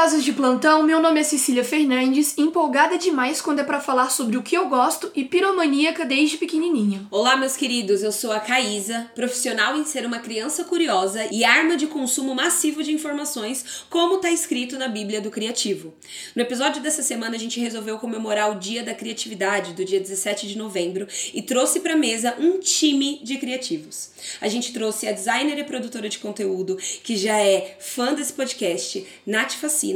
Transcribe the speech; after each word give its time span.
Curiosos 0.00 0.24
de 0.24 0.32
plantão. 0.32 0.82
Meu 0.82 0.98
nome 0.98 1.20
é 1.20 1.22
Cecília 1.22 1.62
Fernandes, 1.62 2.32
empolgada 2.38 2.96
demais 2.96 3.42
quando 3.42 3.58
é 3.58 3.64
para 3.64 3.82
falar 3.82 4.08
sobre 4.08 4.38
o 4.38 4.42
que 4.42 4.56
eu 4.56 4.66
gosto 4.66 5.12
e 5.14 5.26
piromaníaca 5.26 6.06
desde 6.06 6.38
pequenininha. 6.38 7.06
Olá, 7.10 7.36
meus 7.36 7.54
queridos. 7.54 8.02
Eu 8.02 8.10
sou 8.10 8.32
a 8.32 8.40
Caísa, 8.40 9.10
profissional 9.14 9.76
em 9.76 9.84
ser 9.84 10.06
uma 10.06 10.18
criança 10.18 10.64
curiosa 10.64 11.28
e 11.30 11.44
arma 11.44 11.76
de 11.76 11.86
consumo 11.86 12.34
massivo 12.34 12.82
de 12.82 12.94
informações, 12.94 13.84
como 13.90 14.14
está 14.14 14.30
escrito 14.30 14.78
na 14.78 14.88
Bíblia 14.88 15.20
do 15.20 15.30
Criativo. 15.30 15.92
No 16.34 16.40
episódio 16.40 16.80
dessa 16.80 17.02
semana, 17.02 17.36
a 17.36 17.38
gente 17.38 17.60
resolveu 17.60 17.98
comemorar 17.98 18.50
o 18.50 18.58
Dia 18.58 18.82
da 18.82 18.94
Criatividade, 18.94 19.74
do 19.74 19.84
dia 19.84 20.00
17 20.00 20.48
de 20.48 20.56
novembro, 20.56 21.06
e 21.34 21.42
trouxe 21.42 21.78
para 21.78 21.94
mesa 21.94 22.34
um 22.38 22.58
time 22.58 23.20
de 23.22 23.36
criativos. 23.36 24.12
A 24.40 24.48
gente 24.48 24.72
trouxe 24.72 25.06
a 25.06 25.12
designer 25.12 25.58
e 25.58 25.64
produtora 25.64 26.08
de 26.08 26.18
conteúdo, 26.18 26.78
que 27.04 27.18
já 27.18 27.36
é 27.38 27.76
fã 27.78 28.14
desse 28.14 28.32
podcast, 28.32 29.06
Nath 29.26 29.52
Facina, 29.52 29.89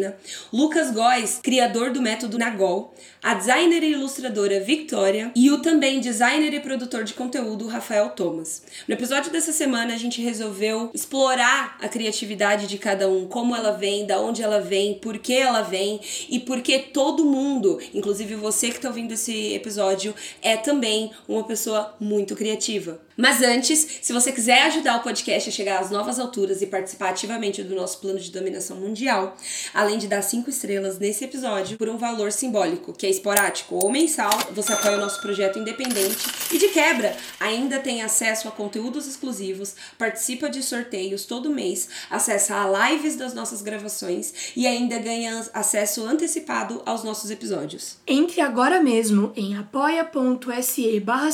Lucas 0.52 0.92
Góes, 0.92 1.38
criador 1.42 1.92
do 1.92 2.02
método 2.02 2.38
Nagol, 2.38 2.94
a 3.24 3.32
designer 3.32 3.82
e 3.82 3.92
ilustradora 3.92 4.60
Victoria 4.60 5.32
e 5.34 5.50
o 5.50 5.62
também 5.62 5.98
designer 5.98 6.52
e 6.52 6.60
produtor 6.60 7.04
de 7.04 7.14
conteúdo 7.14 7.66
Rafael 7.66 8.10
Thomas. 8.10 8.62
No 8.86 8.92
episódio 8.92 9.32
dessa 9.32 9.50
semana 9.50 9.94
a 9.94 9.96
gente 9.96 10.20
resolveu 10.20 10.90
explorar 10.92 11.78
a 11.80 11.88
criatividade 11.88 12.66
de 12.66 12.76
cada 12.76 13.08
um, 13.08 13.26
como 13.26 13.56
ela 13.56 13.70
vem, 13.72 14.04
da 14.04 14.20
onde 14.20 14.42
ela 14.42 14.60
vem, 14.60 14.98
por 14.98 15.16
que 15.16 15.32
ela 15.32 15.62
vem 15.62 15.98
e 16.28 16.38
por 16.38 16.60
que 16.60 16.78
todo 16.78 17.24
mundo, 17.24 17.80
inclusive 17.94 18.34
você 18.34 18.68
que 18.68 18.76
está 18.76 18.88
ouvindo 18.88 19.12
esse 19.12 19.54
episódio, 19.54 20.14
é 20.42 20.58
também 20.58 21.10
uma 21.26 21.44
pessoa 21.44 21.94
muito 21.98 22.36
criativa. 22.36 23.00
Mas 23.16 23.42
antes, 23.42 23.86
se 24.02 24.12
você 24.12 24.32
quiser 24.32 24.62
ajudar 24.64 24.96
o 24.96 25.02
podcast 25.02 25.48
a 25.48 25.52
chegar 25.52 25.80
às 25.80 25.90
novas 25.90 26.18
alturas 26.18 26.60
e 26.60 26.66
participar 26.66 27.10
ativamente 27.10 27.62
do 27.62 27.74
nosso 27.74 28.00
plano 28.00 28.18
de 28.18 28.30
dominação 28.30 28.76
mundial, 28.76 29.36
além 29.72 29.98
de 29.98 30.08
dar 30.08 30.20
cinco 30.20 30.50
estrelas 30.50 30.98
nesse 30.98 31.24
episódio 31.24 31.78
por 31.78 31.88
um 31.88 31.96
valor 31.96 32.32
simbólico, 32.32 32.92
que 32.92 33.06
é 33.06 33.13
esporádico 33.14 33.76
ou 33.76 33.90
mensal, 33.90 34.30
você 34.52 34.72
apoia 34.72 34.96
o 34.96 35.00
nosso 35.00 35.20
projeto 35.20 35.58
independente 35.58 36.26
e 36.52 36.58
de 36.58 36.68
quebra 36.68 37.16
ainda 37.40 37.78
tem 37.78 38.02
acesso 38.02 38.48
a 38.48 38.50
conteúdos 38.50 39.06
exclusivos, 39.06 39.74
participa 39.98 40.48
de 40.48 40.62
sorteios 40.62 41.24
todo 41.24 41.50
mês, 41.50 41.88
acessa 42.10 42.56
a 42.56 42.90
lives 42.90 43.16
das 43.16 43.34
nossas 43.34 43.62
gravações 43.62 44.52
e 44.56 44.66
ainda 44.66 44.98
ganha 44.98 45.44
acesso 45.52 46.04
antecipado 46.04 46.82
aos 46.86 47.04
nossos 47.04 47.30
episódios. 47.30 47.98
Entre 48.06 48.40
agora 48.40 48.80
mesmo 48.80 49.32
em 49.36 49.56
apoia.se 49.56 51.00
barra 51.00 51.28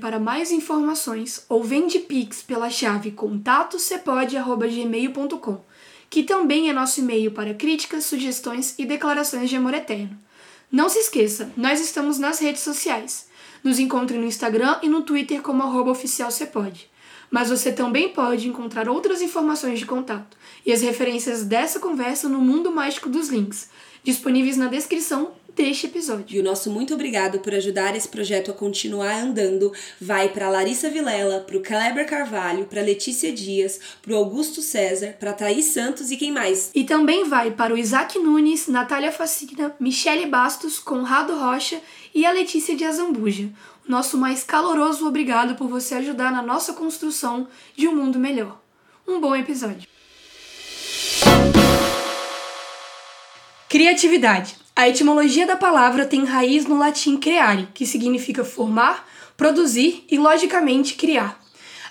para 0.00 0.18
mais 0.18 0.50
informações 0.50 1.44
ou 1.48 1.62
vende 1.62 2.00
Pix 2.00 2.42
pela 2.42 2.68
chave 2.70 3.12
contatocepode.gmail.com, 3.12 5.60
que 6.08 6.22
também 6.22 6.68
é 6.68 6.72
nosso 6.72 7.00
e-mail 7.00 7.30
para 7.30 7.52
críticas, 7.54 8.04
sugestões 8.04 8.74
e 8.78 8.86
declarações 8.86 9.50
de 9.50 9.56
amor 9.56 9.74
eterno. 9.74 10.25
Não 10.70 10.88
se 10.88 10.98
esqueça, 10.98 11.52
nós 11.56 11.80
estamos 11.80 12.18
nas 12.18 12.40
redes 12.40 12.62
sociais. 12.62 13.28
Nos 13.62 13.78
encontre 13.78 14.18
no 14.18 14.26
Instagram 14.26 14.78
e 14.82 14.88
no 14.88 15.02
Twitter 15.02 15.40
como 15.40 15.62
arroba 15.62 15.92
oficialcepode. 15.92 16.90
Mas 17.30 17.50
você 17.50 17.72
também 17.72 18.08
pode 18.08 18.48
encontrar 18.48 18.88
outras 18.88 19.22
informações 19.22 19.78
de 19.78 19.86
contato 19.86 20.36
e 20.64 20.72
as 20.72 20.82
referências 20.82 21.44
dessa 21.44 21.78
conversa 21.78 22.28
no 22.28 22.40
mundo 22.40 22.70
mágico 22.72 23.08
dos 23.08 23.28
links, 23.28 23.68
disponíveis 24.06 24.56
na 24.56 24.68
descrição 24.68 25.32
deste 25.52 25.86
episódio. 25.86 26.36
E 26.36 26.38
o 26.38 26.44
nosso 26.44 26.70
muito 26.70 26.94
obrigado 26.94 27.40
por 27.40 27.52
ajudar 27.54 27.96
esse 27.96 28.06
projeto 28.06 28.52
a 28.52 28.54
continuar 28.54 29.16
andando 29.16 29.72
vai 30.00 30.28
para 30.28 30.48
Larissa 30.48 30.88
Vilela, 30.88 31.40
para 31.40 31.56
o 31.56 31.62
Kleber 31.62 32.06
Carvalho, 32.06 32.66
para 32.66 32.82
Letícia 32.82 33.32
Dias, 33.32 33.80
para 34.00 34.12
o 34.12 34.16
Augusto 34.16 34.62
César, 34.62 35.16
para 35.18 35.32
Thaís 35.32 35.64
Santos 35.64 36.12
e 36.12 36.16
quem 36.16 36.30
mais? 36.30 36.70
E 36.72 36.84
também 36.84 37.24
vai 37.24 37.50
para 37.50 37.74
o 37.74 37.78
Isaac 37.78 38.16
Nunes, 38.18 38.68
Natália 38.68 39.10
Facina, 39.10 39.74
Michele 39.80 40.26
Bastos, 40.26 40.78
Conrado 40.78 41.34
Rocha 41.34 41.80
e 42.14 42.24
a 42.24 42.30
Letícia 42.30 42.76
de 42.76 42.84
Azambuja. 42.84 43.48
Nosso 43.88 44.16
mais 44.16 44.44
caloroso 44.44 45.06
obrigado 45.08 45.56
por 45.56 45.68
você 45.68 45.96
ajudar 45.96 46.30
na 46.30 46.42
nossa 46.42 46.74
construção 46.74 47.48
de 47.74 47.88
um 47.88 47.96
mundo 47.96 48.20
melhor. 48.20 48.60
Um 49.08 49.20
bom 49.20 49.34
episódio. 49.34 49.95
Criatividade. 53.76 54.56
A 54.74 54.88
etimologia 54.88 55.46
da 55.46 55.54
palavra 55.54 56.06
tem 56.06 56.24
raiz 56.24 56.64
no 56.64 56.78
latim 56.78 57.18
creare, 57.18 57.68
que 57.74 57.84
significa 57.84 58.42
formar, 58.42 59.06
produzir 59.36 60.02
e, 60.10 60.16
logicamente, 60.16 60.94
criar. 60.94 61.38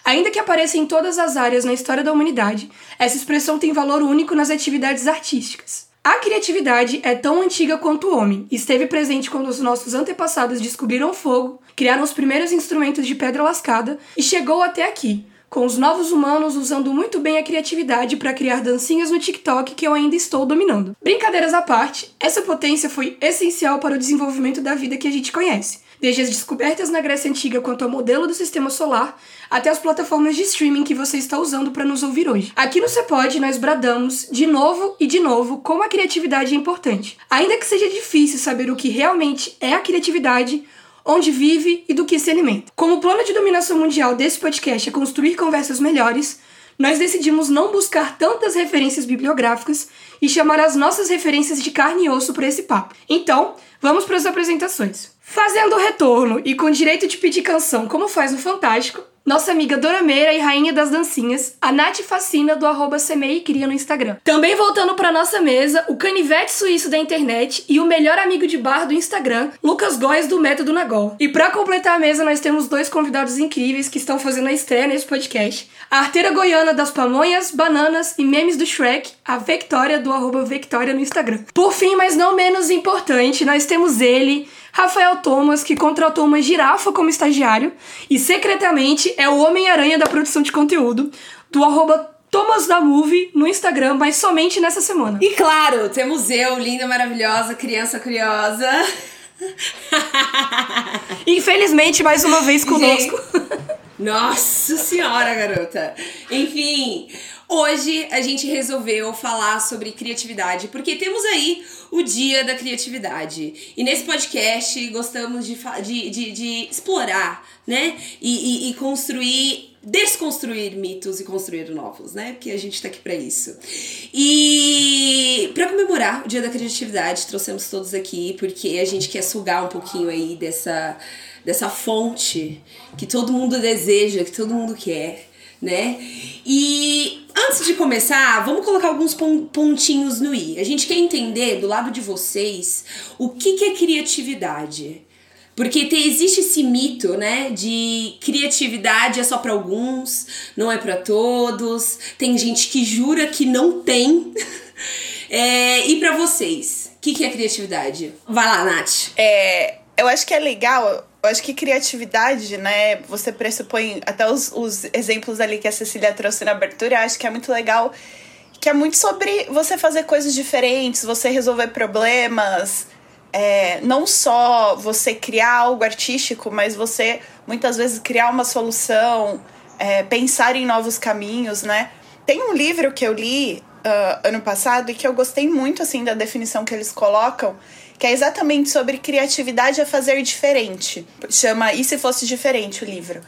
Ainda 0.03 0.31
que 0.31 0.40
apareça 0.40 0.79
em 0.79 0.88
todas 0.88 1.19
as 1.19 1.38
áreas 1.38 1.63
na 1.63 1.74
história 1.74 2.03
da 2.03 2.12
humanidade, 2.12 2.72
essa 2.97 3.16
expressão 3.16 3.59
tem 3.59 3.72
valor 3.72 4.01
único 4.01 4.34
nas 4.34 4.50
atividades 4.50 5.07
artísticas. 5.07 5.88
A 6.03 6.16
criatividade 6.16 7.01
é 7.03 7.13
tão 7.13 7.44
antiga 7.44 7.78
quanto 7.78 8.07
o 8.07 8.18
homem, 8.18 8.47
esteve 8.50 8.88
presente 8.88 9.29
quando 9.29 9.47
os 9.47 9.59
nossos 9.59 9.94
antepassados 9.94 10.59
descobriram 10.59 11.12
o 11.12 11.13
fogo, 11.13 11.62
criaram 11.75 12.01
os 12.01 12.13
primeiros 12.13 12.51
instrumentos 12.51 13.06
de 13.06 13.13
pedra 13.13 13.44
lascada 13.44 14.00
e 14.18 14.24
chegou 14.24 14.63
até 14.63 14.88
aqui, 14.88 15.24
com 15.55 15.66
os 15.66 15.77
novos 15.77 16.11
humanos 16.11 16.57
usando 16.57 16.93
muito 16.93 17.17
bem 17.17 17.38
a 17.38 17.43
criatividade 17.43 18.17
para 18.17 18.33
criar 18.33 18.61
dancinhas 18.61 19.09
no 19.09 19.17
TikTok 19.17 19.73
que 19.73 19.88
eu 19.88 19.93
ainda 19.93 20.13
estou 20.13 20.45
dominando. 20.45 20.97
Brincadeiras 21.01 21.53
à 21.53 21.61
parte, 21.61 22.13
essa 22.19 22.41
potência 22.41 22.89
foi 22.89 23.17
essencial 23.21 23.79
para 23.79 23.95
o 23.95 23.97
desenvolvimento 23.97 24.59
da 24.59 24.75
vida 24.75 24.97
que 24.97 25.07
a 25.07 25.11
gente 25.11 25.31
conhece. 25.31 25.79
Desde 26.01 26.23
as 26.23 26.29
descobertas 26.29 26.89
na 26.89 26.99
Grécia 26.99 27.29
Antiga 27.29 27.61
quanto 27.61 27.85
ao 27.85 27.89
modelo 27.89 28.27
do 28.27 28.33
sistema 28.33 28.69
solar, 28.69 29.17
até 29.49 29.69
as 29.69 29.79
plataformas 29.79 30.35
de 30.35 30.41
streaming 30.41 30.83
que 30.83 30.94
você 30.94 31.17
está 31.17 31.39
usando 31.39 31.71
para 31.71 31.85
nos 31.85 32.03
ouvir 32.03 32.29
hoje. 32.29 32.51
Aqui 32.53 32.81
no 32.81 32.89
Cepod, 32.89 33.39
nós 33.39 33.57
bradamos, 33.57 34.27
de 34.29 34.45
novo 34.45 34.97
e 34.99 35.07
de 35.07 35.21
novo, 35.21 35.59
como 35.59 35.83
a 35.83 35.88
criatividade 35.88 36.53
é 36.53 36.57
importante. 36.57 37.17
Ainda 37.29 37.55
que 37.55 37.65
seja 37.65 37.89
difícil 37.89 38.39
saber 38.39 38.69
o 38.69 38.75
que 38.75 38.89
realmente 38.89 39.55
é 39.61 39.71
a 39.71 39.79
criatividade, 39.79 40.65
onde 41.05 41.31
vive 41.31 41.85
e 41.88 41.93
do 41.93 42.05
que 42.05 42.17
se 42.17 42.31
alimenta. 42.31 42.71
Como 42.75 42.95
o 42.95 42.99
plano 42.99 43.23
de 43.23 43.33
dominação 43.33 43.77
mundial 43.77 44.16
desse 44.16 44.39
podcast 44.39 44.89
é 44.89 44.91
construir 44.91 45.35
conversas 45.35 45.79
melhores, 45.79 46.39
nós 46.77 46.99
decidimos 46.99 47.47
não 47.47 47.71
buscar 47.71 48.17
tantas 48.17 48.55
referências 48.55 49.05
bibliográficas 49.05 49.88
e 50.21 50.27
chamar 50.27 50.59
as 50.59 50.75
nossas 50.75 51.09
referências 51.09 51.61
de 51.61 51.71
carne 51.71 52.05
e 52.05 52.09
osso 52.09 52.33
para 52.33 52.47
esse 52.47 52.63
papo. 52.63 52.95
Então, 53.07 53.55
vamos 53.81 54.03
para 54.03 54.17
as 54.17 54.25
apresentações. 54.25 55.11
Fazendo 55.21 55.75
o 55.75 55.79
retorno 55.79 56.41
e 56.44 56.55
com 56.55 56.69
direito 56.69 57.07
de 57.07 57.17
pedir 57.17 57.41
canção, 57.41 57.88
como 57.88 58.07
faz 58.07 58.31
no 58.31 58.38
Fantástico, 58.38 59.01
nossa 59.25 59.52
amiga 59.52 59.75
Dora 59.75 60.03
Meira 60.03 60.31
e 60.34 60.40
rainha 60.40 60.72
das 60.72 60.91
dancinhas, 60.91 61.58
a 61.59 61.72
Nath 61.72 62.02
Fascina 62.02 62.56
do 62.56 62.68
arroba 62.68 62.97
Cria 63.44 63.66
no 63.66 63.74
Instagram. 63.74 64.18
Também 64.24 64.56
voltando 64.56 64.94
para 64.94 65.12
nossa 65.12 65.41
mesa, 65.41 65.84
o 65.88 65.96
canivete 65.96 66.52
suíço 66.52 66.91
da 66.91 66.97
internet 66.97 67.66
e 67.68 67.80
o 67.80 67.86
melhor 67.86 68.19
amigo 68.19 68.46
de 68.46 68.56
bar 68.56 68.86
do 68.86 68.94
Instagram, 68.94 69.50
Lucas 69.63 69.97
Góes 69.97 70.28
do 70.28 70.40
Método 70.40 70.72
Nagol. 70.72 71.16
E 71.19 71.28
para 71.28 71.50
completar 71.50 71.96
a 71.96 72.00
mesa, 72.00 72.24
nós 72.24 72.40
temos 72.40 72.68
dois 72.68 72.88
convidados 72.88 73.40
incríveis 73.40 73.90
que 73.90 73.97
estão 73.97 74.19
fazendo 74.19 74.47
a 74.47 74.53
estreia 74.53 74.86
nesse 74.86 75.08
podcast. 75.08 75.72
A 75.90 76.00
arteira 76.00 76.31
goiana 76.31 76.74
das 76.74 76.92
pamonhas, 76.92 77.50
bananas 77.50 78.16
e 78.19 78.24
memes 78.24 78.57
do 78.57 78.66
Shrek, 78.66 79.12
a 79.25 79.38
Victoria 79.38 80.00
do 80.00 80.13
arroba 80.13 80.44
Victoria 80.44 80.94
no 80.94 81.00
Instagram. 81.00 81.40
Por 81.52 81.74
fim, 81.74 81.96
mas 81.96 82.16
não 82.16 82.36
menos 82.36 82.69
importante, 82.69 83.44
nós 83.44 83.66
temos 83.66 84.01
ele, 84.01 84.48
Rafael 84.75 85.16
Thomas, 85.22 85.63
que 85.63 85.74
contratou 85.74 86.25
uma 86.25 86.42
girafa 86.42 86.92
como 86.92 87.07
estagiário 87.07 87.72
e 88.10 88.19
secretamente 88.19 89.13
é 89.16 89.30
o 89.30 89.38
Homem-Aranha 89.38 89.98
da 89.98 90.06
produção 90.06 90.42
de 90.42 90.51
conteúdo 90.51 91.10
do 91.50 91.63
arroba 91.63 92.13
Thomas 92.30 92.68
da 92.68 92.81
Movie 92.81 93.31
no 93.33 93.48
Instagram, 93.48 93.94
mas 93.94 94.18
somente 94.18 94.60
nessa 94.60 94.81
semana. 94.81 95.18
E 95.22 95.30
claro, 95.30 95.88
temos 95.88 96.30
eu, 96.30 96.60
linda, 96.60 96.86
maravilhosa, 96.88 97.56
criança 97.56 98.01
curiosa. 98.01 98.69
Infelizmente, 101.25 102.04
mais 102.04 102.25
uma 102.25 102.42
vez 102.42 102.66
conosco. 102.66 103.18
Nossa 103.98 104.75
senhora, 104.75 105.33
garota! 105.36 105.95
Enfim, 106.30 107.07
hoje 107.47 108.07
a 108.12 108.21
gente 108.21 108.47
resolveu 108.47 109.13
falar 109.13 109.59
sobre 109.59 109.92
criatividade, 109.92 110.68
porque 110.69 110.95
temos 110.95 111.24
aí 111.25 111.63
o 111.92 112.03
Dia 112.03 112.44
da 112.44 112.56
Criatividade. 112.56 113.74
E 113.75 113.83
nesse 113.83 114.03
podcast 114.03 114.88
gostamos 114.88 115.45
de, 115.45 115.56
de, 115.83 116.09
de, 116.09 116.31
de 116.31 116.68
explorar, 116.69 117.47
né? 117.65 117.97
E, 118.21 118.68
e, 118.68 118.71
e 118.71 118.74
construir 118.75 119.75
desconstruir 119.86 120.75
mitos 120.75 121.19
e 121.19 121.24
construir 121.24 121.69
novos, 121.69 122.13
né? 122.13 122.33
Porque 122.33 122.50
a 122.50 122.57
gente 122.57 122.81
tá 122.81 122.88
aqui 122.88 123.00
para 123.00 123.13
isso. 123.13 123.56
E 124.12 125.51
para 125.53 125.69
comemorar 125.69 126.25
o 126.25 126.27
Dia 126.27 126.42
da 126.42 126.50
Criatividade, 126.50 127.27
trouxemos 127.27 127.69
todos 127.69 127.94
aqui 127.94 128.36
porque 128.39 128.80
a 128.80 128.86
gente 128.86 129.07
quer 129.07 129.21
sugar 129.21 129.63
um 129.63 129.69
pouquinho 129.69 130.09
aí 130.09 130.36
dessa 130.36 130.97
dessa 131.45 131.69
fonte 131.69 132.59
que 132.97 133.06
todo 133.06 133.31
mundo 133.31 133.59
deseja, 133.59 134.24
que 134.24 134.31
todo 134.31 134.51
mundo 134.51 134.74
quer, 134.74 135.30
né? 135.62 136.00
E 136.44 137.25
Antes 137.37 137.65
de 137.65 137.73
começar, 137.73 138.45
vamos 138.45 138.65
colocar 138.65 138.87
alguns 138.87 139.13
pontinhos 139.13 140.21
no 140.21 140.33
i. 140.33 140.57
A 140.57 140.63
gente 140.63 140.87
quer 140.87 140.95
entender 140.95 141.59
do 141.59 141.67
lado 141.67 141.91
de 141.91 141.99
vocês 141.99 142.85
o 143.17 143.29
que, 143.29 143.53
que 143.53 143.65
é 143.65 143.73
criatividade. 143.75 145.01
Porque 145.55 145.85
tem, 145.85 146.07
existe 146.07 146.41
esse 146.41 146.63
mito, 146.63 147.17
né, 147.17 147.49
de 147.49 148.15
criatividade 148.19 149.19
é 149.19 149.23
só 149.23 149.37
para 149.37 149.53
alguns, 149.53 150.27
não 150.55 150.71
é 150.71 150.77
para 150.77 150.97
todos. 150.97 151.97
Tem 152.17 152.37
gente 152.37 152.67
que 152.69 152.83
jura 152.83 153.27
que 153.27 153.45
não 153.45 153.81
tem. 153.81 154.33
é, 155.29 155.87
e 155.87 155.99
para 155.99 156.15
vocês, 156.15 156.91
o 156.97 156.99
que, 157.01 157.13
que 157.13 157.23
é 157.25 157.29
criatividade? 157.29 158.13
Vai 158.27 158.45
lá, 158.45 158.65
Nath. 158.65 159.11
É, 159.17 159.79
eu 159.97 160.07
acho 160.07 160.25
que 160.25 160.33
é 160.33 160.39
legal 160.39 161.07
eu 161.25 161.31
acho 161.31 161.44
que 161.44 161.54
criatividade, 161.54 162.57
né? 162.57 162.98
Você 163.07 163.31
pressupõe 163.31 164.01
até 164.06 164.30
os, 164.30 164.51
os 164.54 164.86
exemplos 164.94 165.39
ali 165.39 165.57
que 165.57 165.68
a 165.68 165.72
Cecília 165.72 166.13
trouxe 166.13 166.45
na 166.45 166.51
abertura, 166.51 167.00
acho 167.00 167.18
que 167.18 167.27
é 167.27 167.30
muito 167.30 167.51
legal. 167.51 167.92
Que 168.60 168.69
é 168.69 168.74
muito 168.74 168.98
sobre 168.98 169.45
você 169.50 169.77
fazer 169.77 170.04
coisas 170.04 170.33
diferentes, 170.33 171.04
você 171.04 171.30
resolver 171.30 171.68
problemas. 171.68 172.88
É, 173.33 173.81
não 173.81 174.07
só 174.07 174.75
você 174.75 175.13
criar 175.13 175.51
algo 175.51 175.83
artístico, 175.83 176.50
mas 176.50 176.75
você 176.75 177.19
muitas 177.45 177.75
vezes 177.75 178.00
criar 178.00 178.30
uma 178.30 178.45
solução, 178.45 179.42
é, 179.78 180.04
pensar 180.04 180.56
em 180.56 180.66
novos 180.66 180.98
caminhos, 180.98 181.63
né? 181.63 181.92
Tem 182.25 182.42
um 182.42 182.54
livro 182.54 182.92
que 182.92 183.06
eu 183.06 183.13
li 183.13 183.63
uh, 183.86 184.28
ano 184.28 184.42
passado 184.42 184.89
e 184.89 184.94
que 184.94 185.06
eu 185.06 185.13
gostei 185.13 185.48
muito 185.48 185.83
assim 185.83 186.04
da 186.04 186.13
definição 186.13 186.66
que 186.66 186.74
eles 186.74 186.92
colocam, 186.92 187.56
que 187.97 188.06
é 188.06 188.12
exatamente 188.12 188.69
sobre 188.69 188.97
criatividade 188.97 189.81
a 189.81 189.86
fazer 189.86 190.21
diferente. 190.21 191.06
Chama 191.30 191.74
E 191.74 191.83
se 191.83 191.97
fosse 191.97 192.25
diferente 192.25 192.83
o 192.83 192.86
livro. 192.86 193.21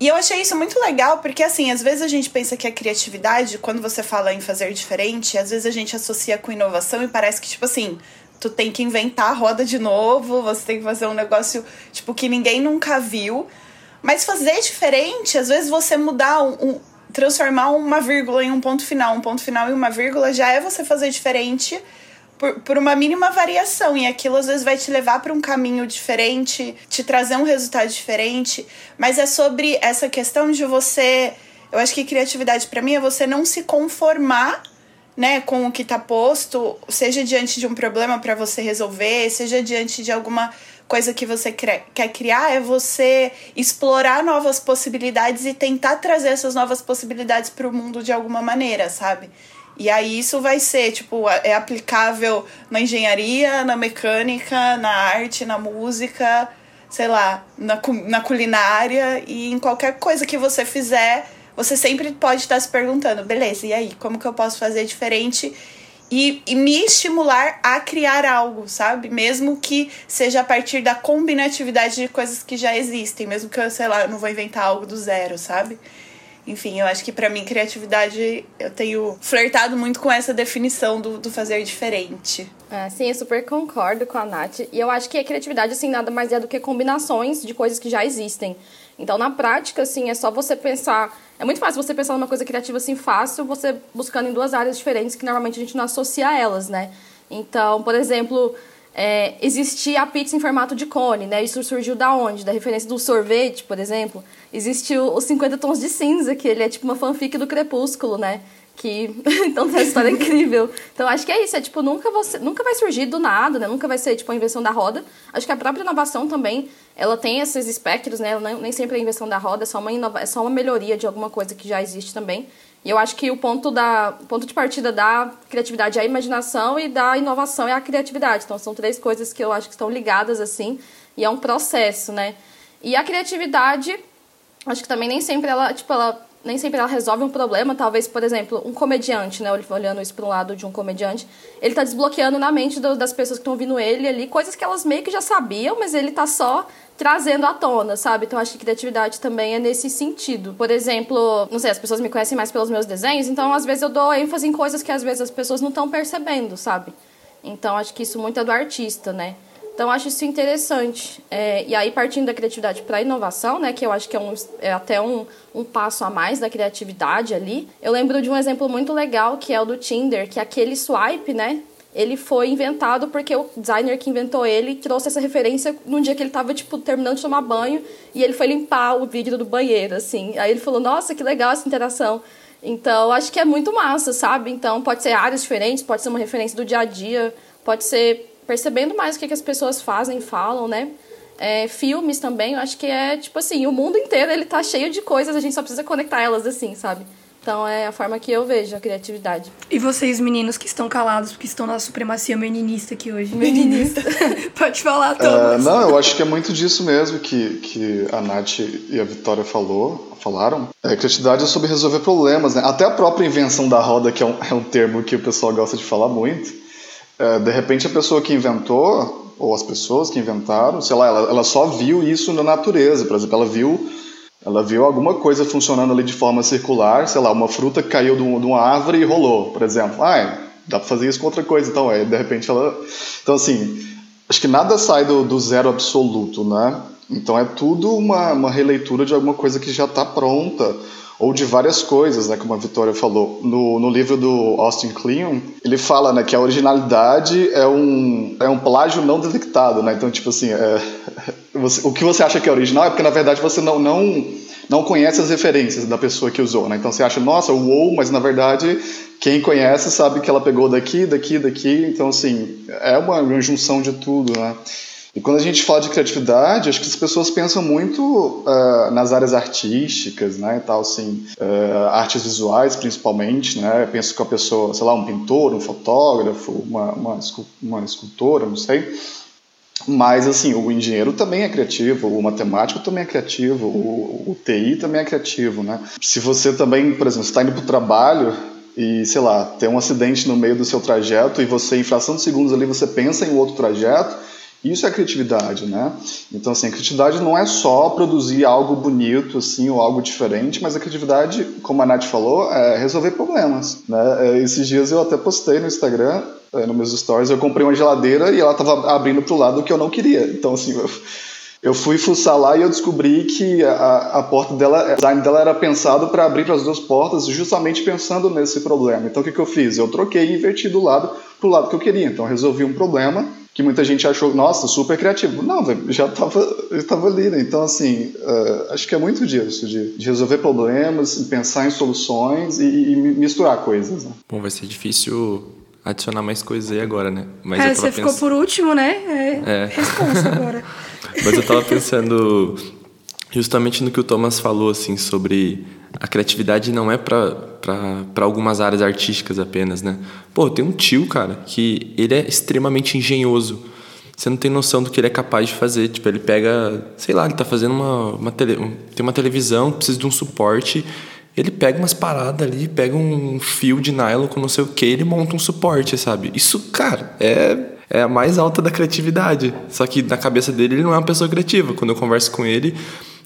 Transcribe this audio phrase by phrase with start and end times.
[0.00, 2.72] E eu achei isso muito legal, porque assim, às vezes a gente pensa que a
[2.72, 7.08] criatividade, quando você fala em fazer diferente, às vezes a gente associa com inovação e
[7.08, 7.98] parece que, tipo assim,
[8.38, 12.14] tu tem que inventar a roda de novo, você tem que fazer um negócio, tipo,
[12.14, 13.48] que ninguém nunca viu.
[14.00, 16.80] Mas fazer diferente, às vezes você mudar um, um
[17.12, 20.60] transformar uma vírgula em um ponto final, um ponto final em uma vírgula, já é
[20.60, 21.82] você fazer diferente
[22.38, 23.96] por, por uma mínima variação.
[23.96, 27.88] E aquilo às vezes vai te levar para um caminho diferente, te trazer um resultado
[27.88, 28.66] diferente.
[28.96, 31.34] Mas é sobre essa questão de você.
[31.70, 34.62] Eu acho que criatividade para mim é você não se conformar
[35.16, 39.60] né, com o que está posto, seja diante de um problema para você resolver, seja
[39.60, 40.54] diante de alguma
[40.86, 46.80] coisa que você quer criar, é você explorar novas possibilidades e tentar trazer essas novas
[46.80, 49.28] possibilidades para o mundo de alguma maneira, sabe?
[49.78, 55.56] E aí isso vai ser, tipo, é aplicável na engenharia, na mecânica, na arte, na
[55.56, 56.48] música,
[56.90, 62.42] sei lá, na, na culinária e em qualquer coisa que você fizer, você sempre pode
[62.42, 65.54] estar se perguntando, beleza, e aí, como que eu posso fazer diferente?
[66.10, 69.10] E, e me estimular a criar algo, sabe?
[69.10, 73.70] Mesmo que seja a partir da combinatividade de coisas que já existem, mesmo que eu,
[73.70, 75.78] sei lá, eu não vou inventar algo do zero, sabe?
[76.48, 81.18] Enfim, eu acho que para mim criatividade eu tenho flertado muito com essa definição do,
[81.18, 82.50] do fazer diferente.
[82.70, 84.60] É, sim, eu super concordo com a Nath.
[84.72, 87.78] E eu acho que a criatividade, assim, nada mais é do que combinações de coisas
[87.78, 88.56] que já existem.
[88.98, 91.14] Então, na prática, assim, é só você pensar.
[91.38, 94.78] É muito fácil você pensar numa coisa criativa assim fácil, você buscando em duas áreas
[94.78, 96.90] diferentes que normalmente a gente não associa a elas, né?
[97.30, 98.54] Então, por exemplo,
[99.00, 101.40] é, existia a pizza em formato de cone, né?
[101.40, 102.44] Isso surgiu da onde?
[102.44, 104.24] Da referência do sorvete, por exemplo.
[104.52, 108.40] Existiu os 50 tons de cinza, que ele é tipo uma fanfic do Crepúsculo, né?
[108.74, 109.08] Que
[109.46, 110.68] então essa história é incrível.
[110.92, 113.68] Então acho que é isso, é tipo nunca você nunca vai surgir do nada, né?
[113.68, 115.04] Nunca vai ser tipo a invenção da roda.
[115.32, 118.30] Acho que a própria inovação também, ela tem esses espectros, né?
[118.30, 120.50] Ela nem sempre é a invenção da roda, é só uma inova, é só uma
[120.50, 122.48] melhoria de alguma coisa que já existe também.
[122.84, 126.78] E eu acho que o ponto, da, ponto de partida da criatividade é a imaginação
[126.78, 128.44] e da inovação é a criatividade.
[128.44, 130.78] Então, são três coisas que eu acho que estão ligadas, assim,
[131.16, 132.34] e é um processo, né?
[132.82, 133.98] E a criatividade,
[134.64, 137.74] acho que também nem sempre ela, tipo, ela nem sempre ela resolve um problema.
[137.74, 139.50] Talvez, por exemplo, um comediante, né?
[139.70, 141.26] Olhando isso para um lado de um comediante,
[141.60, 144.64] ele está desbloqueando na mente do, das pessoas que estão ouvindo ele ali coisas que
[144.64, 146.66] elas meio que já sabiam, mas ele está só
[146.96, 148.26] trazendo à tona, sabe?
[148.26, 150.54] Então acho que criatividade também é nesse sentido.
[150.54, 153.82] Por exemplo, não sei, as pessoas me conhecem mais pelos meus desenhos, então às vezes
[153.82, 156.92] eu dou ênfase em coisas que às vezes as pessoas não estão percebendo, sabe?
[157.42, 159.36] Então acho que isso muito é do artista, né?
[159.78, 161.22] Então acho isso interessante.
[161.30, 164.18] É, e aí partindo da criatividade para a inovação, né, que eu acho que é,
[164.18, 167.68] um, é até um, um passo a mais da criatividade ali.
[167.80, 170.74] Eu lembro de um exemplo muito legal que é o do Tinder, que é aquele
[170.74, 171.62] swipe, né,
[171.94, 176.22] ele foi inventado porque o designer que inventou ele trouxe essa referência num dia que
[176.24, 177.80] ele estava tipo terminando de tomar banho
[178.12, 180.36] e ele foi limpar o vidro do banheiro assim.
[180.38, 182.20] Aí ele falou: "Nossa, que legal essa interação".
[182.60, 184.50] Então, acho que é muito massa, sabe?
[184.50, 187.32] Então, pode ser áreas diferentes, pode ser uma referência do dia a dia,
[187.64, 190.88] pode ser percebendo mais o que, que as pessoas fazem, falam, né?
[191.38, 194.90] É, filmes também, eu acho que é tipo assim, o mundo inteiro ele tá cheio
[194.90, 197.06] de coisas, a gente só precisa conectar elas assim, sabe?
[197.40, 199.52] Então é a forma que eu vejo a criatividade.
[199.70, 203.34] E vocês, meninos, que estão calados, porque estão na supremacia meninista aqui hoje.
[203.34, 204.02] Meninista.
[204.58, 205.60] Pode falar, Thomas.
[205.60, 208.58] Uh, não, eu acho que é muito disso mesmo que, que a Nath
[208.90, 210.68] e a Vitória falou, falaram.
[210.82, 212.62] É, criatividade é sobre resolver problemas, né?
[212.64, 215.52] Até a própria invenção da roda, que é um, é um termo que o pessoal
[215.54, 216.67] gosta de falar muito.
[217.18, 221.30] É, de repente a pessoa que inventou, ou as pessoas que inventaram, sei lá, ela,
[221.30, 223.04] ela só viu isso na natureza.
[223.04, 223.88] Por exemplo, ela viu
[224.44, 228.22] ela viu alguma coisa funcionando ali de forma circular, sei lá, uma fruta caiu de,
[228.22, 230.02] uma árvore e rolou, por exemplo.
[230.02, 232.78] Ah, dá para fazer isso com outra coisa, então, aí de repente ela.
[233.22, 233.84] Então, assim,
[234.28, 236.80] acho que nada sai do, do zero absoluto, né?
[237.10, 240.76] Então é tudo uma, uma releitura de alguma coisa que já está pronta,
[241.18, 243.40] ou de várias coisas, né, como a Vitória falou.
[243.42, 248.48] No, no livro do Austin Kleon, ele fala né, que a originalidade é um, é
[248.48, 249.94] um plágio não detectado, né?
[249.94, 250.80] Então, tipo assim, é,
[251.52, 254.24] você, o que você acha que é original é porque, na verdade, você não, não,
[254.68, 256.76] não conhece as referências da pessoa que usou, né?
[256.76, 258.78] Então, você acha, nossa, uou, mas, na verdade,
[259.20, 261.84] quem conhece sabe que ela pegou daqui, daqui, daqui.
[261.92, 264.54] Então, assim, é uma, uma junção de tudo, né?
[265.14, 268.02] E quando a gente fala de criatividade, acho que as pessoas pensam muito
[268.46, 274.22] uh, nas áreas artísticas, né, e tal, assim, uh, artes visuais principalmente, né, penso que
[274.22, 277.18] a pessoa, sei lá, um pintor, um fotógrafo, uma, uma,
[277.62, 278.96] uma escultora, não sei,
[279.86, 284.76] mas, assim, o engenheiro também é criativo, o matemático também é criativo, o, o TI
[284.76, 285.80] também é criativo, né?
[286.00, 288.34] Se você também, por exemplo, está indo para o trabalho
[288.76, 292.16] e, sei lá, tem um acidente no meio do seu trajeto e você, em fração
[292.16, 294.16] de segundos ali, você pensa em outro trajeto,
[294.64, 295.92] isso é criatividade, né?
[296.32, 300.74] Então, assim, a criatividade não é só produzir algo bonito, assim, ou algo diferente, mas
[300.74, 304.28] a criatividade, como a Nath falou, é resolver problemas, né?
[304.28, 306.22] É, esses dias eu até postei no Instagram,
[306.52, 309.62] é, nos meus stories, eu comprei uma geladeira e ela estava abrindo para o lado
[309.62, 310.24] que eu não queria.
[310.24, 310.90] Então, assim, eu,
[311.62, 315.40] eu fui fuçar lá e eu descobri que a, a porta dela, o design dela
[315.40, 319.06] era pensado para abrir para as duas portas, justamente pensando nesse problema.
[319.06, 319.76] Então, o que, que eu fiz?
[319.76, 321.10] Eu troquei e inverti do lado
[321.40, 322.06] para o lado que eu queria.
[322.06, 325.42] Então, eu resolvi um problema que muita gente achou, nossa, super criativo.
[325.42, 327.40] Não, já estava ali, né?
[327.40, 332.60] Então, assim, uh, acho que é muito disso, de, de resolver problemas, pensar em soluções
[332.60, 334.04] e, e, misturar coisas.
[334.04, 334.12] Né?
[334.28, 335.42] Bom, vai ser difícil
[335.84, 337.26] adicionar mais coisas aí agora, né?
[337.42, 338.90] Mas é, você ficou por último, né?
[339.08, 339.66] É, é.
[339.66, 340.62] responsa agora.
[341.24, 342.56] Mas eu tava pensando
[343.30, 345.66] justamente no que o Thomas falou, assim, sobre
[346.00, 349.98] a criatividade não é para algumas áreas artísticas apenas, né?
[350.34, 353.62] Pô, tem um tio, cara, que ele é extremamente engenhoso.
[354.16, 355.88] Você não tem noção do que ele é capaz de fazer.
[355.88, 358.56] Tipo, ele pega, sei lá, ele tá fazendo uma, uma tele,
[358.94, 360.84] tem uma televisão, precisa de um suporte.
[361.36, 364.84] Ele pega umas paradas ali, pega um fio de nylon com não sei o que,
[364.84, 366.32] ele monta um suporte, sabe?
[366.34, 367.56] Isso, cara, é,
[367.90, 369.54] é a mais alta da criatividade.
[369.68, 371.74] Só que na cabeça dele ele não é uma pessoa criativa.
[371.74, 372.74] Quando eu converso com ele,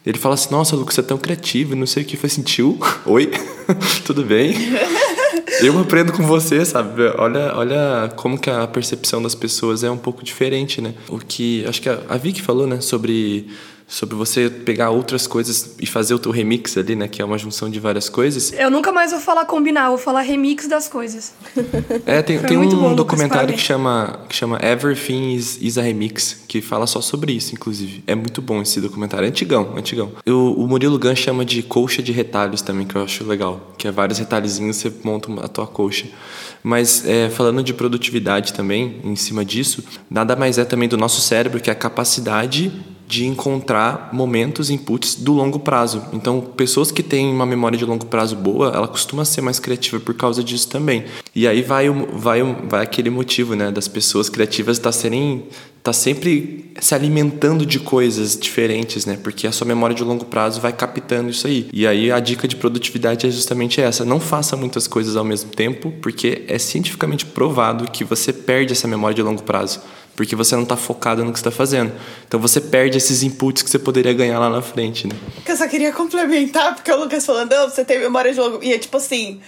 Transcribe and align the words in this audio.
ele 0.05 0.19
fala 0.19 0.35
assim, 0.35 0.51
nossa, 0.51 0.77
Lucas, 0.77 0.95
você 0.95 1.01
é 1.01 1.05
tão 1.05 1.19
criativo, 1.19 1.75
não 1.77 1.87
sei 1.87 2.03
o 2.03 2.07
que. 2.07 2.17
foi 2.17 2.29
sentiu 2.29 2.79
oi, 3.07 3.31
tudo 4.05 4.25
bem? 4.25 4.55
Eu 5.61 5.79
aprendo 5.79 6.13
com 6.13 6.25
você, 6.25 6.65
sabe? 6.65 7.03
Olha, 7.19 7.53
olha 7.55 8.13
como 8.17 8.39
que 8.39 8.51
a 8.51 8.67
percepção 8.67 9.23
das 9.23 9.35
pessoas 9.35 9.85
é 9.85 9.91
um 9.91 9.99
pouco 9.99 10.25
diferente, 10.25 10.81
né? 10.81 10.95
O 11.09 11.19
que, 11.19 11.65
acho 11.67 11.81
que 11.81 11.89
a, 11.89 12.01
a 12.09 12.17
Vicky 12.17 12.41
falou, 12.43 12.67
né, 12.67 12.81
sobre 12.81 13.47
sobre 13.93 14.17
você 14.17 14.49
pegar 14.49 14.89
outras 14.89 15.27
coisas 15.27 15.75
e 15.79 15.85
fazer 15.85 16.15
o 16.15 16.19
teu 16.19 16.33
remix 16.33 16.79
ali, 16.79 16.97
né? 16.97 17.07
Que 17.07 17.21
é 17.21 17.25
uma 17.25 17.37
junção 17.37 17.69
de 17.69 17.79
várias 17.79 18.09
coisas. 18.09 18.51
Eu 18.51 18.71
nunca 18.71 18.91
mais 18.91 19.11
vou 19.11 19.21
falar 19.21 19.45
combinar, 19.45 19.91
vou 19.91 19.99
falar 19.99 20.23
remix 20.23 20.67
das 20.67 20.89
coisas. 20.89 21.35
É, 22.07 22.23
tem, 22.23 22.39
tem 22.39 22.57
um 22.57 22.95
documentário 22.95 23.55
que 23.55 23.61
chama, 23.61 24.21
que 24.29 24.35
chama 24.35 24.59
Everything 24.63 25.35
is, 25.35 25.59
is 25.61 25.77
a 25.77 25.83
Remix, 25.83 26.43
que 26.49 26.63
fala 26.63 26.87
só 26.87 27.03
sobre 27.03 27.33
isso, 27.33 27.53
inclusive. 27.53 28.03
É 28.07 28.15
muito 28.15 28.41
bom 28.41 28.63
esse 28.63 28.81
documentário. 28.81 29.27
É 29.27 29.29
antigão, 29.29 29.75
antigão. 29.77 30.13
Eu, 30.25 30.55
o 30.55 30.67
Murilo 30.67 30.99
Gun 30.99 31.15
chama 31.15 31.45
de 31.45 31.63
colcha 31.63 32.03
de 32.03 32.13
retalhos 32.13 32.63
também, 32.63 32.87
que 32.87 32.97
eu 32.97 33.03
acho 33.03 33.25
legal. 33.25 33.75
Que 33.77 33.89
é 33.89 33.93
vários 33.93 34.19
retalhozinhos, 34.19 34.77
você 34.77 34.91
monta 35.05 35.31
a 35.45 35.49
tua 35.49 35.67
colcha. 35.67 36.07
Mas 36.63 37.07
é, 37.07 37.29
falando 37.29 37.63
de 37.63 37.75
produtividade 37.75 38.55
também, 38.55 39.01
em 39.05 39.17
cima 39.17 39.45
disso, 39.45 39.85
nada 40.11 40.35
mais 40.35 40.57
é 40.57 40.65
também 40.65 40.89
do 40.89 40.97
nosso 40.97 41.21
cérebro 41.21 41.61
que 41.61 41.69
é 41.69 41.73
a 41.73 41.77
capacidade 41.77 42.73
de 43.13 43.27
encontrar 43.27 44.09
momentos, 44.11 44.71
inputs 44.71 45.17
do 45.17 45.35
longo 45.35 45.59
prazo. 45.59 46.03
Então, 46.15 46.41
pessoas 46.41 46.91
que 46.91 47.03
têm 47.03 47.31
uma 47.31 47.45
memória 47.45 47.77
de 47.77 47.85
longo 47.85 48.07
prazo 48.07 48.35
boa, 48.35 48.69
ela 48.75 48.89
costuma 48.89 49.23
ser 49.27 49.43
mais 49.43 49.59
criativa 49.59 50.01
por 50.01 50.15
causa 50.15 50.43
disso 50.43 50.67
também. 50.71 51.05
E 51.35 51.47
aí 51.47 51.61
vai, 51.61 51.91
vai, 51.91 52.43
vai 52.67 52.83
aquele 52.83 53.11
motivo, 53.11 53.55
né, 53.55 53.71
das 53.71 53.87
pessoas 53.87 54.31
criativas 54.31 54.79
estar 54.79 54.89
tá 54.89 54.93
serem 54.93 55.45
tá 55.83 55.93
sempre 55.93 56.73
se 56.81 56.95
alimentando 56.95 57.67
de 57.67 57.81
coisas 57.81 58.39
diferentes, 58.39 59.05
né? 59.05 59.19
Porque 59.21 59.49
a 59.49 59.53
sua 59.53 59.67
memória 59.67 59.95
de 59.95 60.05
longo 60.05 60.25
prazo 60.25 60.61
vai 60.61 60.73
captando 60.73 61.29
isso 61.29 61.47
aí. 61.47 61.69
E 61.73 61.87
aí 61.87 62.11
a 62.11 62.21
dica 62.21 62.47
de 62.47 62.55
produtividade 62.55 63.27
é 63.27 63.31
justamente 63.31 63.81
essa: 63.81 64.05
não 64.05 64.21
faça 64.21 64.57
muitas 64.57 64.87
coisas 64.87 65.17
ao 65.17 65.25
mesmo 65.25 65.51
tempo, 65.51 65.93
porque 66.01 66.45
é 66.47 66.57
cientificamente 66.57 67.27
provado 67.27 67.91
que 67.91 68.05
você 68.05 68.33
perde 68.33 68.73
essa 68.73 68.87
memória 68.87 69.15
de 69.15 69.23
longo 69.23 69.43
prazo 69.43 69.81
porque 70.23 70.37
você 70.37 70.55
não 70.55 70.63
está 70.63 70.77
focado 70.77 71.25
no 71.25 71.33
que 71.33 71.39
está 71.39 71.51
fazendo. 71.51 71.93
Então 72.29 72.39
você 72.39 72.61
perde 72.61 72.97
esses 72.97 73.25
inputs 73.25 73.61
que 73.61 73.69
você 73.69 73.79
poderia 73.79 74.13
ganhar 74.13 74.39
lá 74.39 74.49
na 74.49 74.63
frente, 74.63 75.09
né? 75.09 75.17
Eu 75.45 75.57
só 75.57 75.67
queria 75.67 75.91
complementar, 75.93 76.77
porque 76.77 76.93
o 76.93 76.97
Lucas 76.97 77.27
falando, 77.27 77.51
não, 77.51 77.69
você 77.69 77.85
tem 77.85 77.99
memória 77.99 78.33
de 78.33 78.39
longo. 78.39 78.63
E 78.63 78.73
é 78.73 78.79
tipo 78.79 78.97
assim. 78.97 79.41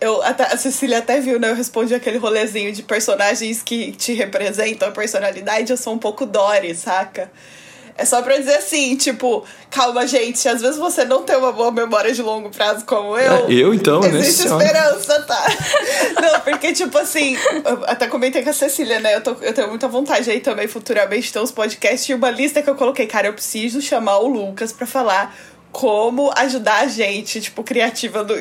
Eu, 0.00 0.20
até, 0.22 0.42
a 0.44 0.56
Cecília 0.58 0.98
até 0.98 1.20
viu, 1.20 1.38
né? 1.38 1.48
Eu 1.48 1.54
respondi 1.54 1.94
aquele 1.94 2.18
rolezinho 2.18 2.72
de 2.72 2.82
personagens 2.82 3.62
que 3.62 3.92
te 3.92 4.12
representam 4.12 4.88
a 4.88 4.90
personalidade. 4.90 5.70
Eu 5.70 5.76
sou 5.76 5.94
um 5.94 5.98
pouco 5.98 6.26
Dory, 6.26 6.74
saca? 6.74 7.30
É 8.00 8.04
só 8.06 8.22
pra 8.22 8.38
dizer 8.38 8.56
assim, 8.56 8.96
tipo, 8.96 9.44
calma, 9.68 10.06
gente, 10.06 10.48
às 10.48 10.62
vezes 10.62 10.78
você 10.78 11.04
não 11.04 11.22
tem 11.22 11.36
uma 11.36 11.52
boa 11.52 11.70
memória 11.70 12.10
de 12.14 12.22
longo 12.22 12.48
prazo 12.48 12.86
como 12.86 13.14
eu. 13.18 13.46
É, 13.46 13.52
eu, 13.52 13.74
então, 13.74 14.00
né? 14.00 14.08
Existe 14.08 14.46
esperança, 14.46 15.20
tá? 15.20 15.46
não, 16.18 16.40
porque, 16.40 16.72
tipo 16.72 16.96
assim, 16.96 17.36
eu 17.62 17.84
até 17.84 18.06
comentei 18.06 18.42
com 18.42 18.48
a 18.48 18.54
Cecília, 18.54 19.00
né? 19.00 19.16
Eu, 19.16 19.20
tô, 19.20 19.36
eu 19.42 19.52
tenho 19.52 19.68
muita 19.68 19.86
vontade 19.86 20.30
aí 20.30 20.40
também, 20.40 20.66
futuramente, 20.66 21.30
ter 21.30 21.40
uns 21.40 21.52
podcasts 21.52 22.08
e 22.08 22.14
uma 22.14 22.30
lista 22.30 22.62
que 22.62 22.70
eu 22.70 22.74
coloquei. 22.74 23.06
Cara, 23.06 23.26
eu 23.26 23.34
preciso 23.34 23.82
chamar 23.82 24.16
o 24.16 24.26
Lucas 24.26 24.72
pra 24.72 24.86
falar 24.86 25.36
como 25.70 26.32
ajudar 26.36 26.80
a 26.80 26.86
gente, 26.86 27.38
tipo, 27.38 27.62
criativa 27.62 28.24
do, 28.24 28.34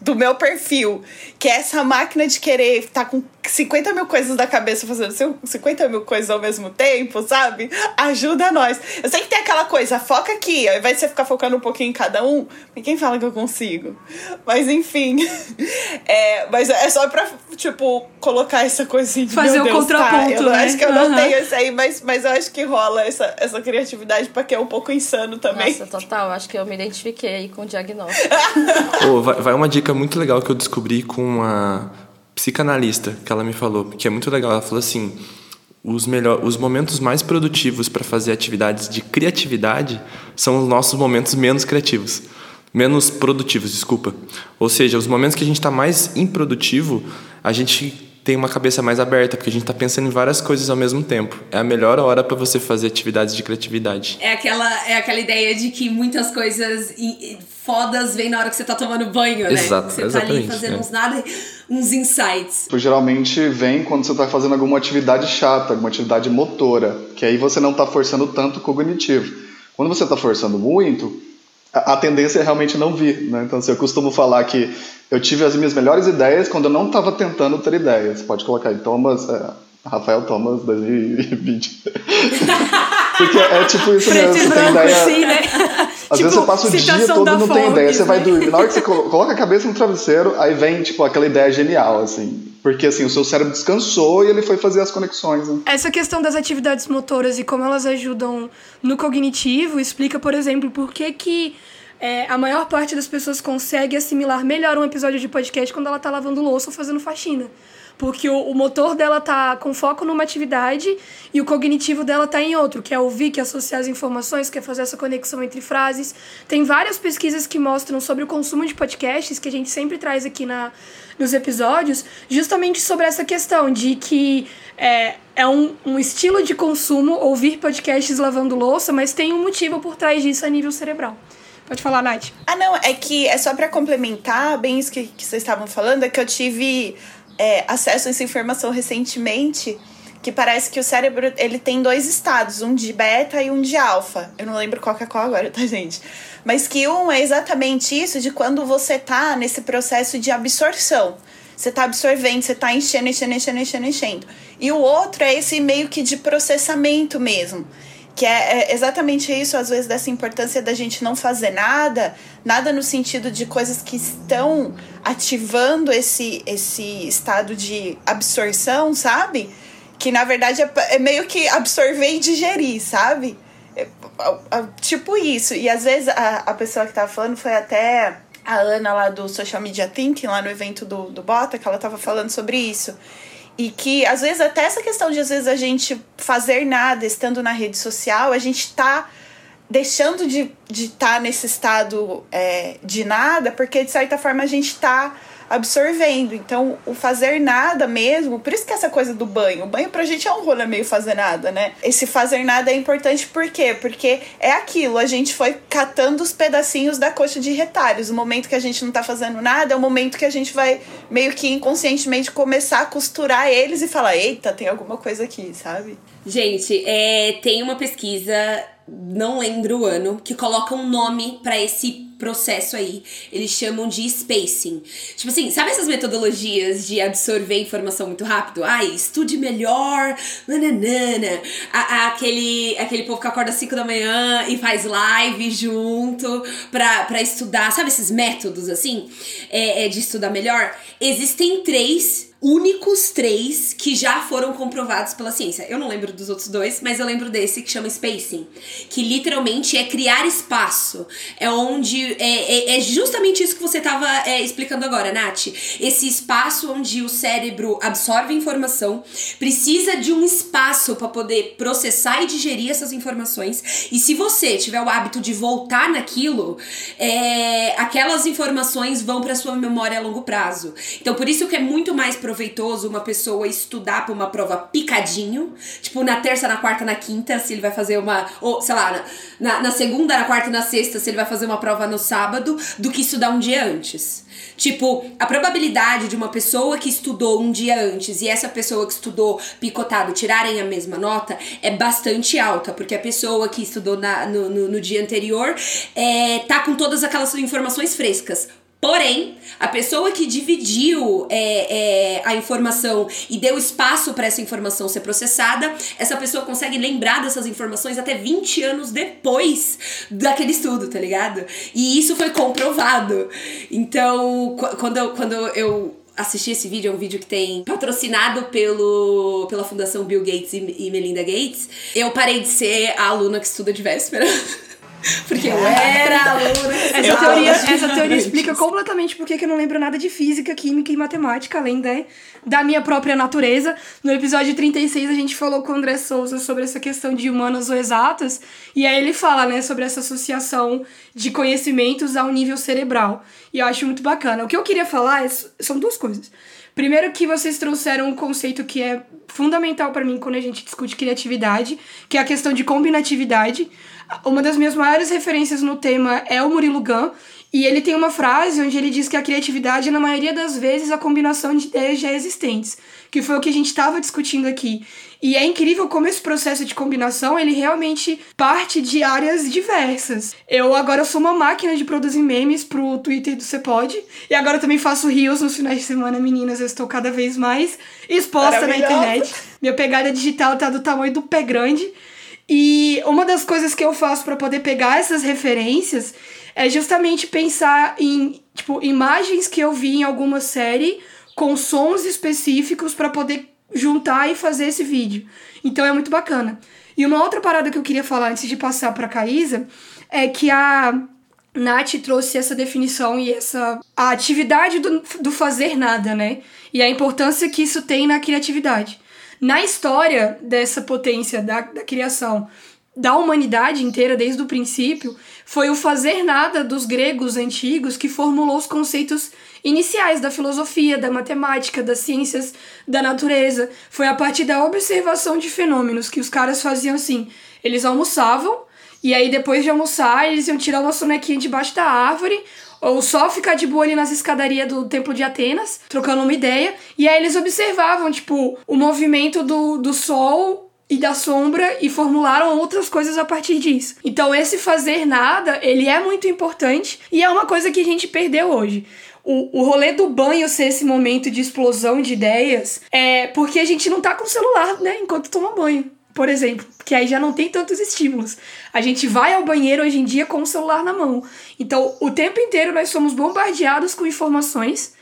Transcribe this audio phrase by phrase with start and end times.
[0.00, 1.04] do meu perfil.
[1.38, 5.38] Que é essa máquina de querer estar tá com 50 mil coisas na cabeça, fazendo
[5.44, 7.70] 50 mil coisas ao mesmo tempo, sabe?
[7.96, 8.78] Ajuda nós.
[9.02, 11.60] Eu sei que tem aquela coisa, foca aqui, ao invés de você ficar focando um
[11.60, 12.46] pouquinho em cada um,
[12.82, 13.96] quem fala que eu consigo?
[14.46, 15.16] Mas enfim.
[16.06, 17.26] É, mas é só pra,
[17.56, 20.36] tipo, colocar essa coisinha de Fazer o Deus, contraponto.
[20.36, 20.64] Tá, eu né?
[20.64, 20.94] acho que eu uhum.
[20.94, 24.58] não tenho isso aí, mas, mas eu acho que rola essa, essa criatividade, porque é
[24.58, 25.70] um pouco insano também.
[25.70, 26.30] Nossa, total.
[26.30, 28.34] Acho que eu me identifiquei aí com o diagnóstico.
[29.06, 31.90] oh, vai, vai uma dica muito legal que eu descobri com uma
[32.38, 34.52] psicanalista que ela me falou, que é muito legal.
[34.52, 35.12] Ela falou assim:
[35.82, 40.00] os, melhor, os momentos mais produtivos para fazer atividades de criatividade
[40.36, 42.22] são os nossos momentos menos criativos.
[42.72, 44.14] Menos produtivos, desculpa.
[44.56, 47.02] Ou seja, os momentos que a gente está mais improdutivo,
[47.42, 50.68] a gente tem uma cabeça mais aberta, porque a gente tá pensando em várias coisas
[50.68, 51.42] ao mesmo tempo.
[51.50, 54.18] É a melhor hora para você fazer atividades de criatividade.
[54.20, 56.92] É aquela, é aquela ideia de que muitas coisas
[57.64, 59.54] fodas vêm na hora que você tá tomando banho, né?
[59.54, 60.78] Exato, você exatamente, tá ali fazendo é.
[60.78, 61.24] uns nada,
[61.70, 62.64] uns insights.
[62.64, 67.38] Tipo, geralmente vem quando você está fazendo alguma atividade chata, alguma atividade motora, que aí
[67.38, 69.34] você não está forçando tanto o cognitivo.
[69.74, 71.18] Quando você está forçando muito,
[71.72, 73.22] a, tendência é realmente não vir.
[73.30, 73.42] Né?
[73.46, 74.72] Então, assim, eu costumo falar que
[75.10, 78.22] eu tive as minhas melhores ideias quando eu não estava tentando ter ideias.
[78.22, 79.40] Pode colocar aí, Thomas, é,
[79.86, 81.82] Rafael Thomas 2020.
[83.18, 84.96] Porque é tipo isso Preto mesmo, você tem ideia.
[84.96, 85.40] assim, né?
[86.10, 87.72] Às Tipo, vezes você passa o dia todo e não tem ideia.
[87.72, 88.24] Forbes, Você vai né?
[88.24, 88.46] dormir.
[88.50, 91.50] Na hora que você colo- coloca a cabeça no travesseiro, aí vem, tipo, aquela ideia
[91.50, 92.44] genial, assim.
[92.62, 95.60] Porque, assim, o seu cérebro descansou e ele foi fazer as conexões, né?
[95.64, 98.50] Essa questão das atividades motoras e como elas ajudam
[98.82, 101.56] no cognitivo explica, por exemplo, por que, que
[102.00, 105.98] é, a maior parte das pessoas consegue assimilar melhor um episódio de podcast quando ela
[105.98, 107.46] tá lavando louça ou fazendo faxina.
[107.98, 110.96] Porque o, o motor dela tá com foco numa atividade
[111.34, 114.48] e o cognitivo dela tá em outro, que é ouvir, que é associar as informações,
[114.48, 116.14] que é fazer essa conexão entre frases.
[116.46, 120.24] Tem várias pesquisas que mostram sobre o consumo de podcasts, que a gente sempre traz
[120.24, 120.70] aqui na,
[121.18, 127.12] nos episódios, justamente sobre essa questão de que é, é um, um estilo de consumo
[127.14, 131.16] ouvir podcasts lavando louça, mas tem um motivo por trás disso a nível cerebral.
[131.66, 132.30] Pode falar, Nath.
[132.46, 136.02] Ah, não, é que é só pra complementar bem isso que, que vocês estavam falando,
[136.02, 136.96] é que eu tive
[137.38, 139.78] é, acesso a essa informação recentemente,
[140.20, 143.76] que parece que o cérebro ele tem dois estados, um de beta e um de
[143.76, 144.32] alfa.
[144.36, 146.00] Eu não lembro qual que é qual agora, tá, gente?
[146.44, 151.16] Mas que um é exatamente isso, de quando você tá nesse processo de absorção.
[151.56, 154.26] Você tá absorvendo, você tá enchendo, enchendo, enchendo, enchendo, enchendo.
[154.60, 157.66] E o outro é esse meio que de processamento mesmo.
[158.18, 162.72] Que é, é exatamente isso, às vezes, dessa importância da gente não fazer nada, nada
[162.72, 169.48] no sentido de coisas que estão ativando esse, esse estado de absorção, sabe?
[170.00, 173.38] Que na verdade é, é meio que absorver e digerir, sabe?
[173.76, 173.86] É, é,
[174.50, 175.54] é, tipo isso.
[175.54, 179.28] E às vezes a, a pessoa que tava falando foi até a Ana lá do
[179.28, 182.98] Social Media Thinking, lá no evento do, do Bota, que ela tava falando sobre isso.
[183.58, 187.42] E que, às vezes, até essa questão de, às vezes, a gente fazer nada estando
[187.42, 189.10] na rede social, a gente tá
[189.68, 194.46] deixando de estar de tá nesse estado é, de nada, porque, de certa forma, a
[194.46, 195.14] gente tá
[195.48, 196.34] absorvendo.
[196.34, 200.04] Então, o fazer nada mesmo, por isso que essa coisa do banho, o banho pra
[200.04, 201.72] gente é um rolê meio fazer nada, né?
[201.82, 203.76] Esse fazer nada é importante por quê?
[203.80, 208.10] Porque é aquilo, a gente foi catando os pedacinhos da coxa de retalhos.
[208.10, 210.52] O momento que a gente não tá fazendo nada é o momento que a gente
[210.52, 210.80] vai
[211.10, 215.98] meio que inconscientemente começar a costurar eles e falar: eita, tem alguma coisa aqui, sabe?
[216.26, 218.34] Gente, é, tem uma pesquisa,
[218.90, 223.02] não lembro o ano, que coloca um nome pra esse processo aí.
[223.32, 224.82] Eles chamam de spacing.
[225.16, 228.64] Tipo assim, sabe essas metodologias de absorver informação muito rápido?
[228.64, 231.40] Ai, estude melhor, nananana.
[231.72, 236.42] A, a, aquele, aquele povo que acorda às 5 da manhã e faz live junto
[236.70, 237.70] pra estudar.
[237.70, 239.08] Sabe esses métodos assim?
[239.50, 240.76] É, é de estudar melhor?
[241.00, 245.66] Existem três únicos três que já foram comprovados pela ciência.
[245.68, 248.46] Eu não lembro dos outros dois, mas eu lembro desse que chama spacing,
[248.88, 251.06] que literalmente é criar espaço.
[251.38, 255.48] É onde é, é, é justamente isso que você estava é, explicando agora, Nath.
[255.80, 259.02] Esse espaço onde o cérebro absorve informação,
[259.38, 263.88] precisa de um espaço para poder processar e digerir essas informações.
[263.90, 266.56] E se você tiver o hábito de voltar naquilo,
[266.98, 270.72] é, aquelas informações vão para sua memória a longo prazo.
[271.00, 275.54] Então, por isso que é muito mais proveitoso uma pessoa estudar para uma prova picadinho,
[275.80, 279.02] tipo na terça, na quarta, na quinta, se ele vai fazer uma, ou sei lá,
[279.40, 281.98] na, na segunda, na quarta e na sexta, se ele vai fazer uma prova no
[281.98, 284.26] sábado, do que estudar um dia antes.
[284.58, 288.92] Tipo, a probabilidade de uma pessoa que estudou um dia antes e essa pessoa que
[288.92, 294.26] estudou picotado tirarem a mesma nota é bastante alta, porque a pessoa que estudou na,
[294.26, 295.54] no, no, no dia anterior
[295.94, 298.48] é, tá com todas aquelas informações frescas.
[298.80, 304.88] Porém, a pessoa que dividiu é, é, a informação e deu espaço para essa informação
[304.88, 311.00] ser processada, essa pessoa consegue lembrar dessas informações até 20 anos depois daquele estudo, tá
[311.00, 311.44] ligado?
[311.74, 313.28] E isso foi comprovado.
[313.68, 319.64] Então, quando quando eu assisti esse vídeo, é um vídeo que tem patrocinado pelo, pela
[319.64, 323.72] Fundação Bill Gates e, e Melinda Gates, eu parei de ser a aluna que estuda
[323.72, 324.24] de véspera.
[325.26, 326.74] Porque eu era aluna.
[326.92, 330.92] Essa teoria, essa teoria explica completamente por que eu não lembro nada de física, química
[330.92, 332.04] e matemática, além da,
[332.44, 333.76] da minha própria natureza.
[334.02, 337.70] No episódio 36, a gente falou com o André Souza sobre essa questão de humanas
[337.70, 338.40] ou exatas,
[338.74, 340.84] e aí ele fala, né, sobre essa associação
[341.14, 343.24] de conhecimentos ao nível cerebral.
[343.52, 344.44] E eu acho muito bacana.
[344.44, 345.28] O que eu queria falar é,
[345.60, 346.30] são duas coisas.
[346.78, 350.94] Primeiro que vocês trouxeram um conceito que é fundamental para mim quando a gente discute
[350.94, 351.76] criatividade,
[352.08, 353.68] que é a questão de combinatividade.
[354.24, 357.10] Uma das minhas maiores referências no tema é o Murilo Gun,
[357.52, 360.58] e ele tem uma frase onde ele diz que a criatividade é, na maioria das
[360.58, 362.76] vezes, a combinação de ideias já existentes,
[363.10, 364.84] que foi o que a gente estava discutindo aqui.
[365.20, 370.36] E é incrível como esse processo de combinação, ele realmente parte de áreas diversas.
[370.46, 374.78] Eu agora sou uma máquina de produzir memes pro Twitter do Cepod, e agora também
[374.78, 379.34] faço rios nos finais de semana, meninas, eu estou cada vez mais exposta na internet.
[379.60, 381.90] Minha pegada digital tá do tamanho do pé grande.
[382.48, 386.14] E uma das coisas que eu faço para poder pegar essas referências
[386.58, 390.98] é justamente pensar em, tipo, imagens que eu vi em alguma série
[391.36, 395.24] com sons específicos para poder juntar e fazer esse vídeo.
[395.62, 396.58] Então é muito bacana.
[396.96, 399.68] E uma outra parada que eu queria falar antes de passar para Caísa
[400.10, 401.00] é que a
[401.54, 406.38] Nath trouxe essa definição e essa a atividade do, do fazer nada, né?
[406.74, 409.00] E a importância que isso tem na criatividade.
[409.40, 412.48] Na história dessa potência da, da criação
[412.98, 418.56] da humanidade inteira desde o princípio, foi o fazer nada dos gregos antigos que formulou
[418.56, 419.30] os conceitos
[419.62, 422.52] iniciais da filosofia, da matemática, das ciências
[422.88, 423.70] da natureza.
[423.88, 427.28] Foi a partir da observação de fenômenos que os caras faziam assim.
[427.62, 428.62] Eles almoçavam,
[429.00, 432.42] e aí depois de almoçar, eles iam tirar uma sonequinha debaixo da árvore,
[432.80, 436.74] ou só ficar de boa ali nas escadarias do Templo de Atenas, trocando uma ideia,
[436.96, 442.58] e aí eles observavam, tipo, o movimento do, do sol e da sombra e formularam
[442.58, 443.96] outras coisas a partir disso.
[444.04, 448.08] Então esse fazer nada, ele é muito importante e é uma coisa que a gente
[448.08, 448.86] perdeu hoje.
[449.22, 453.64] O, o rolê do banho ser esse momento de explosão de ideias é porque a
[453.64, 455.90] gente não tá com o celular, né, enquanto toma banho.
[456.14, 458.38] Por exemplo, que aí já não tem tantos estímulos.
[458.72, 461.22] A gente vai ao banheiro hoje em dia com o celular na mão.
[461.60, 464.94] Então, o tempo inteiro nós somos bombardeados com informações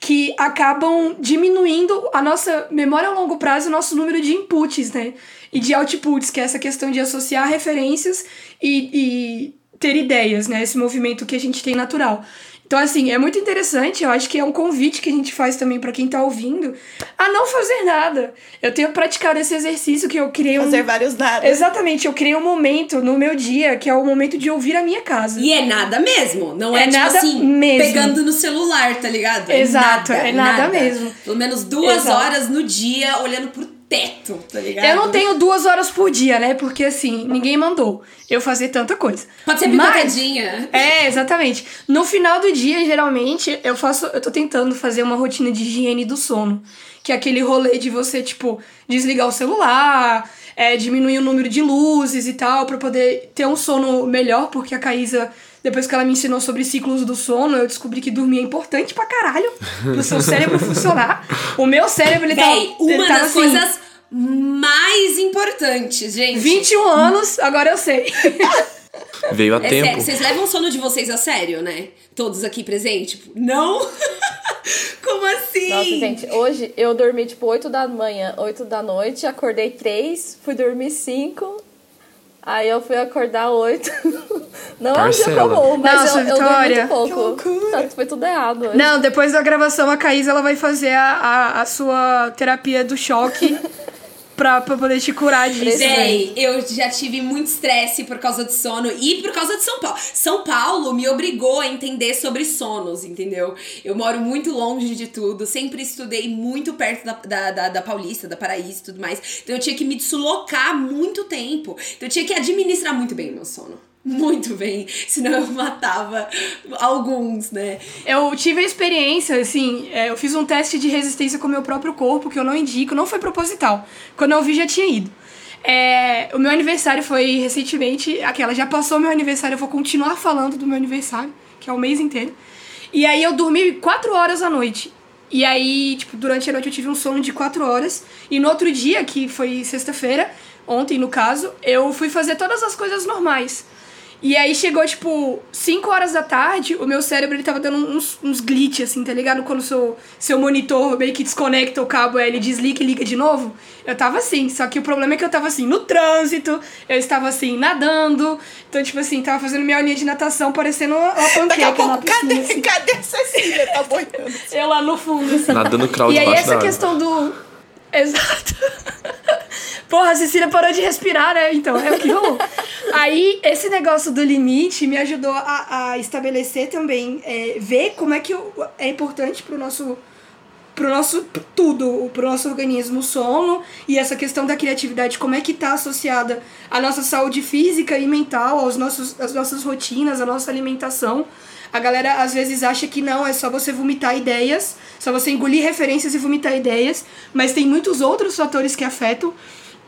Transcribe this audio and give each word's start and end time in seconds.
que 0.00 0.34
acabam 0.38 1.16
diminuindo 1.18 2.08
a 2.12 2.20
nossa 2.20 2.68
memória 2.70 3.08
a 3.08 3.12
longo 3.12 3.38
prazo, 3.38 3.68
o 3.68 3.72
nosso 3.72 3.96
número 3.96 4.20
de 4.20 4.32
inputs, 4.32 4.92
né? 4.92 5.14
E 5.52 5.60
de 5.60 5.74
outputs, 5.74 6.30
que 6.30 6.40
é 6.40 6.44
essa 6.44 6.58
questão 6.58 6.90
de 6.90 7.00
associar 7.00 7.48
referências 7.48 8.24
e, 8.62 8.90
e 8.92 9.54
ter 9.78 9.96
ideias, 9.96 10.48
né? 10.48 10.62
Esse 10.62 10.76
movimento 10.76 11.26
que 11.26 11.36
a 11.36 11.40
gente 11.40 11.62
tem 11.62 11.74
natural. 11.74 12.24
Então, 12.66 12.78
assim, 12.78 13.10
é 13.12 13.18
muito 13.18 13.38
interessante. 13.38 14.02
Eu 14.04 14.10
acho 14.10 14.28
que 14.28 14.38
é 14.38 14.44
um 14.44 14.50
convite 14.52 15.00
que 15.02 15.10
a 15.10 15.12
gente 15.12 15.32
faz 15.34 15.56
também 15.56 15.78
para 15.78 15.92
quem 15.92 16.08
tá 16.08 16.22
ouvindo 16.22 16.74
a 17.18 17.28
não 17.28 17.46
fazer 17.46 17.82
nada. 17.84 18.34
Eu 18.62 18.72
tenho 18.72 18.90
praticado 18.90 19.38
esse 19.38 19.54
exercício 19.54 20.08
que 20.08 20.18
eu 20.18 20.30
criei. 20.30 20.58
Fazer 20.58 20.82
um... 20.82 20.86
vários 20.86 21.16
nada. 21.16 21.46
Exatamente, 21.46 22.06
eu 22.06 22.12
criei 22.12 22.34
um 22.34 22.42
momento 22.42 23.00
no 23.02 23.18
meu 23.18 23.34
dia 23.34 23.76
que 23.76 23.88
é 23.90 23.94
o 23.94 24.04
momento 24.04 24.38
de 24.38 24.50
ouvir 24.50 24.76
a 24.76 24.82
minha 24.82 25.02
casa. 25.02 25.38
E 25.40 25.52
é 25.52 25.66
nada 25.66 26.00
mesmo. 26.00 26.54
Não 26.54 26.76
é, 26.76 26.84
É 26.84 26.86
tipo 26.86 26.98
nada 26.98 27.18
assim, 27.18 27.44
mesmo. 27.44 27.78
pegando 27.78 28.22
no 28.22 28.32
celular, 28.32 28.94
tá 28.96 29.08
ligado? 29.08 29.50
É 29.50 29.60
Exato, 29.60 30.12
nada, 30.12 30.28
é 30.28 30.32
nada 30.32 30.68
mesmo. 30.68 31.12
Pelo 31.24 31.36
menos 31.36 31.64
duas 31.64 31.98
Exato. 31.98 32.16
horas 32.16 32.48
no 32.48 32.62
dia 32.62 33.18
olhando 33.18 33.48
pro 33.48 33.73
teto, 33.94 34.38
tá 34.50 34.60
ligado? 34.60 34.84
Eu 34.84 34.96
não 34.96 35.10
tenho 35.10 35.34
duas 35.34 35.64
horas 35.64 35.90
por 35.90 36.10
dia, 36.10 36.38
né? 36.38 36.54
Porque 36.54 36.84
assim, 36.84 37.24
ninguém 37.26 37.56
mandou 37.56 38.02
eu 38.28 38.40
fazer 38.40 38.68
tanta 38.68 38.96
coisa. 38.96 39.26
Pode 39.44 39.60
ser 39.60 39.68
picotadinha. 39.68 40.68
É, 40.72 41.06
exatamente. 41.06 41.64
No 41.86 42.04
final 42.04 42.40
do 42.40 42.52
dia, 42.52 42.84
geralmente, 42.84 43.58
eu 43.62 43.76
faço. 43.76 44.06
Eu 44.06 44.20
tô 44.20 44.30
tentando 44.30 44.74
fazer 44.74 45.02
uma 45.02 45.16
rotina 45.16 45.50
de 45.52 45.62
higiene 45.62 46.04
do 46.04 46.16
sono. 46.16 46.62
Que 47.02 47.12
é 47.12 47.14
aquele 47.14 47.40
rolê 47.40 47.76
de 47.78 47.90
você, 47.90 48.22
tipo, 48.22 48.58
desligar 48.88 49.28
o 49.28 49.32
celular, 49.32 50.28
é, 50.56 50.76
diminuir 50.76 51.18
o 51.18 51.22
número 51.22 51.48
de 51.48 51.60
luzes 51.60 52.26
e 52.26 52.32
tal, 52.32 52.64
pra 52.64 52.78
poder 52.78 53.30
ter 53.34 53.46
um 53.46 53.56
sono 53.56 54.06
melhor, 54.06 54.48
porque 54.48 54.74
a 54.74 54.78
Caísa. 54.78 55.30
Depois 55.64 55.86
que 55.86 55.94
ela 55.94 56.04
me 56.04 56.12
ensinou 56.12 56.40
sobre 56.42 56.62
ciclos 56.62 57.06
do 57.06 57.16
sono, 57.16 57.56
eu 57.56 57.66
descobri 57.66 58.02
que 58.02 58.10
dormir 58.10 58.38
é 58.38 58.42
importante 58.42 58.92
pra 58.92 59.06
caralho 59.06 59.50
pro 59.82 60.02
seu 60.02 60.20
cérebro 60.20 60.58
funcionar. 60.60 61.26
O 61.56 61.64
meu 61.64 61.88
cérebro, 61.88 62.26
ele 62.26 62.34
Véi, 62.34 62.44
tava, 62.44 62.82
ele 62.90 62.98
uma 62.98 63.08
das 63.08 63.22
assim, 63.22 63.32
coisas 63.32 63.80
mais 64.10 65.18
importantes, 65.18 66.12
gente. 66.12 66.38
21 66.38 66.86
anos, 66.86 67.38
agora 67.38 67.70
eu 67.70 67.78
sei. 67.78 68.12
Veio 69.32 69.54
a 69.54 69.64
É 69.64 69.68
tempo. 69.68 69.86
sério, 69.86 70.02
vocês 70.02 70.20
levam 70.20 70.44
o 70.44 70.46
sono 70.46 70.70
de 70.70 70.76
vocês 70.78 71.08
a 71.08 71.16
sério, 71.16 71.62
né? 71.62 71.88
Todos 72.14 72.44
aqui 72.44 72.62
presentes? 72.62 73.12
Tipo, 73.18 73.32
não? 73.34 73.80
Como 75.02 75.26
assim? 75.26 75.68
Nossa, 75.70 75.90
gente, 75.90 76.26
hoje 76.30 76.74
eu 76.76 76.94
dormi 76.94 77.24
tipo 77.26 77.46
8 77.46 77.68
da 77.70 77.88
manhã, 77.88 78.34
8 78.36 78.66
da 78.66 78.82
noite, 78.82 79.26
acordei 79.26 79.70
3, 79.70 80.38
fui 80.44 80.54
dormir 80.54 80.90
5. 80.90 81.63
Aí 82.46 82.68
eu 82.68 82.80
fui 82.80 82.96
acordar 82.96 83.50
8. 83.50 83.90
Não 84.78 84.90
é 84.90 84.92
um 84.92 85.10
dia 85.10 85.24
Parcela. 85.24 85.56
comum, 85.56 85.76
mas 85.78 85.94
Nossa, 85.94 86.20
eu, 86.20 86.26
eu 86.26 86.34
dormi 86.34 86.48
Vitória. 86.48 86.86
muito 86.86 87.14
pouco. 87.14 87.70
Tá, 87.70 87.82
foi 87.94 88.06
tudo 88.06 88.26
errado 88.26 88.66
hoje. 88.66 88.76
Não, 88.76 89.00
depois 89.00 89.32
da 89.32 89.40
gravação, 89.40 89.88
a 89.88 89.96
Caísa 89.96 90.30
ela 90.32 90.42
vai 90.42 90.56
fazer 90.56 90.92
a, 90.92 91.12
a, 91.12 91.60
a 91.62 91.66
sua 91.66 92.32
terapia 92.36 92.84
do 92.84 92.96
choque 92.96 93.58
pra, 94.36 94.60
pra 94.60 94.76
poder 94.76 95.00
te 95.00 95.12
curar 95.12 95.50
disso. 95.50 95.78
Véi, 95.78 96.32
eu 96.36 96.60
já 96.66 96.88
tive 96.88 97.20
muito 97.20 97.48
estresse 97.48 98.04
por 98.04 98.18
causa 98.18 98.44
de 98.44 98.52
sono 98.52 98.90
e 98.90 99.22
por 99.22 99.32
causa 99.32 99.56
de 99.56 99.62
São 99.62 99.80
Paulo. 99.80 99.98
São 99.98 100.44
Paulo 100.44 100.92
me 100.92 101.08
obrigou 101.08 101.60
a 101.60 101.66
entender 101.66 102.14
sobre 102.14 102.44
sonos, 102.44 103.04
entendeu? 103.04 103.54
Eu 103.84 103.94
moro 103.94 104.20
muito 104.20 104.50
longe 104.50 104.94
de 104.94 105.06
tudo, 105.06 105.46
sempre 105.46 105.82
estudei 105.82 106.28
muito 106.28 106.74
perto 106.74 107.04
da, 107.04 107.12
da, 107.12 107.50
da, 107.50 107.68
da 107.68 107.82
Paulista, 107.82 108.28
da 108.28 108.36
Paraíso 108.36 108.80
e 108.80 108.84
tudo 108.84 109.00
mais. 109.00 109.20
Então 109.42 109.56
eu 109.56 109.60
tinha 109.60 109.76
que 109.76 109.84
me 109.84 109.96
deslocar 109.96 110.76
muito 110.76 111.24
tempo. 111.24 111.76
Então 111.96 112.06
eu 112.06 112.10
tinha 112.10 112.24
que 112.24 112.34
administrar 112.34 112.94
muito 112.94 113.14
bem 113.14 113.30
o 113.30 113.34
meu 113.34 113.44
sono. 113.44 113.78
Muito 114.04 114.54
bem, 114.54 114.86
senão 115.08 115.32
eu 115.32 115.46
matava 115.46 116.28
alguns, 116.78 117.50
né? 117.50 117.78
Eu 118.04 118.36
tive 118.36 118.60
a 118.60 118.62
experiência, 118.62 119.40
assim, 119.40 119.88
é, 119.90 120.10
eu 120.10 120.16
fiz 120.16 120.34
um 120.34 120.44
teste 120.44 120.78
de 120.78 120.88
resistência 120.88 121.38
com 121.38 121.46
o 121.46 121.50
meu 121.50 121.62
próprio 121.62 121.94
corpo, 121.94 122.28
que 122.28 122.38
eu 122.38 122.44
não 122.44 122.54
indico, 122.54 122.94
não 122.94 123.06
foi 123.06 123.18
proposital. 123.18 123.88
Quando 124.14 124.32
eu 124.32 124.42
vi, 124.42 124.54
já 124.54 124.66
tinha 124.66 124.86
ido. 124.86 125.10
É, 125.66 126.28
o 126.34 126.38
meu 126.38 126.50
aniversário 126.50 127.02
foi 127.02 127.38
recentemente, 127.38 128.20
aquela, 128.20 128.54
já 128.54 128.66
passou 128.66 129.00
meu 129.00 129.10
aniversário, 129.10 129.54
eu 129.54 129.58
vou 129.58 129.68
continuar 129.68 130.16
falando 130.16 130.58
do 130.58 130.66
meu 130.66 130.76
aniversário, 130.76 131.32
que 131.58 131.70
é 131.70 131.72
o 131.72 131.78
mês 131.78 131.98
inteiro. 131.98 132.36
E 132.92 133.06
aí 133.06 133.22
eu 133.22 133.32
dormi 133.32 133.72
quatro 133.72 134.12
horas 134.12 134.42
à 134.42 134.50
noite. 134.50 134.92
E 135.30 135.46
aí, 135.46 135.96
tipo, 135.96 136.18
durante 136.18 136.50
a 136.50 136.52
noite 136.52 136.68
eu 136.68 136.72
tive 136.72 136.88
um 136.88 136.94
sono 136.94 137.20
de 137.20 137.32
quatro 137.32 137.64
horas. 137.64 138.04
E 138.30 138.38
no 138.38 138.50
outro 138.50 138.70
dia, 138.70 139.02
que 139.02 139.26
foi 139.26 139.64
sexta-feira, 139.64 140.30
ontem 140.66 140.98
no 140.98 141.08
caso, 141.08 141.50
eu 141.62 141.90
fui 141.92 142.10
fazer 142.10 142.36
todas 142.36 142.62
as 142.62 142.76
coisas 142.76 143.06
normais. 143.06 143.64
E 144.24 144.38
aí 144.38 144.54
chegou, 144.54 144.82
tipo, 144.86 145.38
5 145.52 145.90
horas 145.90 146.14
da 146.14 146.22
tarde, 146.22 146.76
o 146.76 146.86
meu 146.86 147.02
cérebro 147.02 147.36
ele 147.36 147.42
tava 147.42 147.60
dando 147.60 147.76
uns, 147.76 148.18
uns 148.22 148.40
glitch, 148.40 148.80
assim, 148.80 149.04
tá 149.04 149.12
ligado? 149.12 149.42
Quando 149.42 149.58
o 149.58 149.62
seu, 149.62 149.98
seu 150.18 150.38
monitor 150.38 150.96
meio 150.96 151.12
que 151.12 151.22
desconecta 151.22 151.82
o 151.82 151.84
cabo, 151.84 152.16
aí 152.16 152.28
ele 152.28 152.40
desliga 152.40 152.82
e 152.82 152.86
liga 152.86 153.04
de 153.04 153.16
novo. 153.16 153.54
Eu 153.84 153.94
tava 153.94 154.16
assim, 154.16 154.48
só 154.48 154.66
que 154.66 154.78
o 154.78 154.82
problema 154.82 155.12
é 155.12 155.18
que 155.18 155.24
eu 155.26 155.28
tava 155.28 155.46
assim, 155.46 155.66
no 155.66 155.80
trânsito, 155.80 156.58
eu 156.88 156.98
estava 156.98 157.28
assim, 157.28 157.58
nadando. 157.58 158.38
Então, 158.70 158.82
tipo 158.82 158.98
assim, 158.98 159.20
tava 159.20 159.40
fazendo 159.40 159.62
minha 159.62 159.76
aulinha 159.76 159.94
de 159.94 160.06
natação 160.06 160.52
parecendo 160.52 160.94
uma, 160.96 161.12
uma 161.12 161.46
Daqui 161.46 161.62
a 161.62 161.72
panqueca 161.72 161.72
pouco, 161.74 162.06
cadê, 162.06 162.40
assim. 162.40 162.62
cadê 162.62 162.92
a 162.92 163.02
Cecília? 163.02 163.66
Tá 163.74 163.82
boiando. 163.82 164.34
Eu 164.50 164.66
lá 164.68 164.80
no 164.80 164.96
fundo, 164.96 165.34
assim. 165.34 165.52
Nadando 165.52 165.86
crawl 165.86 166.10
E 166.10 166.18
aí 166.18 166.32
essa 166.32 166.56
questão 166.56 166.96
do. 166.96 167.30
Exato. 168.00 168.54
Porra, 169.88 170.10
a 170.10 170.16
Cecília 170.16 170.48
parou 170.48 170.72
de 170.72 170.80
respirar, 170.80 171.34
né? 171.34 171.54
Então, 171.54 171.76
é 171.76 171.92
o 171.92 171.98
que 172.00 172.10
rolou. 172.10 172.36
Aí, 172.92 173.38
esse 173.44 173.68
negócio 173.68 174.10
do 174.10 174.22
limite 174.22 174.86
me 174.86 174.96
ajudou 174.96 175.30
a, 175.30 175.90
a 175.92 175.98
estabelecer 175.98 176.68
também, 176.68 177.22
é, 177.24 177.56
ver 177.60 177.94
como 177.96 178.12
é 178.12 178.20
que 178.20 178.36
é 178.78 178.88
importante 178.88 179.42
pro 179.42 179.56
nosso 179.56 179.96
pro 180.74 180.88
nosso 180.88 181.24
tudo, 181.54 182.10
pro 182.12 182.28
nosso 182.28 182.48
organismo, 182.48 182.98
o 182.98 183.02
sono 183.02 183.62
e 183.86 183.96
essa 183.96 184.16
questão 184.16 184.44
da 184.44 184.56
criatividade, 184.56 185.18
como 185.18 185.36
é 185.36 185.40
que 185.40 185.54
tá 185.54 185.74
associada 185.74 186.42
à 186.68 186.80
nossa 186.80 187.00
saúde 187.00 187.42
física 187.42 187.96
e 187.96 188.08
mental, 188.08 188.58
aos 188.58 188.76
nossos, 188.76 189.20
às 189.20 189.32
nossas 189.32 189.62
rotinas, 189.62 190.20
à 190.20 190.26
nossa 190.26 190.50
alimentação. 190.50 191.26
A 191.74 191.80
galera 191.80 192.22
às 192.22 192.32
vezes 192.32 192.62
acha 192.62 192.86
que 192.86 193.02
não, 193.02 193.26
é 193.26 193.32
só 193.32 193.50
você 193.50 193.72
vomitar 193.72 194.16
ideias, 194.16 194.76
só 195.00 195.10
você 195.10 195.32
engolir 195.32 195.60
referências 195.60 196.14
e 196.14 196.18
vomitar 196.18 196.56
ideias, 196.56 197.04
mas 197.32 197.52
tem 197.52 197.66
muitos 197.66 198.00
outros 198.00 198.36
fatores 198.36 198.76
que 198.76 198.84
afetam. 198.84 199.34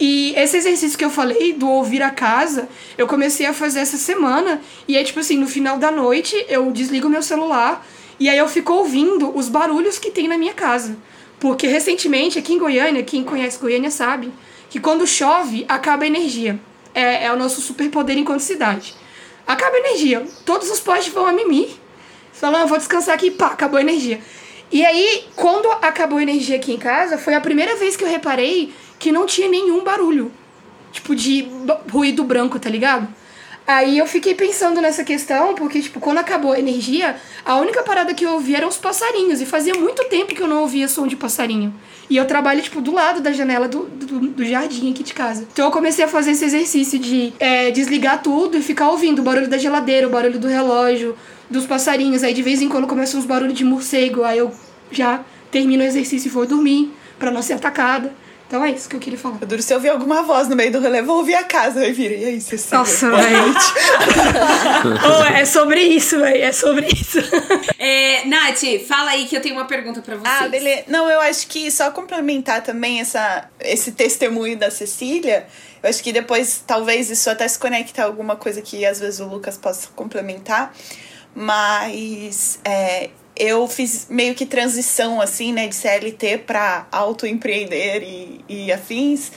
E 0.00 0.34
esse 0.36 0.56
exercício 0.56 0.98
que 0.98 1.04
eu 1.04 1.10
falei, 1.10 1.52
do 1.52 1.68
ouvir 1.68 2.02
a 2.02 2.10
casa, 2.10 2.68
eu 2.98 3.06
comecei 3.06 3.46
a 3.46 3.52
fazer 3.52 3.78
essa 3.78 3.96
semana. 3.96 4.60
E 4.88 4.96
é 4.96 5.04
tipo 5.04 5.20
assim, 5.20 5.38
no 5.38 5.46
final 5.46 5.78
da 5.78 5.92
noite 5.92 6.34
eu 6.48 6.72
desligo 6.72 7.08
meu 7.08 7.22
celular 7.22 7.86
e 8.18 8.28
aí 8.28 8.36
eu 8.36 8.48
fico 8.48 8.72
ouvindo 8.72 9.30
os 9.38 9.48
barulhos 9.48 9.96
que 9.96 10.10
tem 10.10 10.26
na 10.26 10.36
minha 10.36 10.54
casa. 10.54 10.96
Porque 11.38 11.68
recentemente, 11.68 12.36
aqui 12.36 12.52
em 12.52 12.58
Goiânia, 12.58 13.04
quem 13.04 13.22
conhece 13.22 13.60
Goiânia 13.60 13.92
sabe, 13.92 14.32
que 14.68 14.80
quando 14.80 15.06
chove, 15.06 15.64
acaba 15.68 16.02
a 16.02 16.08
energia. 16.08 16.58
É, 16.92 17.26
é 17.26 17.32
o 17.32 17.36
nosso 17.36 17.60
superpoder 17.60 18.18
enquanto 18.18 18.40
cidade. 18.40 18.92
Acaba 19.46 19.76
a 19.76 19.80
energia. 19.80 20.26
Todos 20.44 20.70
os 20.70 20.80
postes 20.80 21.12
vão 21.12 21.26
a 21.26 21.32
mimir. 21.32 21.68
Falando, 22.32 22.62
ah, 22.62 22.66
vou 22.66 22.76
descansar 22.76 23.14
aqui, 23.14 23.30
pá, 23.30 23.46
acabou 23.46 23.78
a 23.78 23.80
energia. 23.80 24.20
E 24.70 24.84
aí, 24.84 25.24
quando 25.36 25.70
acabou 25.70 26.18
a 26.18 26.22
energia 26.22 26.56
aqui 26.56 26.72
em 26.72 26.78
casa, 26.78 27.16
foi 27.16 27.34
a 27.34 27.40
primeira 27.40 27.76
vez 27.76 27.96
que 27.96 28.04
eu 28.04 28.08
reparei 28.08 28.74
que 28.98 29.12
não 29.12 29.24
tinha 29.24 29.48
nenhum 29.48 29.84
barulho. 29.84 30.32
Tipo, 30.92 31.14
de 31.14 31.46
ruído 31.90 32.24
branco, 32.24 32.58
tá 32.58 32.68
ligado? 32.68 33.08
Aí 33.66 33.98
eu 33.98 34.06
fiquei 34.06 34.34
pensando 34.34 34.80
nessa 34.80 35.02
questão, 35.02 35.54
porque, 35.54 35.80
tipo, 35.80 35.98
quando 35.98 36.18
acabou 36.18 36.52
a 36.52 36.58
energia, 36.58 37.16
a 37.44 37.56
única 37.56 37.82
parada 37.82 38.14
que 38.14 38.24
eu 38.24 38.32
ouvia 38.32 38.58
eram 38.58 38.68
os 38.68 38.76
passarinhos. 38.76 39.40
E 39.40 39.46
fazia 39.46 39.74
muito 39.74 40.04
tempo 40.04 40.34
que 40.34 40.42
eu 40.42 40.46
não 40.46 40.62
ouvia 40.62 40.88
som 40.88 41.06
de 41.06 41.16
passarinho. 41.16 41.74
E 42.08 42.16
eu 42.16 42.24
trabalho, 42.24 42.62
tipo, 42.62 42.80
do 42.80 42.92
lado 42.92 43.20
da 43.20 43.32
janela 43.32 43.68
do, 43.68 43.84
do, 43.84 44.20
do 44.20 44.44
jardim 44.44 44.90
aqui 44.90 45.02
de 45.02 45.12
casa. 45.12 45.46
Então 45.52 45.66
eu 45.66 45.70
comecei 45.70 46.04
a 46.04 46.08
fazer 46.08 46.32
esse 46.32 46.44
exercício 46.44 46.98
de 46.98 47.32
é, 47.38 47.70
desligar 47.70 48.22
tudo 48.22 48.56
e 48.56 48.62
ficar 48.62 48.90
ouvindo 48.90 49.20
o 49.20 49.22
barulho 49.22 49.48
da 49.48 49.58
geladeira, 49.58 50.06
o 50.06 50.10
barulho 50.10 50.38
do 50.38 50.46
relógio, 50.46 51.16
dos 51.50 51.66
passarinhos. 51.66 52.22
Aí 52.22 52.32
de 52.32 52.42
vez 52.42 52.62
em 52.62 52.68
quando 52.68 52.86
começam 52.86 53.18
uns 53.18 53.26
barulhos 53.26 53.54
de 53.54 53.64
morcego. 53.64 54.22
Aí 54.22 54.38
eu 54.38 54.52
já 54.90 55.24
termino 55.50 55.82
o 55.82 55.86
exercício 55.86 56.28
e 56.28 56.30
vou 56.30 56.46
dormir, 56.46 56.92
para 57.18 57.30
não 57.30 57.42
ser 57.42 57.54
atacada. 57.54 58.12
Então 58.46 58.64
é 58.64 58.70
isso 58.70 58.88
que 58.88 58.94
eu 58.94 59.00
queria 59.00 59.18
falar. 59.18 59.38
Eu 59.40 59.46
duro 59.46 59.60
se 59.60 59.72
eu 59.72 59.76
ouvir 59.76 59.88
alguma 59.88 60.22
voz 60.22 60.46
no 60.46 60.54
meio 60.54 60.70
do 60.70 60.78
relevo, 60.78 61.08
vou 61.08 61.16
ouvir 61.18 61.34
a 61.34 61.42
casa, 61.42 61.80
aí 61.80 61.92
vira. 61.92 62.14
E 62.14 62.24
aí, 62.24 62.40
você 62.40 62.56
Nossa, 62.74 63.10
velho. 63.10 63.54
oh, 65.04 65.24
é 65.34 65.44
sobre 65.44 65.80
isso, 65.80 66.20
velho. 66.20 66.44
É 66.44 66.52
sobre 66.52 66.86
isso. 66.86 67.18
é, 67.76 68.24
Nath, 68.26 68.62
fala 68.86 69.10
aí 69.10 69.26
que 69.26 69.36
eu 69.36 69.42
tenho 69.42 69.56
uma 69.56 69.64
pergunta 69.64 70.00
para 70.00 70.14
você. 70.14 70.28
Ah, 70.28 70.48
beleza. 70.48 70.84
Não, 70.86 71.10
eu 71.10 71.20
acho 71.20 71.48
que 71.48 71.68
só 71.72 71.90
complementar 71.90 72.62
também 72.62 73.00
essa, 73.00 73.50
esse 73.60 73.90
testemunho 73.92 74.56
da 74.56 74.70
Cecília. 74.70 75.48
Eu 75.82 75.90
acho 75.90 76.00
que 76.00 76.12
depois, 76.12 76.62
talvez, 76.64 77.10
isso 77.10 77.28
até 77.28 77.48
se 77.48 77.58
conecta 77.58 78.02
a 78.02 78.04
alguma 78.04 78.36
coisa 78.36 78.62
que 78.62 78.86
às 78.86 79.00
vezes 79.00 79.18
o 79.18 79.26
Lucas 79.26 79.58
possa 79.58 79.88
complementar. 79.96 80.72
Mas 81.34 82.60
é, 82.64 83.10
eu 83.36 83.66
fiz 83.68 84.06
meio 84.08 84.34
que 84.34 84.46
transição, 84.46 85.20
assim, 85.20 85.52
né, 85.52 85.68
de 85.68 85.74
CLT 85.74 86.38
para 86.38 86.86
autoempreender 86.90 88.02
e, 88.02 88.44
e 88.48 88.72
afins, 88.72 89.30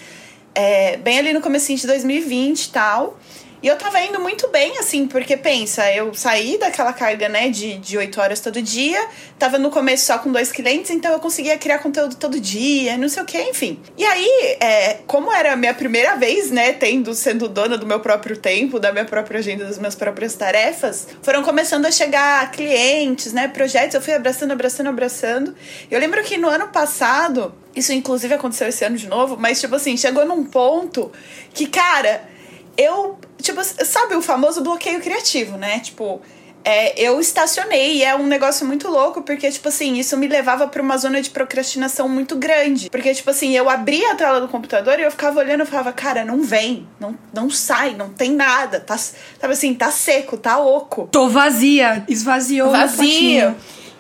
é, 0.56 0.98
bem 0.98 1.20
ali 1.20 1.34
no 1.34 1.42
começo 1.42 1.74
de 1.74 1.86
2020 1.86 2.64
e 2.64 2.70
tal. 2.70 3.20
E 3.62 3.68
eu 3.68 3.76
tava 3.76 4.00
indo 4.02 4.20
muito 4.22 4.48
bem, 4.48 4.78
assim, 4.78 5.06
porque 5.06 5.36
pensa, 5.36 5.92
eu 5.94 6.14
saí 6.14 6.58
daquela 6.58 6.94
carga, 6.94 7.28
né, 7.28 7.50
de, 7.50 7.78
de 7.78 7.98
8 7.98 8.22
horas 8.22 8.40
todo 8.40 8.62
dia, 8.62 9.06
tava 9.38 9.58
no 9.58 9.70
começo 9.70 10.06
só 10.06 10.18
com 10.18 10.32
dois 10.32 10.50
clientes, 10.50 10.92
então 10.92 11.12
eu 11.12 11.20
conseguia 11.20 11.58
criar 11.58 11.80
conteúdo 11.80 12.16
todo 12.16 12.40
dia, 12.40 12.98
não 12.98 13.10
sei 13.10 13.22
o 13.22 13.26
que, 13.26 13.42
enfim. 13.42 13.78
E 13.98 14.06
aí, 14.06 14.58
é, 14.62 15.00
como 15.06 15.32
era 15.34 15.54
a 15.54 15.56
minha 15.58 15.74
primeira 15.74 16.16
vez, 16.16 16.50
né, 16.52 16.72
tendo, 16.72 17.14
sendo 17.14 17.50
dona 17.50 17.78
do 17.78 17.86
meu 17.86 18.00
próprio 18.00 18.38
tempo, 18.38 18.80
da 18.80 18.94
minha 18.94 19.04
própria 19.04 19.40
agenda, 19.40 19.66
das 19.66 19.78
minhas 19.78 19.96
próprias 19.96 20.36
tarefas, 20.36 21.08
foram 21.22 21.44
começando 21.44 21.86
a 21.86 21.92
chegar 21.92 22.50
clientes, 22.52 23.34
né, 23.34 23.50
projetos, 23.50 23.94
eu 23.94 24.02
fui 24.02 24.14
abraçando, 24.14 24.52
abraçando, 24.52 24.88
abraçando. 24.88 25.54
Eu 25.92 26.00
lembro 26.00 26.24
que 26.24 26.38
no 26.38 26.48
ano 26.48 26.70
passado, 26.70 27.54
isso 27.76 27.92
inclusive 27.92 28.34
aconteceu 28.34 28.70
esse 28.70 28.86
ano 28.86 28.96
de 28.96 29.08
novo, 29.08 29.36
mas 29.38 29.60
tipo 29.60 29.76
assim, 29.76 29.98
chegou 29.98 30.26
num 30.26 30.46
ponto 30.46 31.12
que, 31.54 31.68
cara, 31.68 32.22
eu, 32.80 33.20
tipo, 33.42 33.62
sabe 33.64 34.16
o 34.16 34.22
famoso 34.22 34.62
bloqueio 34.62 35.02
criativo, 35.02 35.58
né? 35.58 35.80
Tipo, 35.80 36.22
é, 36.64 37.00
eu 37.02 37.20
estacionei 37.20 37.98
e 37.98 38.04
é 38.04 38.16
um 38.16 38.26
negócio 38.26 38.66
muito 38.66 38.90
louco, 38.90 39.22
porque, 39.22 39.52
tipo 39.52 39.68
assim, 39.68 39.98
isso 39.98 40.16
me 40.16 40.28
levava 40.28 40.66
para 40.68 40.82
uma 40.82 40.98
zona 40.98 41.22
de 41.22 41.30
procrastinação 41.30 42.08
muito 42.08 42.38
grande. 42.38 42.90
Porque, 42.90 43.14
tipo 43.14 43.30
assim, 43.30 43.56
eu 43.56 43.70
abria 43.70 44.14
a 44.14 44.16
tela 44.16 44.40
do 44.40 44.48
computador 44.48 44.98
e 44.98 45.04
eu 45.04 45.12
ficava 45.12 45.40
olhando 45.40 45.64
e 45.64 45.66
falava, 45.66 45.92
cara, 45.92 46.24
não 46.24 46.42
vem, 46.42 46.88
não, 47.00 47.18
não 47.34 47.50
sai, 47.50 47.96
não 47.96 48.10
tem 48.10 48.32
nada. 48.32 48.80
Tá, 48.80 48.98
sabe 48.98 49.54
assim, 49.54 49.74
tá 49.74 49.92
seco, 49.92 50.38
tá 50.38 50.58
oco. 50.58 51.10
Tô 51.12 51.28
vazia, 51.28 52.04
esvaziou. 52.08 52.72
Vazio. 52.72 53.56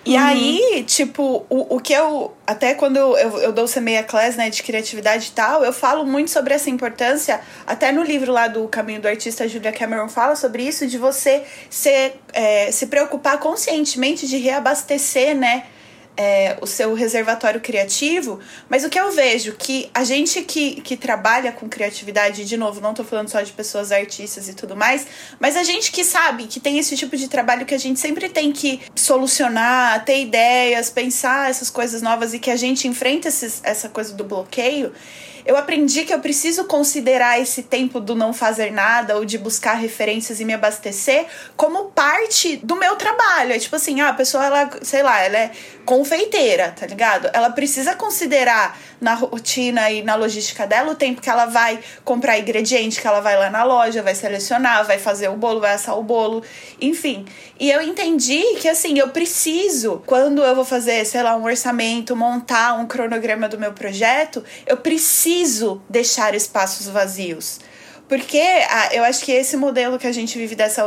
E 0.10 0.17
uhum. 0.17 0.24
aí, 0.24 0.84
tipo, 0.88 1.45
o, 1.48 1.76
o 1.76 1.80
que 1.80 1.93
eu. 1.93 2.34
Até 2.48 2.74
quando 2.74 2.98
eu, 2.98 3.15
eu, 3.15 3.38
eu 3.41 3.52
dou 3.52 3.65
o 3.65 3.80
meia 3.80 4.02
class, 4.02 4.36
né, 4.36 4.50
de 4.50 4.63
criatividade 4.63 5.28
e 5.28 5.32
tal, 5.34 5.63
eu 5.63 5.72
falo 5.72 6.04
muito 6.04 6.32
sobre 6.32 6.52
essa 6.52 6.67
importância. 6.67 7.39
Até 7.67 7.91
no 7.91 8.02
livro 8.02 8.32
lá 8.32 8.48
do 8.48 8.67
Caminho 8.67 9.00
do 9.00 9.08
Artista, 9.08 9.43
a 9.43 9.48
Julia 9.48 9.72
Cameron 9.72 10.10
fala 10.10 10.36
sobre 10.36 10.63
isso, 10.63 10.88
de 10.88 10.98
você 10.98 11.43
ser, 11.69 12.19
é, 12.34 12.72
se 12.72 12.88
preocupar 12.88 13.38
conscientemente 13.38 14.28
de 14.28 14.38
reabastecer, 14.38 15.36
né? 15.36 15.65
É, 16.21 16.58
o 16.60 16.67
seu 16.67 16.93
reservatório 16.93 17.62
criativo, 17.62 18.41
mas 18.67 18.84
o 18.84 18.89
que 18.89 18.99
eu 18.99 19.10
vejo 19.10 19.53
que 19.53 19.89
a 19.93 20.03
gente 20.03 20.41
que, 20.41 20.82
que 20.82 20.97
trabalha 20.97 21.53
com 21.53 21.69
criatividade, 21.69 22.43
de 22.43 22.58
novo, 22.58 22.82
não 22.82 22.89
estou 22.89 23.05
falando 23.05 23.29
só 23.29 23.41
de 23.41 23.53
pessoas 23.53 23.89
artistas 23.89 24.49
e 24.49 24.53
tudo 24.53 24.75
mais, 24.75 25.08
mas 25.39 25.55
a 25.55 25.63
gente 25.63 25.93
que 25.93 26.03
sabe 26.03 26.43
que 26.43 26.60
tem 26.60 26.77
esse 26.77 26.97
tipo 26.97 27.15
de 27.15 27.29
trabalho 27.29 27.65
que 27.65 27.73
a 27.73 27.77
gente 27.77 28.01
sempre 28.01 28.27
tem 28.27 28.51
que 28.51 28.82
solucionar, 28.93 30.03
ter 30.03 30.21
ideias, 30.21 30.89
pensar 30.89 31.49
essas 31.49 31.69
coisas 31.69 32.01
novas 32.01 32.34
e 32.34 32.39
que 32.39 32.51
a 32.51 32.58
gente 32.58 32.86
enfrenta 32.86 33.29
esses, 33.29 33.62
essa 33.63 33.88
coisa 33.88 34.13
do 34.13 34.25
bloqueio 34.25 34.91
eu 35.49 35.57
aprendi 35.57 36.05
que 36.05 36.13
eu 36.13 36.19
preciso 36.19 36.65
considerar 36.65 37.41
esse 37.41 37.63
tempo 37.63 37.99
do 37.99 38.13
não 38.13 38.31
fazer 38.31 38.71
nada 38.71 39.17
ou 39.17 39.25
de 39.25 39.35
buscar 39.35 39.73
referências 39.73 40.39
e 40.39 40.45
me 40.45 40.53
abastecer 40.53 41.25
como 41.57 41.85
parte 41.85 42.57
do 42.57 42.75
meu 42.75 42.95
trabalho. 42.95 43.53
É 43.53 43.57
tipo 43.57 43.75
assim, 43.75 43.99
ah, 43.99 44.09
a 44.09 44.13
pessoa, 44.13 44.45
ela, 44.45 44.69
sei 44.83 45.01
lá, 45.01 45.19
ela 45.23 45.39
é 45.39 45.51
confeiteira, 45.85 46.71
tá 46.79 46.85
ligado? 46.85 47.31
Ela 47.33 47.49
precisa 47.49 47.95
considerar 47.95 48.77
na 49.01 49.15
rotina 49.15 49.89
e 49.89 50.03
na 50.03 50.13
logística 50.13 50.67
dela 50.67 50.91
o 50.91 50.95
tempo 50.95 51.19
que 51.19 51.29
ela 51.29 51.47
vai 51.47 51.79
comprar 52.05 52.38
ingrediente, 52.38 53.01
que 53.01 53.07
ela 53.07 53.21
vai 53.21 53.35
lá 53.35 53.49
na 53.49 53.63
loja, 53.63 54.03
vai 54.03 54.13
selecionar, 54.13 54.85
vai 54.85 54.99
fazer 54.99 55.29
o 55.29 55.35
bolo, 55.35 55.59
vai 55.59 55.73
assar 55.73 55.97
o 55.97 56.03
bolo, 56.03 56.43
enfim. 56.79 57.25
E 57.59 57.71
eu 57.71 57.81
entendi 57.81 58.55
que 58.59 58.69
assim, 58.69 58.99
eu 58.99 59.09
preciso, 59.09 60.03
quando 60.05 60.43
eu 60.43 60.53
vou 60.53 60.65
fazer, 60.65 61.03
sei 61.05 61.23
lá, 61.23 61.35
um 61.35 61.43
orçamento, 61.43 62.15
montar 62.15 62.73
um 62.73 62.85
cronograma 62.85 63.49
do 63.49 63.57
meu 63.57 63.73
projeto, 63.73 64.43
eu 64.67 64.77
preciso 64.77 65.38
deixar 65.89 66.34
espaços 66.36 66.88
vazios. 66.88 67.60
Porque 68.10 68.41
ah, 68.41 68.89
eu 68.91 69.04
acho 69.04 69.24
que 69.24 69.32
esse 69.32 69.56
modelo 69.56 70.00
que 70.00 70.08
a 70.08 70.12
gente 70.12 70.36
vive 70.36 70.56
dessa 70.56 70.84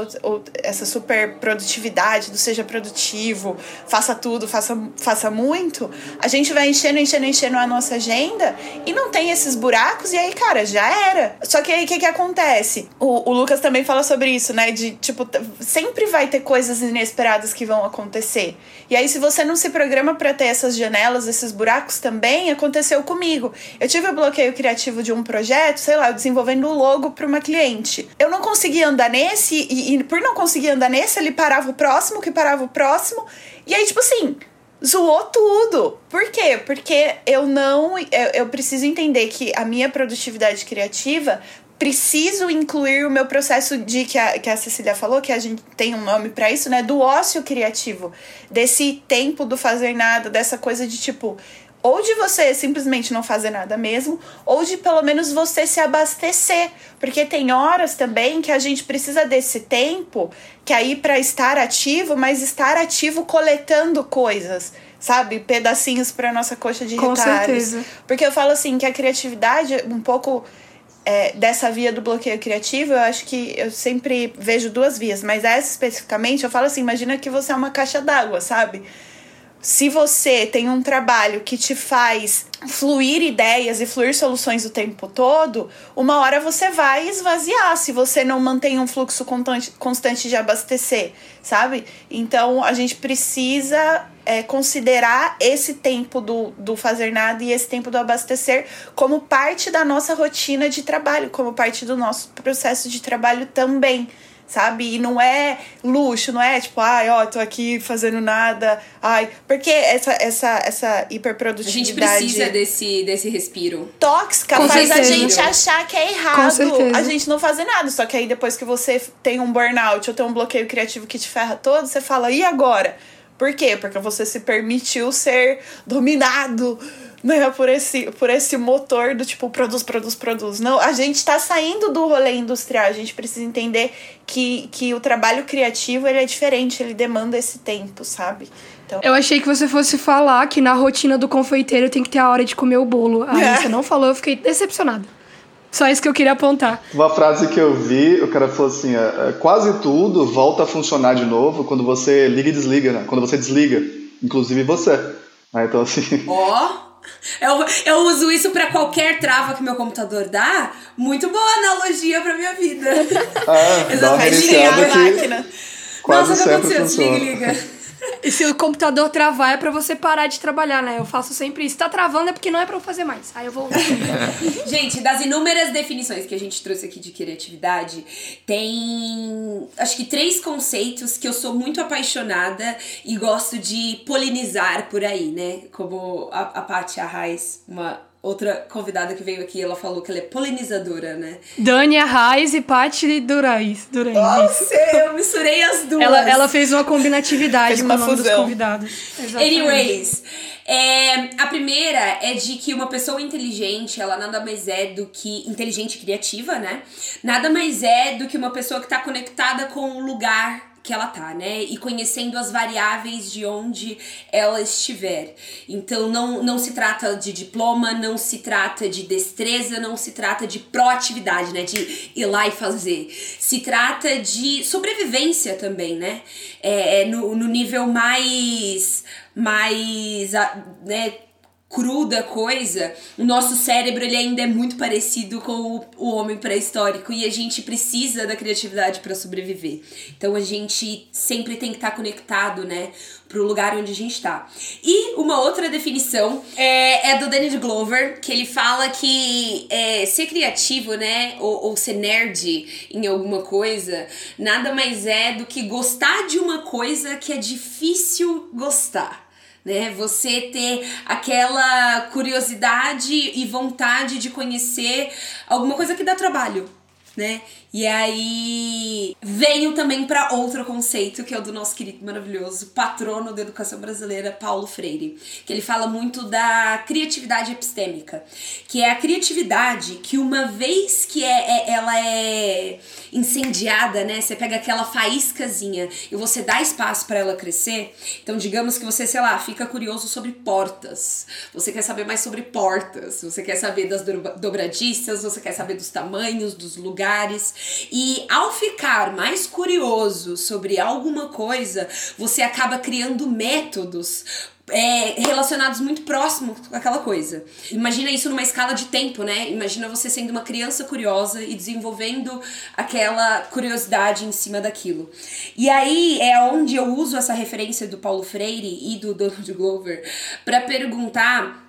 essa 0.62 0.84
super 0.84 1.36
produtividade, 1.36 2.32
do 2.32 2.36
seja 2.36 2.64
produtivo, 2.64 3.56
faça 3.86 4.12
tudo, 4.12 4.48
faça, 4.48 4.76
faça 4.96 5.30
muito, 5.30 5.88
a 6.18 6.26
gente 6.26 6.52
vai 6.52 6.68
enchendo, 6.68 6.98
enchendo, 6.98 7.24
enchendo 7.24 7.56
a 7.56 7.66
nossa 7.66 7.94
agenda 7.94 8.56
e 8.84 8.92
não 8.92 9.08
tem 9.10 9.30
esses 9.30 9.54
buracos, 9.54 10.12
e 10.12 10.18
aí, 10.18 10.32
cara, 10.32 10.66
já 10.66 10.84
era. 11.10 11.36
Só 11.44 11.62
que 11.62 11.70
aí 11.70 11.84
o 11.84 11.86
que, 11.86 12.00
que 12.00 12.06
acontece? 12.06 12.88
O, 12.98 13.30
o 13.30 13.32
Lucas 13.32 13.60
também 13.60 13.84
fala 13.84 14.02
sobre 14.02 14.30
isso, 14.30 14.52
né? 14.52 14.72
De 14.72 14.90
tipo, 14.96 15.28
sempre 15.60 16.06
vai 16.06 16.26
ter 16.26 16.40
coisas 16.40 16.82
inesperadas 16.82 17.54
que 17.54 17.64
vão 17.64 17.84
acontecer. 17.84 18.56
E 18.90 18.96
aí, 18.96 19.08
se 19.08 19.20
você 19.20 19.44
não 19.44 19.54
se 19.54 19.70
programa 19.70 20.16
para 20.16 20.34
ter 20.34 20.46
essas 20.46 20.76
janelas, 20.76 21.28
esses 21.28 21.52
buracos 21.52 22.00
também, 22.00 22.50
aconteceu 22.50 23.00
comigo. 23.04 23.52
Eu 23.78 23.88
tive 23.88 24.08
o 24.08 24.12
bloqueio 24.12 24.52
criativo 24.52 25.04
de 25.04 25.12
um 25.12 25.22
projeto, 25.22 25.78
sei 25.78 25.96
lá, 25.96 26.10
desenvolvendo 26.10 26.66
o 26.66 26.74
logo 26.74 27.11
para 27.12 27.26
uma 27.26 27.40
cliente. 27.40 28.08
Eu 28.18 28.30
não 28.30 28.40
conseguia 28.40 28.88
andar 28.88 29.10
nesse, 29.10 29.66
e, 29.70 29.94
e 29.94 30.04
por 30.04 30.20
não 30.20 30.34
conseguir 30.34 30.70
andar 30.70 30.90
nesse, 30.90 31.18
ele 31.18 31.32
parava 31.32 31.70
o 31.70 31.74
próximo, 31.74 32.20
que 32.20 32.30
parava 32.30 32.64
o 32.64 32.68
próximo. 32.68 33.24
E 33.66 33.74
aí, 33.74 33.84
tipo 33.86 34.00
assim, 34.00 34.36
zoou 34.84 35.24
tudo. 35.24 35.98
Por 36.08 36.30
quê? 36.30 36.60
Porque 36.64 37.16
eu 37.26 37.46
não. 37.46 37.98
Eu, 37.98 38.06
eu 38.34 38.48
preciso 38.48 38.84
entender 38.84 39.28
que 39.28 39.52
a 39.54 39.64
minha 39.64 39.88
produtividade 39.88 40.64
criativa 40.64 41.40
preciso 41.78 42.48
incluir 42.48 43.04
o 43.04 43.10
meu 43.10 43.26
processo 43.26 43.76
de 43.76 44.04
que 44.04 44.16
a, 44.16 44.38
que 44.38 44.48
a 44.48 44.56
Cecília 44.56 44.94
falou, 44.94 45.20
que 45.20 45.32
a 45.32 45.38
gente 45.40 45.60
tem 45.76 45.96
um 45.96 46.04
nome 46.04 46.28
para 46.28 46.48
isso, 46.48 46.70
né? 46.70 46.80
Do 46.80 47.00
ócio 47.00 47.42
criativo. 47.42 48.12
Desse 48.48 49.02
tempo 49.08 49.44
do 49.44 49.56
fazer 49.56 49.92
nada, 49.92 50.30
dessa 50.30 50.56
coisa 50.56 50.86
de 50.86 50.96
tipo, 50.96 51.36
ou 51.82 52.00
de 52.00 52.14
você 52.14 52.54
simplesmente 52.54 53.12
não 53.12 53.22
fazer 53.22 53.50
nada 53.50 53.76
mesmo, 53.76 54.20
ou 54.46 54.64
de 54.64 54.76
pelo 54.76 55.02
menos 55.02 55.32
você 55.32 55.66
se 55.66 55.80
abastecer, 55.80 56.70
porque 57.00 57.24
tem 57.24 57.50
horas 57.50 57.94
também 57.94 58.40
que 58.40 58.52
a 58.52 58.58
gente 58.58 58.84
precisa 58.84 59.24
desse 59.24 59.60
tempo, 59.60 60.30
que 60.64 60.72
aí 60.72 60.94
para 60.94 61.18
estar 61.18 61.58
ativo, 61.58 62.16
mas 62.16 62.40
estar 62.40 62.76
ativo 62.76 63.24
coletando 63.24 64.04
coisas, 64.04 64.72
sabe? 65.00 65.40
Pedacinhos 65.40 66.12
para 66.12 66.32
nossa 66.32 66.54
coxa 66.54 66.86
de 66.86 66.96
Com 66.96 67.10
retalhos. 67.10 67.64
certeza. 67.64 67.84
Porque 68.06 68.24
eu 68.24 68.30
falo 68.30 68.52
assim 68.52 68.78
que 68.78 68.86
a 68.86 68.92
criatividade, 68.92 69.82
um 69.90 70.00
pouco 70.00 70.44
é, 71.04 71.32
dessa 71.32 71.70
via 71.70 71.92
do 71.92 72.00
bloqueio 72.00 72.38
criativo, 72.38 72.92
eu 72.92 73.00
acho 73.00 73.24
que 73.24 73.54
eu 73.56 73.70
sempre 73.72 74.32
vejo 74.38 74.70
duas 74.70 74.98
vias, 74.98 75.22
mas 75.22 75.42
essa 75.42 75.68
especificamente, 75.68 76.44
eu 76.44 76.50
falo 76.50 76.66
assim, 76.66 76.80
imagina 76.80 77.18
que 77.18 77.28
você 77.28 77.50
é 77.50 77.56
uma 77.56 77.70
caixa 77.70 78.00
d'água, 78.00 78.40
sabe? 78.40 78.84
Se 79.62 79.88
você 79.88 80.44
tem 80.44 80.68
um 80.68 80.82
trabalho 80.82 81.42
que 81.42 81.56
te 81.56 81.76
faz 81.76 82.46
fluir 82.66 83.22
ideias 83.22 83.80
e 83.80 83.86
fluir 83.86 84.12
soluções 84.12 84.64
o 84.64 84.70
tempo 84.70 85.06
todo, 85.06 85.70
uma 85.94 86.18
hora 86.18 86.40
você 86.40 86.70
vai 86.70 87.08
esvaziar 87.08 87.76
se 87.76 87.92
você 87.92 88.24
não 88.24 88.40
mantém 88.40 88.80
um 88.80 88.88
fluxo 88.88 89.24
constante, 89.78 90.28
de 90.28 90.34
abastecer, 90.34 91.12
sabe? 91.40 91.84
Então 92.10 92.64
a 92.64 92.72
gente 92.72 92.96
precisa 92.96 94.04
é, 94.26 94.42
considerar 94.42 95.36
esse 95.38 95.74
tempo 95.74 96.20
do, 96.20 96.50
do 96.58 96.74
fazer 96.74 97.12
nada 97.12 97.44
e 97.44 97.52
esse 97.52 97.68
tempo 97.68 97.88
do 97.88 97.98
abastecer 97.98 98.66
como 98.96 99.20
parte 99.20 99.70
da 99.70 99.84
nossa 99.84 100.12
rotina 100.14 100.68
de 100.68 100.82
trabalho, 100.82 101.30
como 101.30 101.52
parte 101.52 101.84
do 101.84 101.96
nosso 101.96 102.30
processo 102.30 102.88
de 102.88 103.00
trabalho 103.00 103.46
também 103.46 104.08
sabe? 104.52 104.94
E 104.94 104.98
não 104.98 105.20
é 105.20 105.58
luxo, 105.82 106.32
não 106.32 106.42
é 106.42 106.60
tipo, 106.60 106.80
ai, 106.80 107.08
ó, 107.08 107.24
tô 107.26 107.38
aqui 107.38 107.80
fazendo 107.80 108.20
nada, 108.20 108.80
ai. 109.00 109.30
Porque 109.48 109.70
essa, 109.70 110.12
essa, 110.12 110.48
essa 110.64 110.88
A 110.88 110.98
gente 111.00 111.14
hiperprodutividade 111.16 112.24
precisa 112.24 112.50
desse, 112.50 113.02
desse 113.04 113.28
respiro. 113.30 113.90
tóxica 113.98 114.56
Com 114.56 114.68
faz 114.68 114.90
a 114.90 114.94
certeza. 114.96 115.14
gente 115.14 115.40
achar 115.40 115.86
que 115.86 115.96
é 115.96 116.12
errado 116.12 116.62
a 116.94 117.02
gente 117.02 117.28
não 117.28 117.38
fazer 117.38 117.64
nada. 117.64 117.90
Só 117.90 118.04
que 118.04 118.16
aí 118.16 118.26
depois 118.26 118.56
que 118.56 118.64
você 118.64 119.00
tem 119.22 119.40
um 119.40 119.50
burnout 119.52 120.08
ou 120.08 120.14
tem 120.14 120.24
um 120.24 120.32
bloqueio 120.32 120.66
criativo 120.66 121.06
que 121.06 121.18
te 121.18 121.28
ferra 121.28 121.56
todo, 121.56 121.86
você 121.86 122.00
fala, 122.00 122.30
e 122.30 122.44
agora? 122.44 122.96
Por 123.38 123.54
quê? 123.54 123.76
Porque 123.76 123.98
você 123.98 124.24
se 124.24 124.40
permitiu 124.40 125.10
ser 125.10 125.60
dominado 125.86 126.78
né, 127.22 127.50
por 127.50 127.68
esse, 127.68 128.10
por 128.12 128.28
esse 128.28 128.56
motor 128.56 129.14
do 129.14 129.24
tipo 129.24 129.48
produz, 129.48 129.82
produz, 129.82 130.14
produz. 130.14 130.60
Não, 130.60 130.80
a 130.80 130.92
gente 130.92 131.24
tá 131.24 131.38
saindo 131.38 131.92
do 131.92 132.06
rolê 132.06 132.34
industrial, 132.34 132.86
a 132.86 132.92
gente 132.92 133.14
precisa 133.14 133.44
entender 133.44 133.92
que, 134.26 134.68
que 134.72 134.92
o 134.92 135.00
trabalho 135.00 135.44
criativo 135.44 136.06
ele 136.08 136.18
é 136.18 136.24
diferente, 136.24 136.82
ele 136.82 136.94
demanda 136.94 137.38
esse 137.38 137.60
tempo, 137.60 138.04
sabe? 138.04 138.48
Então, 138.86 139.00
Eu 139.02 139.14
achei 139.14 139.40
que 139.40 139.46
você 139.46 139.68
fosse 139.68 139.96
falar 139.96 140.46
que 140.48 140.60
na 140.60 140.74
rotina 140.74 141.16
do 141.16 141.28
confeiteiro 141.28 141.88
tem 141.88 142.02
que 142.02 142.10
ter 142.10 142.18
a 142.18 142.28
hora 142.28 142.44
de 142.44 142.56
comer 142.56 142.76
o 142.76 142.84
bolo. 142.84 143.24
Aí 143.26 143.42
É. 143.42 143.56
você 143.62 143.68
não 143.68 143.82
falou, 143.82 144.08
eu 144.08 144.14
fiquei 144.14 144.36
decepcionada. 144.36 145.04
Só 145.72 145.88
isso 145.88 146.02
que 146.02 146.08
eu 146.08 146.12
queria 146.12 146.32
apontar. 146.32 146.82
Uma 146.92 147.08
frase 147.08 147.48
que 147.48 147.58
eu 147.58 147.74
vi, 147.74 148.20
o 148.22 148.28
cara 148.28 148.46
falou 148.46 148.70
assim: 148.70 148.94
é, 148.94 148.98
é, 149.30 149.32
quase 149.40 149.80
tudo 149.80 150.26
volta 150.26 150.64
a 150.64 150.66
funcionar 150.66 151.14
de 151.14 151.24
novo 151.24 151.64
quando 151.64 151.82
você 151.82 152.28
liga 152.28 152.50
e 152.50 152.52
desliga, 152.52 152.92
né? 152.92 153.04
Quando 153.06 153.22
você 153.22 153.38
desliga, 153.38 153.82
inclusive 154.22 154.62
você. 154.62 155.00
Então, 155.54 155.80
assim, 155.80 156.24
Ó, 156.28 156.68
eu, 157.40 157.64
eu 157.86 157.96
uso 158.06 158.30
isso 158.30 158.50
pra 158.50 158.70
qualquer 158.70 159.18
trava 159.18 159.54
que 159.54 159.62
meu 159.62 159.74
computador 159.74 160.28
dá. 160.28 160.72
Muito 160.96 161.28
boa 161.30 161.50
analogia 161.58 162.20
pra 162.20 162.36
minha 162.36 162.52
vida. 162.54 162.90
ah, 163.46 163.94
dá 163.98 164.14
uma 164.14 164.24
Exatamente. 164.26 164.30
reiniciada 164.30 164.76
desligar 164.76 165.06
a 165.06 165.10
que 165.10 165.16
máquina. 165.16 165.46
quase 166.02 166.30
Nossa, 166.30 166.32
o 166.32 166.36
que 166.36 166.42
sempre 166.42 166.54
aconteceu? 166.76 166.80
funciona. 166.86 167.18
Desliga, 167.18 167.46
liga. 167.52 167.60
E 168.22 168.30
se 168.30 168.44
o 168.46 168.54
computador 168.54 169.08
travar 169.10 169.54
é 169.54 169.56
pra 169.56 169.70
você 169.70 169.94
parar 169.94 170.26
de 170.26 170.40
trabalhar, 170.40 170.82
né? 170.82 170.98
Eu 170.98 171.04
faço 171.04 171.34
sempre 171.34 171.64
isso. 171.64 171.76
Tá 171.76 171.88
travando 171.88 172.30
é 172.30 172.32
porque 172.32 172.50
não 172.50 172.60
é 172.60 172.66
pra 172.66 172.76
eu 172.76 172.80
fazer 172.80 173.04
mais. 173.04 173.32
Aí 173.34 173.46
eu 173.46 173.52
vou. 173.52 173.68
Gente, 174.66 175.00
das 175.00 175.20
inúmeras 175.20 175.72
definições 175.72 176.26
que 176.26 176.34
a 176.34 176.38
gente 176.38 176.62
trouxe 176.62 176.86
aqui 176.86 177.00
de 177.00 177.12
criatividade, 177.12 178.04
tem 178.46 179.68
acho 179.78 179.96
que 179.96 180.04
três 180.04 180.40
conceitos 180.40 181.16
que 181.16 181.26
eu 181.26 181.32
sou 181.32 181.54
muito 181.54 181.80
apaixonada 181.80 182.76
e 183.04 183.16
gosto 183.16 183.58
de 183.58 184.02
polinizar 184.06 184.88
por 184.88 185.04
aí, 185.04 185.30
né? 185.30 185.62
Como 185.72 186.28
a, 186.32 186.40
a 186.40 186.62
Paty 186.62 187.00
Arraes, 187.00 187.62
uma 187.68 188.11
outra 188.22 188.64
convidada 188.70 189.14
que 189.14 189.22
veio 189.22 189.42
aqui, 189.42 189.60
ela 189.60 189.74
falou 189.74 190.00
que 190.00 190.10
ela 190.10 190.20
é 190.20 190.22
polinizadora, 190.22 191.16
né? 191.16 191.38
Dani 191.58 191.96
Arraes 191.98 192.54
e 192.54 192.60
Paty 192.60 193.20
Durais. 193.20 193.88
Durais. 193.90 194.14
Nossa, 194.14 194.74
eu 194.74 195.12
misturei 195.14 195.62
as 195.62 195.84
duas. 195.84 196.02
Ela, 196.02 196.30
ela 196.30 196.48
fez 196.48 196.72
uma 196.72 196.84
combinatividade 196.84 197.74
Fez 197.76 197.80
com 197.80 197.86
uma 197.86 197.94
o 197.96 197.98
nome 197.98 198.12
dos 198.12 198.24
fusão. 198.24 198.42
convidados. 198.42 198.90
Exatamente. 199.18 199.60
Anyways, 199.60 200.22
é, 200.64 201.42
a 201.42 201.46
primeira 201.48 202.18
é 202.22 202.34
de 202.34 202.54
que 202.54 202.72
uma 202.72 202.86
pessoa 202.86 203.20
inteligente, 203.20 204.00
ela 204.00 204.16
nada 204.16 204.40
mais 204.40 204.68
é 204.68 204.86
do 204.86 205.06
que 205.06 205.48
inteligente 205.48 205.96
e 205.96 205.98
criativa, 205.98 206.54
né? 206.58 206.82
Nada 207.24 207.50
mais 207.50 207.82
é 207.82 208.14
do 208.14 208.28
que 208.28 208.36
uma 208.36 208.50
pessoa 208.50 208.80
que 208.80 208.88
tá 208.88 208.98
conectada 209.00 209.66
com 209.66 209.96
o 209.96 210.00
lugar 210.06 210.71
que 210.82 210.92
ela 210.92 211.06
tá, 211.06 211.32
né? 211.32 211.62
E 211.62 211.76
conhecendo 211.76 212.36
as 212.36 212.50
variáveis 212.50 213.32
de 213.32 213.46
onde 213.46 213.96
ela 214.32 214.60
estiver. 214.60 215.34
Então 215.68 216.08
não, 216.08 216.42
não 216.42 216.58
se 216.58 216.72
trata 216.72 217.16
de 217.16 217.32
diploma, 217.32 217.92
não 217.92 218.18
se 218.18 218.38
trata 218.38 218.88
de 218.88 219.04
destreza, 219.04 219.78
não 219.78 219.96
se 219.96 220.12
trata 220.12 220.46
de 220.46 220.58
proatividade, 220.58 221.52
né? 221.52 221.62
De 221.62 222.10
ir 222.16 222.26
lá 222.26 222.48
e 222.48 222.50
fazer. 222.50 223.08
Se 223.38 223.60
trata 223.60 224.18
de 224.18 224.64
sobrevivência 224.64 225.54
também, 225.54 225.96
né? 225.96 226.22
É, 226.62 227.02
é 227.02 227.04
no, 227.04 227.34
no 227.36 227.46
nível 227.46 227.86
mais. 227.86 229.04
mais. 229.34 230.32
né? 230.84 231.14
Cru 231.72 232.04
da 232.04 232.22
coisa, 232.22 232.94
o 233.16 233.24
nosso 233.24 233.56
cérebro 233.56 234.04
ele 234.04 234.14
ainda 234.14 234.42
é 234.42 234.46
muito 234.46 234.76
parecido 234.76 235.40
com 235.40 235.52
o, 235.52 235.84
o 235.96 236.14
homem 236.14 236.36
pré-histórico 236.36 237.10
e 237.12 237.24
a 237.24 237.30
gente 237.30 237.62
precisa 237.62 238.26
da 238.26 238.36
criatividade 238.36 239.00
para 239.00 239.14
sobreviver. 239.14 239.80
Então 240.16 240.34
a 240.34 240.40
gente 240.40 241.08
sempre 241.10 241.56
tem 241.56 241.70
que 241.70 241.78
estar 241.78 241.92
conectado, 241.92 242.64
né, 242.64 242.92
pro 243.26 243.46
lugar 243.46 243.74
onde 243.74 243.90
a 243.90 243.94
gente 243.94 244.20
tá. 244.20 244.46
E 244.84 245.14
uma 245.14 245.40
outra 245.40 245.70
definição 245.70 246.44
é, 246.56 247.12
é 247.12 247.18
do 247.18 247.30
Danny 247.30 247.56
Glover, 247.56 248.20
que 248.20 248.30
ele 248.30 248.44
fala 248.44 248.90
que 248.90 249.66
é, 249.70 250.04
ser 250.04 250.26
criativo, 250.26 250.94
né, 250.94 251.36
ou, 251.40 251.68
ou 251.68 251.76
ser 251.76 251.94
nerd 251.94 252.88
em 252.90 253.06
alguma 253.06 253.40
coisa, 253.40 254.06
nada 254.38 254.74
mais 254.74 255.06
é 255.06 255.32
do 255.32 255.46
que 255.46 255.62
gostar 255.62 256.26
de 256.26 256.38
uma 256.38 256.58
coisa 256.58 257.16
que 257.16 257.32
é 257.32 257.38
difícil 257.38 258.50
gostar 258.52 259.21
né? 259.64 259.90
Você 259.90 260.42
ter 260.52 260.86
aquela 261.06 262.02
curiosidade 262.12 263.14
e 263.14 263.46
vontade 263.46 264.18
de 264.18 264.30
conhecer 264.30 265.12
alguma 265.46 265.74
coisa 265.74 265.94
que 265.94 266.04
dá 266.04 266.14
trabalho, 266.14 266.68
né? 267.16 267.40
E 267.74 267.86
aí 267.86 269.16
venho 269.22 269.72
também 269.72 270.06
para 270.06 270.34
outro 270.34 270.62
conceito 270.62 271.24
que 271.24 271.34
é 271.34 271.38
o 271.38 271.42
do 271.42 271.52
nosso 271.54 271.74
querido 271.74 272.04
maravilhoso 272.04 272.66
patrono 272.66 273.32
da 273.32 273.40
educação 273.40 273.80
brasileira, 273.80 274.30
Paulo 274.30 274.66
Freire, 274.66 275.18
que 275.46 275.52
ele 275.52 275.62
fala 275.62 275.86
muito 275.86 276.24
da 276.24 276.84
criatividade 276.86 277.52
epistêmica, 277.52 278.22
que 278.68 278.82
é 278.82 278.90
a 278.90 278.96
criatividade 278.96 279.94
que 280.02 280.18
uma 280.18 280.46
vez 280.48 281.06
que 281.06 281.24
é, 281.24 281.28
é- 281.68 281.70
ela 281.70 281.98
é 281.98 282.78
incendiada, 283.10 284.04
né? 284.04 284.20
Você 284.20 284.36
pega 284.36 284.56
aquela 284.56 284.84
faíscazinha 284.84 285.88
e 286.10 286.16
você 286.16 286.42
dá 286.42 286.60
espaço 286.60 287.06
para 287.06 287.20
ela 287.20 287.36
crescer. 287.36 287.94
Então, 288.22 288.36
digamos 288.36 288.76
que 288.76 288.84
você, 288.84 289.06
sei 289.06 289.20
lá, 289.20 289.38
fica 289.38 289.64
curioso 289.66 290.08
sobre 290.08 290.32
portas. 290.32 291.26
Você 291.54 291.72
quer 291.72 291.82
saber 291.82 292.04
mais 292.06 292.20
sobre 292.20 292.42
portas. 292.42 293.22
Você 293.22 293.42
quer 293.42 293.56
saber 293.56 293.86
das 293.86 294.02
dobra- 294.02 294.34
dobradiças, 294.36 295.22
você 295.22 295.40
quer 295.40 295.52
saber 295.52 295.74
dos 295.74 295.88
tamanhos, 295.88 296.54
dos 296.54 296.76
lugares. 296.76 297.54
E 297.90 298.24
ao 298.28 298.52
ficar 298.52 299.14
mais 299.14 299.46
curioso 299.46 300.36
sobre 300.36 300.78
alguma 300.78 301.28
coisa, 301.28 301.88
você 302.18 302.42
acaba 302.42 302.78
criando 302.78 303.28
métodos 303.28 304.24
é, 304.70 305.20
relacionados 305.20 305.80
muito 305.80 306.02
próximos 306.02 306.66
com 306.66 306.76
aquela 306.76 306.98
coisa. 307.00 307.44
Imagina 307.70 308.10
isso 308.10 308.28
numa 308.28 308.42
escala 308.42 308.72
de 308.72 308.86
tempo, 308.86 309.22
né? 309.22 309.50
Imagina 309.50 309.88
você 309.88 310.08
sendo 310.08 310.30
uma 310.30 310.42
criança 310.42 310.84
curiosa 310.84 311.42
e 311.42 311.54
desenvolvendo 311.54 312.40
aquela 312.76 313.42
curiosidade 313.42 314.24
em 314.24 314.32
cima 314.32 314.60
daquilo. 314.60 315.10
E 315.56 315.68
aí 315.68 316.20
é 316.20 316.40
onde 316.40 316.76
eu 316.76 316.86
uso 316.94 317.16
essa 317.16 317.32
referência 317.32 317.86
do 317.86 317.98
Paulo 317.98 318.22
Freire 318.22 318.78
e 318.82 318.96
do 318.96 319.14
Donald 319.14 319.52
Glover 319.52 320.02
para 320.44 320.60
perguntar 320.62 321.61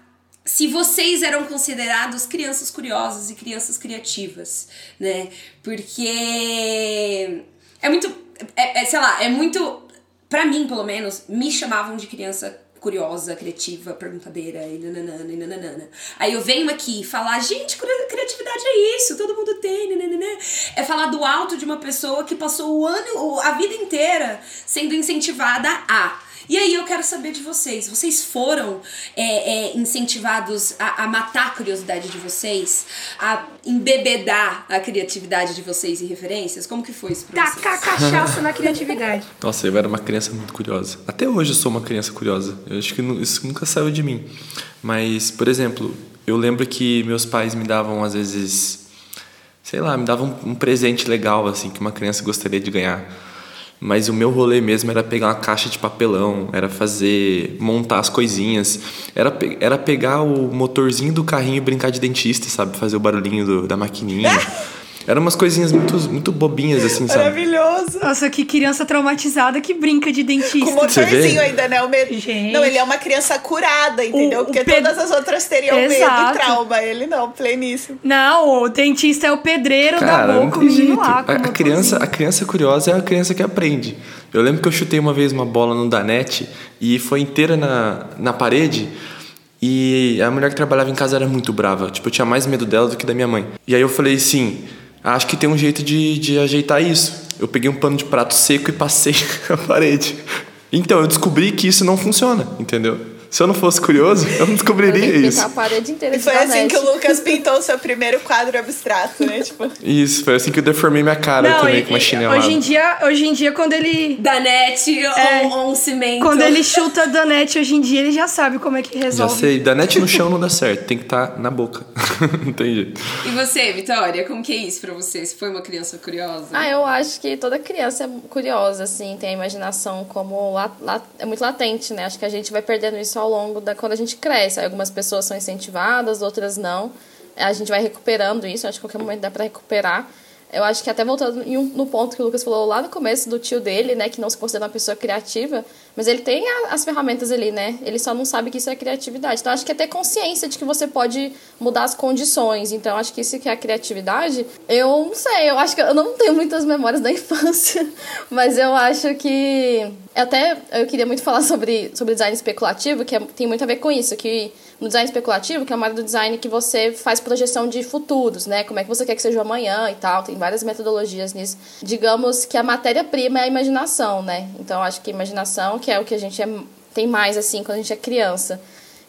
se 0.45 0.67
vocês 0.67 1.23
eram 1.23 1.45
considerados 1.45 2.25
crianças 2.25 2.69
curiosas 2.69 3.29
e 3.29 3.35
crianças 3.35 3.77
criativas, 3.77 4.67
né? 4.99 5.29
Porque 5.61 7.43
é 7.81 7.89
muito, 7.89 8.13
é, 8.55 8.81
é, 8.81 8.85
sei 8.85 8.99
lá, 8.99 9.23
é 9.23 9.29
muito, 9.29 9.83
pra 10.27 10.45
mim 10.45 10.67
pelo 10.67 10.83
menos, 10.83 11.23
me 11.29 11.51
chamavam 11.51 11.95
de 11.95 12.07
criança 12.07 12.59
curiosa, 12.83 13.33
criativa, 13.33 13.93
perguntadeira 13.93 14.67
e 14.67 14.77
nananana 14.77 15.31
e 15.31 15.37
nananana. 15.37 15.89
Aí 16.19 16.33
eu 16.33 16.41
venho 16.41 16.69
aqui 16.69 17.01
falar, 17.05 17.39
gente, 17.39 17.77
criatividade 17.77 18.63
é 18.65 18.97
isso, 18.97 19.15
todo 19.15 19.33
mundo 19.33 19.55
tem, 19.61 19.95
nananana. 19.95 20.37
É 20.75 20.83
falar 20.83 21.05
do 21.05 21.23
alto 21.23 21.55
de 21.55 21.63
uma 21.63 21.77
pessoa 21.77 22.25
que 22.25 22.35
passou 22.35 22.81
o 22.81 22.85
ano, 22.85 23.39
a 23.39 23.51
vida 23.51 23.73
inteira 23.73 24.41
sendo 24.65 24.93
incentivada 24.93 25.69
a. 25.87 26.21
E 26.49 26.57
aí 26.57 26.73
eu 26.73 26.83
quero 26.83 27.03
saber 27.03 27.31
de 27.31 27.41
vocês. 27.41 27.87
Vocês 27.87 28.23
foram 28.23 28.81
é, 29.15 29.71
é, 29.71 29.77
incentivados 29.77 30.75
a, 30.79 31.03
a, 31.03 31.07
matar 31.07 31.47
a 31.47 31.49
curiosidade 31.51 32.09
de 32.09 32.17
vocês? 32.17 32.85
A 33.19 33.45
embebedar 33.65 34.65
a 34.69 34.79
criatividade 34.79 35.55
de 35.55 35.61
vocês 35.61 36.01
e 36.01 36.05
referências? 36.05 36.67
Como 36.67 36.83
que 36.83 36.91
foi 36.91 37.13
isso 37.13 37.25
pra 37.25 37.45
Tacar 37.45 37.79
cachaça 37.79 38.41
na 38.41 38.51
criatividade. 38.51 39.25
Nossa, 39.41 39.67
eu 39.67 39.77
era 39.77 39.87
uma 39.87 39.99
criança 39.99 40.31
muito 40.31 40.53
curiosa. 40.53 40.99
Até 41.07 41.27
hoje 41.27 41.51
eu 41.51 41.55
sou 41.55 41.71
uma 41.71 41.81
criança 41.81 42.11
curiosa. 42.11 42.57
Eu 42.67 42.77
acho 42.77 42.93
que 42.93 43.01
isso 43.01 43.47
nunca 43.47 43.65
saiu 43.65 43.89
de 43.89 44.03
mim. 44.03 44.25
Mas, 44.81 45.31
por 45.31 45.47
exemplo, 45.47 45.95
eu 46.27 46.35
lembro 46.37 46.65
que 46.65 47.03
meus 47.03 47.25
pais 47.25 47.55
me 47.55 47.63
davam, 47.63 48.03
às 48.03 48.13
vezes, 48.13 48.87
sei 49.61 49.79
lá, 49.79 49.97
me 49.97 50.05
davam 50.05 50.37
um 50.43 50.55
presente 50.55 51.09
legal, 51.09 51.47
assim, 51.47 51.69
que 51.69 51.79
uma 51.79 51.91
criança 51.91 52.23
gostaria 52.23 52.59
de 52.59 52.69
ganhar. 52.69 53.05
Mas 53.85 54.07
o 54.07 54.13
meu 54.13 54.29
rolê 54.29 54.61
mesmo 54.61 54.89
era 54.91 55.03
pegar 55.03 55.27
uma 55.27 55.35
caixa 55.35 55.67
de 55.67 55.77
papelão, 55.77 56.47
era 56.53 56.69
fazer, 56.69 57.57
montar 57.59 57.99
as 57.99 58.07
coisinhas, 58.07 58.79
era, 59.13 59.37
era 59.59 59.77
pegar 59.77 60.21
o 60.21 60.53
motorzinho 60.53 61.11
do 61.11 61.21
carrinho 61.21 61.57
e 61.57 61.59
brincar 61.59 61.89
de 61.89 61.99
dentista, 61.99 62.47
sabe? 62.47 62.77
Fazer 62.77 62.95
o 62.95 62.99
barulhinho 63.01 63.45
do, 63.45 63.67
da 63.67 63.75
maquininha. 63.75 64.31
Eram 65.05 65.21
umas 65.21 65.35
coisinhas 65.35 65.71
muito, 65.71 65.97
muito 66.09 66.31
bobinhas, 66.31 66.83
assim, 66.85 67.07
sabe? 67.07 67.19
Maravilhoso. 67.19 67.99
Nossa, 68.01 68.29
que 68.29 68.45
criança 68.45 68.85
traumatizada 68.85 69.59
que 69.59 69.73
brinca 69.73 70.11
de 70.11 70.23
dentista. 70.23 70.59
Com 70.59 70.71
motorzinho 70.71 71.41
ainda, 71.41 71.67
né? 71.67 71.83
O 71.83 71.89
medo. 71.89 72.13
Gente. 72.13 72.53
Não, 72.53 72.63
ele 72.63 72.77
é 72.77 72.83
uma 72.83 72.97
criança 72.97 73.37
curada, 73.37 74.05
entendeu? 74.05 74.41
O, 74.41 74.45
Porque 74.45 74.61
o 74.61 74.65
todas 74.65 74.97
as 74.97 75.11
outras 75.11 75.45
teriam 75.45 75.77
Exato. 75.77 76.21
medo 76.21 76.29
e 76.29 76.33
trauma. 76.37 76.81
Ele 76.81 77.05
não, 77.05 77.31
pleníssimo. 77.31 77.99
Não, 78.03 78.63
o 78.63 78.69
dentista 78.69 79.27
é 79.27 79.31
o 79.31 79.39
pedreiro 79.39 79.99
Cara, 79.99 80.27
da 80.27 80.39
boca, 80.39 80.59
o 80.59 80.61
menino 80.63 80.97
lá. 80.97 81.25
A, 81.27 81.33
a 81.33 81.39
criança, 81.49 81.97
a 81.97 82.07
criança 82.07 82.45
curiosa 82.45 82.91
é 82.91 82.95
a 82.95 83.01
criança 83.01 83.33
que 83.33 83.43
aprende. 83.43 83.97
Eu 84.33 84.41
lembro 84.41 84.61
que 84.61 84.67
eu 84.67 84.71
chutei 84.71 84.99
uma 84.99 85.13
vez 85.13 85.31
uma 85.31 85.45
bola 85.45 85.75
no 85.75 85.89
Danete 85.89 86.47
e 86.79 86.97
foi 86.97 87.19
inteira 87.19 87.57
na, 87.57 88.05
na 88.17 88.31
parede. 88.31 88.89
E 89.61 90.21
a 90.21 90.29
mulher 90.29 90.49
que 90.49 90.55
trabalhava 90.55 90.89
em 90.89 90.95
casa 90.95 91.15
era 91.15 91.27
muito 91.27 91.53
brava. 91.53 91.89
Tipo, 91.89 92.07
eu 92.07 92.11
tinha 92.11 92.25
mais 92.25 92.45
medo 92.45 92.65
dela 92.65 92.89
do 92.89 92.97
que 92.97 93.05
da 93.05 93.13
minha 93.13 93.27
mãe. 93.27 93.45
E 93.67 93.75
aí 93.75 93.81
eu 93.81 93.89
falei 93.89 94.15
assim 94.15 94.63
acho 95.11 95.27
que 95.27 95.35
tem 95.35 95.49
um 95.49 95.57
jeito 95.57 95.83
de, 95.83 96.17
de 96.19 96.39
ajeitar 96.39 96.81
isso. 96.81 97.23
Eu 97.39 97.47
peguei 97.47 97.69
um 97.69 97.75
pano 97.75 97.97
de 97.97 98.05
prato 98.05 98.33
seco 98.33 98.69
e 98.69 98.73
passei 98.73 99.15
a 99.49 99.57
parede. 99.57 100.15
Então, 100.71 101.01
eu 101.01 101.07
descobri 101.07 101.51
que 101.51 101.67
isso 101.67 101.83
não 101.83 101.97
funciona, 101.97 102.47
entendeu? 102.59 103.12
Se 103.33 103.41
eu 103.41 103.47
não 103.47 103.55
fosse 103.55 103.81
curioso, 103.81 104.27
eu 104.37 104.45
não 104.45 104.53
descobriria 104.53 105.07
eu 105.07 105.21
isso. 105.25 105.41
A 105.41 105.49
parede 105.49 105.91
inteira 105.91 106.15
e 106.15 106.19
foi 106.19 106.37
assim 106.37 106.67
que 106.67 106.77
o 106.77 106.93
Lucas 106.93 107.17
pintou 107.25 107.53
o 107.53 107.63
seu 107.63 107.79
primeiro 107.79 108.19
quadro 108.19 108.59
abstrato, 108.59 109.25
né? 109.25 109.41
Tipo... 109.41 109.71
Isso, 109.81 110.23
foi 110.23 110.35
assim 110.35 110.51
que 110.51 110.59
eu 110.59 110.63
deformei 110.63 111.01
minha 111.01 111.15
cara 111.15 111.49
não, 111.49 111.59
também 111.61 111.79
e, 111.79 111.81
com 111.81 111.93
uma 111.93 111.99
chinelada. 111.99 112.37
Hoje 112.37 112.53
em 112.53 112.59
dia, 112.59 112.99
hoje 113.01 113.25
em 113.25 113.33
dia 113.33 113.51
quando 113.51 113.73
ele. 113.73 114.17
Danete 114.19 115.03
é, 115.03 115.41
ou, 115.45 115.51
ou 115.51 115.71
um 115.71 115.75
cimento. 115.75 116.21
Quando 116.21 116.43
ele 116.43 116.63
chuta 116.63 117.07
Danete 117.07 117.57
hoje 117.57 117.73
em 117.73 117.81
dia, 117.81 118.01
ele 118.01 118.11
já 118.11 118.27
sabe 118.27 118.59
como 118.59 118.77
é 118.77 118.83
que 118.83 118.95
resolve. 118.99 119.33
Já 119.33 119.39
sei, 119.39 119.59
Danete 119.59 119.99
no 119.99 120.07
chão 120.07 120.29
não 120.29 120.39
dá 120.39 120.47
certo, 120.47 120.85
tem 120.85 120.99
que 120.99 121.05
estar 121.05 121.29
tá 121.29 121.39
na 121.39 121.49
boca. 121.49 121.87
não 122.45 122.53
tem 122.53 122.75
jeito. 122.75 123.01
E 123.25 123.29
você, 123.29 123.73
Vitória, 123.73 124.27
como 124.27 124.43
que 124.43 124.53
é 124.53 124.57
isso 124.57 124.79
pra 124.79 124.93
você? 124.93 125.25
Você 125.25 125.35
foi 125.35 125.49
uma 125.49 125.63
criança 125.63 125.97
curiosa? 125.97 126.49
Ah, 126.53 126.69
eu 126.69 126.85
acho 126.85 127.19
que 127.19 127.35
toda 127.35 127.57
criança 127.57 128.03
é 128.03 128.09
curiosa, 128.29 128.83
assim, 128.83 129.17
tem 129.19 129.29
a 129.29 129.33
imaginação 129.33 130.05
como. 130.07 130.53
La, 130.53 130.71
la, 130.79 131.01
é 131.17 131.25
muito 131.25 131.41
latente, 131.41 131.95
né? 131.95 132.05
Acho 132.05 132.19
que 132.19 132.25
a 132.25 132.29
gente 132.29 132.51
vai 132.51 132.61
perdendo 132.61 132.99
isso 132.99 133.22
ao 133.23 133.29
longo 133.29 133.61
da 133.61 133.73
quando 133.73 133.93
a 133.93 133.95
gente 133.95 134.17
cresce. 134.17 134.59
Aí 134.59 134.65
algumas 134.65 134.91
pessoas 134.91 135.25
são 135.25 135.35
incentivadas, 135.35 136.21
outras 136.21 136.57
não. 136.57 136.91
A 137.35 137.51
gente 137.53 137.69
vai 137.69 137.81
recuperando 137.81 138.45
isso, 138.45 138.67
acho 138.67 138.79
que 138.79 138.85
a 138.85 138.89
qualquer 138.89 139.03
momento 139.03 139.21
dá 139.21 139.31
para 139.31 139.43
recuperar. 139.43 140.07
Eu 140.53 140.63
acho 140.63 140.83
que 140.83 140.89
até 140.89 141.03
voltando 141.03 141.43
no 141.45 141.85
ponto 141.87 142.15
que 142.15 142.21
o 142.21 142.25
Lucas 142.25 142.43
falou 142.43 142.65
lá 142.65 142.81
no 142.81 142.89
começo 142.89 143.29
do 143.29 143.39
tio 143.39 143.59
dele, 143.59 143.95
né, 143.95 144.07
que 144.07 144.21
não 144.21 144.29
se 144.29 144.37
considera 144.37 144.65
uma 144.65 144.71
pessoa 144.71 144.95
criativa, 144.95 145.65
mas 145.95 146.07
ele 146.07 146.21
tem 146.21 146.43
as 146.69 146.85
ferramentas 146.85 147.31
ali, 147.31 147.51
né? 147.51 147.77
Ele 147.83 147.99
só 147.99 148.13
não 148.13 148.25
sabe 148.25 148.49
que 148.49 148.57
isso 148.57 148.69
é 148.69 148.75
criatividade. 148.75 149.41
Então 149.41 149.51
acho 149.51 149.65
que 149.65 149.71
é 149.71 149.75
ter 149.75 149.87
consciência 149.87 150.47
de 150.47 150.57
que 150.57 150.65
você 150.65 150.87
pode 150.87 151.33
mudar 151.59 151.83
as 151.83 151.93
condições. 151.93 152.71
Então 152.71 152.97
acho 152.97 153.13
que 153.13 153.21
isso 153.21 153.39
que 153.39 153.49
é 153.49 153.51
a 153.51 153.57
criatividade. 153.57 154.45
Eu 154.67 155.05
não 155.05 155.15
sei, 155.15 155.49
eu 155.49 155.57
acho 155.57 155.75
que 155.75 155.81
eu 155.81 155.93
não 155.93 156.13
tenho 156.13 156.33
muitas 156.33 156.65
memórias 156.65 157.01
da 157.01 157.09
infância, 157.11 157.87
mas 158.29 158.57
eu 158.57 158.73
acho 158.73 159.13
que 159.15 159.91
até 160.15 160.57
eu 160.71 160.85
queria 160.87 161.05
muito 161.05 161.21
falar 161.21 161.41
sobre 161.41 161.91
sobre 161.93 162.13
design 162.13 162.33
especulativo, 162.33 163.05
que 163.05 163.15
é, 163.15 163.19
tem 163.19 163.47
muito 163.47 163.63
a 163.63 163.67
ver 163.67 163.77
com 163.77 163.91
isso, 163.91 164.15
que 164.15 164.51
no 164.79 164.87
design 164.87 165.05
especulativo, 165.05 165.65
que 165.65 165.73
é 165.73 165.75
uma 165.75 165.85
área 165.85 165.95
do 165.95 166.03
design 166.03 166.37
que 166.37 166.47
você 166.47 166.91
faz 166.91 167.19
projeção 167.19 167.67
de 167.67 167.83
futuros, 167.83 168.45
né? 168.45 168.63
Como 168.63 168.79
é 168.79 168.83
que 168.83 168.89
você 168.89 169.05
quer 169.05 169.15
que 169.15 169.21
seja 169.21 169.41
amanhã 169.41 169.89
e 169.89 169.95
tal. 169.95 170.23
Tem 170.23 170.35
várias 170.35 170.63
metodologias 170.63 171.33
nisso. 171.33 171.57
Digamos 171.81 172.45
que 172.45 172.57
a 172.57 172.63
matéria-prima 172.63 173.39
é 173.39 173.43
a 173.43 173.47
imaginação, 173.47 174.21
né? 174.21 174.49
Então, 174.59 174.81
acho 174.81 175.01
que 175.01 175.09
a 175.09 175.13
imaginação, 175.13 175.79
que 175.79 175.91
é 175.91 175.99
o 175.99 176.05
que 176.05 176.13
a 176.13 176.19
gente 176.19 176.41
é, 176.41 176.47
tem 176.93 177.07
mais, 177.07 177.37
assim, 177.37 177.63
quando 177.63 177.77
a 177.77 177.81
gente 177.81 177.93
é 177.93 177.95
criança. 177.95 178.59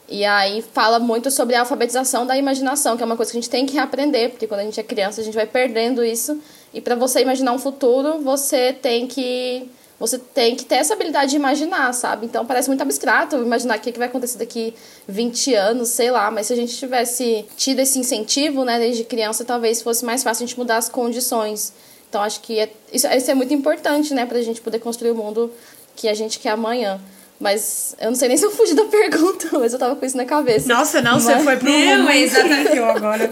E 0.08 0.24
aí 0.24 0.62
fala 0.72 0.98
muito 0.98 1.30
sobre 1.30 1.54
a 1.54 1.60
alfabetização 1.60 2.26
da 2.26 2.36
imaginação, 2.36 2.96
que 2.96 3.02
é 3.02 3.06
uma 3.06 3.16
coisa 3.16 3.32
que 3.32 3.38
a 3.38 3.40
gente 3.40 3.50
tem 3.50 3.64
que 3.64 3.72
reaprender, 3.72 4.30
porque 4.30 4.46
quando 4.46 4.60
a 4.60 4.64
gente 4.64 4.78
é 4.78 4.82
criança 4.82 5.20
a 5.20 5.24
gente 5.24 5.34
vai 5.34 5.46
perdendo 5.46 6.04
isso. 6.04 6.38
E 6.74 6.80
para 6.80 6.94
você 6.94 7.20
imaginar 7.20 7.52
um 7.52 7.58
futuro, 7.58 8.18
você 8.18 8.72
tem 8.72 9.06
que 9.06 9.70
você 9.98 10.18
tem 10.18 10.56
que 10.56 10.64
ter 10.64 10.76
essa 10.76 10.94
habilidade 10.94 11.30
de 11.30 11.36
imaginar, 11.36 11.92
sabe? 11.92 12.26
Então 12.26 12.44
parece 12.44 12.68
muito 12.68 12.82
abstrato 12.82 13.36
imaginar 13.36 13.78
o 13.78 13.80
que, 13.80 13.96
vai 13.98 14.08
acontecer 14.08 14.38
daqui 14.38 14.74
20 15.06 15.54
anos, 15.54 15.88
sei 15.90 16.10
lá, 16.10 16.30
mas 16.30 16.48
se 16.48 16.52
a 16.52 16.56
gente 16.56 16.76
tivesse 16.76 17.44
tido 17.56 17.78
esse 17.78 17.98
incentivo, 17.98 18.64
né, 18.64 18.78
desde 18.78 19.04
criança, 19.04 19.44
talvez 19.44 19.82
fosse 19.82 20.04
mais 20.04 20.22
fácil 20.22 20.44
a 20.44 20.46
gente 20.46 20.58
mudar 20.58 20.78
as 20.78 20.88
condições. 20.88 21.72
Então 22.08 22.22
acho 22.22 22.40
que 22.40 22.58
é, 22.58 22.70
isso, 22.92 23.06
isso 23.06 23.30
é 23.30 23.34
muito 23.34 23.54
importante, 23.54 24.12
né, 24.14 24.26
pra 24.26 24.40
gente 24.42 24.60
poder 24.60 24.80
construir 24.80 25.12
o 25.12 25.14
mundo 25.14 25.50
que 25.96 26.08
a 26.08 26.14
gente 26.14 26.38
quer 26.38 26.50
amanhã. 26.50 27.00
Mas 27.40 27.96
eu 28.00 28.08
não 28.08 28.14
sei 28.14 28.28
nem 28.28 28.36
se 28.36 28.46
eu 28.46 28.50
fugi 28.50 28.74
da 28.74 28.84
pergunta, 28.86 29.48
mas 29.52 29.72
eu 29.72 29.78
tava 29.78 29.96
com 29.96 30.06
isso 30.06 30.16
na 30.16 30.24
cabeça. 30.24 30.72
Nossa, 30.72 31.02
não, 31.02 31.14
mas... 31.14 31.24
você 31.24 31.38
foi 31.40 31.56
pro 31.56 31.68
não, 31.68 32.08
é 32.08 32.18
exatamente 32.20 32.78
agora. 32.78 33.30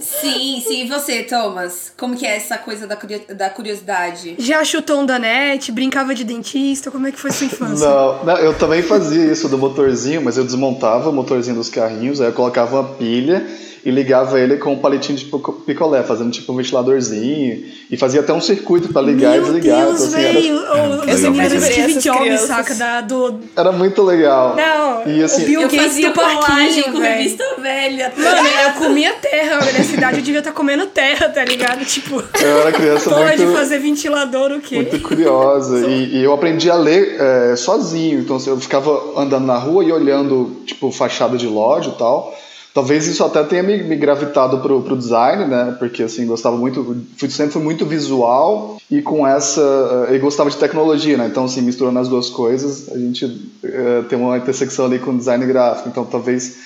sim, 0.00 0.62
sim. 0.66 0.84
E 0.84 0.88
você, 0.88 1.22
Thomas? 1.22 1.92
Como 1.96 2.16
que 2.16 2.26
é 2.26 2.36
essa 2.36 2.56
coisa 2.58 2.86
da 2.86 3.50
curiosidade? 3.50 4.36
Já 4.38 4.64
chutou 4.64 5.00
um 5.00 5.06
danete, 5.06 5.70
brincava 5.70 6.14
de 6.14 6.24
dentista? 6.24 6.90
Como 6.90 7.06
é 7.06 7.12
que 7.12 7.18
foi 7.18 7.30
sua 7.30 7.46
infância? 7.46 7.86
Não, 7.86 8.24
não, 8.24 8.36
eu 8.38 8.56
também 8.58 8.82
fazia 8.82 9.30
isso 9.30 9.48
do 9.48 9.58
motorzinho, 9.58 10.22
mas 10.22 10.36
eu 10.36 10.44
desmontava 10.44 11.10
o 11.10 11.12
motorzinho 11.12 11.56
dos 11.56 11.68
carrinhos, 11.68 12.20
aí 12.20 12.28
eu 12.28 12.32
colocava 12.32 12.80
uma 12.80 12.94
pilha 12.94 13.46
e 13.84 13.90
ligava 13.90 14.38
ele 14.38 14.58
com 14.58 14.74
um 14.74 14.78
palitinho 14.78 15.18
de 15.18 15.24
picolé, 15.66 16.04
fazendo 16.04 16.30
tipo 16.30 16.52
um 16.52 16.56
ventiladorzinho. 16.56 17.64
E 17.90 17.96
fazia 17.96 18.20
até 18.20 18.32
um 18.32 18.40
circuito 18.40 18.92
para 18.92 19.02
ligar 19.02 19.32
Meu 19.32 19.42
e 19.42 19.44
desligar. 19.44 19.86
Deus, 19.86 20.02
então, 20.02 20.20
assim, 20.20 20.98
era... 21.02 21.12
Esse 21.12 21.30
menino 21.30 21.48
do 21.48 21.60
Steve 21.60 21.94
Jobs, 21.98 22.40
saca? 22.42 22.74
Da, 22.76 23.00
do... 23.00 23.40
Era 23.56 23.72
muito 23.72 24.02
legal. 24.02 24.54
Não, 24.54 25.12
e, 25.12 25.22
assim, 25.22 25.42
o 25.42 25.46
Bill 25.46 25.62
Gates 25.62 25.82
fazia 25.82 26.10
colagem 26.12 26.84
com 26.84 26.98
revista 26.98 27.44
velha. 27.60 28.12
Mano, 28.16 28.48
eu 28.66 28.72
comia 28.74 29.12
terra. 29.14 29.56
Na 29.56 29.84
cidade 29.84 30.18
eu 30.18 30.22
devia 30.22 30.38
estar 30.38 30.52
tá 30.52 30.56
comendo 30.56 30.86
terra, 30.86 31.28
tá 31.28 31.44
ligado? 31.44 31.84
Tipo... 31.84 32.22
Eu 32.40 32.60
era 32.60 32.72
criança 32.72 33.10
muito... 33.10 33.36
de 33.36 33.52
fazer 33.52 33.78
ventilador, 33.78 34.52
o 34.52 34.60
quê? 34.60 34.76
Muito 34.76 35.00
curiosa. 35.00 35.86
e, 35.88 36.18
e, 36.18 36.22
eu 36.22 36.32
aprendi 36.32 36.70
a 36.70 36.76
ler 36.76 37.16
é, 37.20 37.56
sozinho. 37.56 38.20
Então 38.20 38.36
assim, 38.36 38.50
eu 38.50 38.60
ficava 38.60 39.20
andando 39.20 39.44
na 39.44 39.58
rua 39.58 39.82
e 39.82 39.90
olhando, 39.90 40.62
tipo, 40.66 40.92
fachada 40.92 41.36
de 41.36 41.48
loja 41.48 41.90
e 41.90 41.98
tal. 41.98 42.32
Talvez 42.74 43.06
isso 43.06 43.22
até 43.22 43.42
tenha 43.44 43.62
me, 43.62 43.82
me 43.82 43.96
gravitado 43.96 44.58
pro, 44.60 44.80
pro 44.82 44.96
design, 44.96 45.44
né? 45.44 45.76
Porque 45.78 46.04
assim, 46.04 46.26
gostava 46.26 46.56
muito, 46.56 47.04
fui, 47.18 47.28
sempre 47.28 47.52
fui 47.52 47.62
muito 47.62 47.84
visual 47.84 48.78
e 48.90 49.02
com 49.02 49.26
essa. 49.26 49.60
Uh, 49.60 50.14
e 50.14 50.18
gostava 50.18 50.48
de 50.48 50.56
tecnologia, 50.56 51.18
né? 51.18 51.26
Então, 51.26 51.44
assim, 51.44 51.60
misturando 51.60 51.98
as 51.98 52.08
duas 52.08 52.30
coisas, 52.30 52.88
a 52.90 52.98
gente 52.98 53.26
uh, 53.26 54.04
tem 54.08 54.18
uma 54.18 54.38
intersecção 54.38 54.86
ali 54.86 54.98
com 54.98 55.16
design 55.16 55.44
gráfico. 55.44 55.90
Então, 55.90 56.04
talvez 56.06 56.56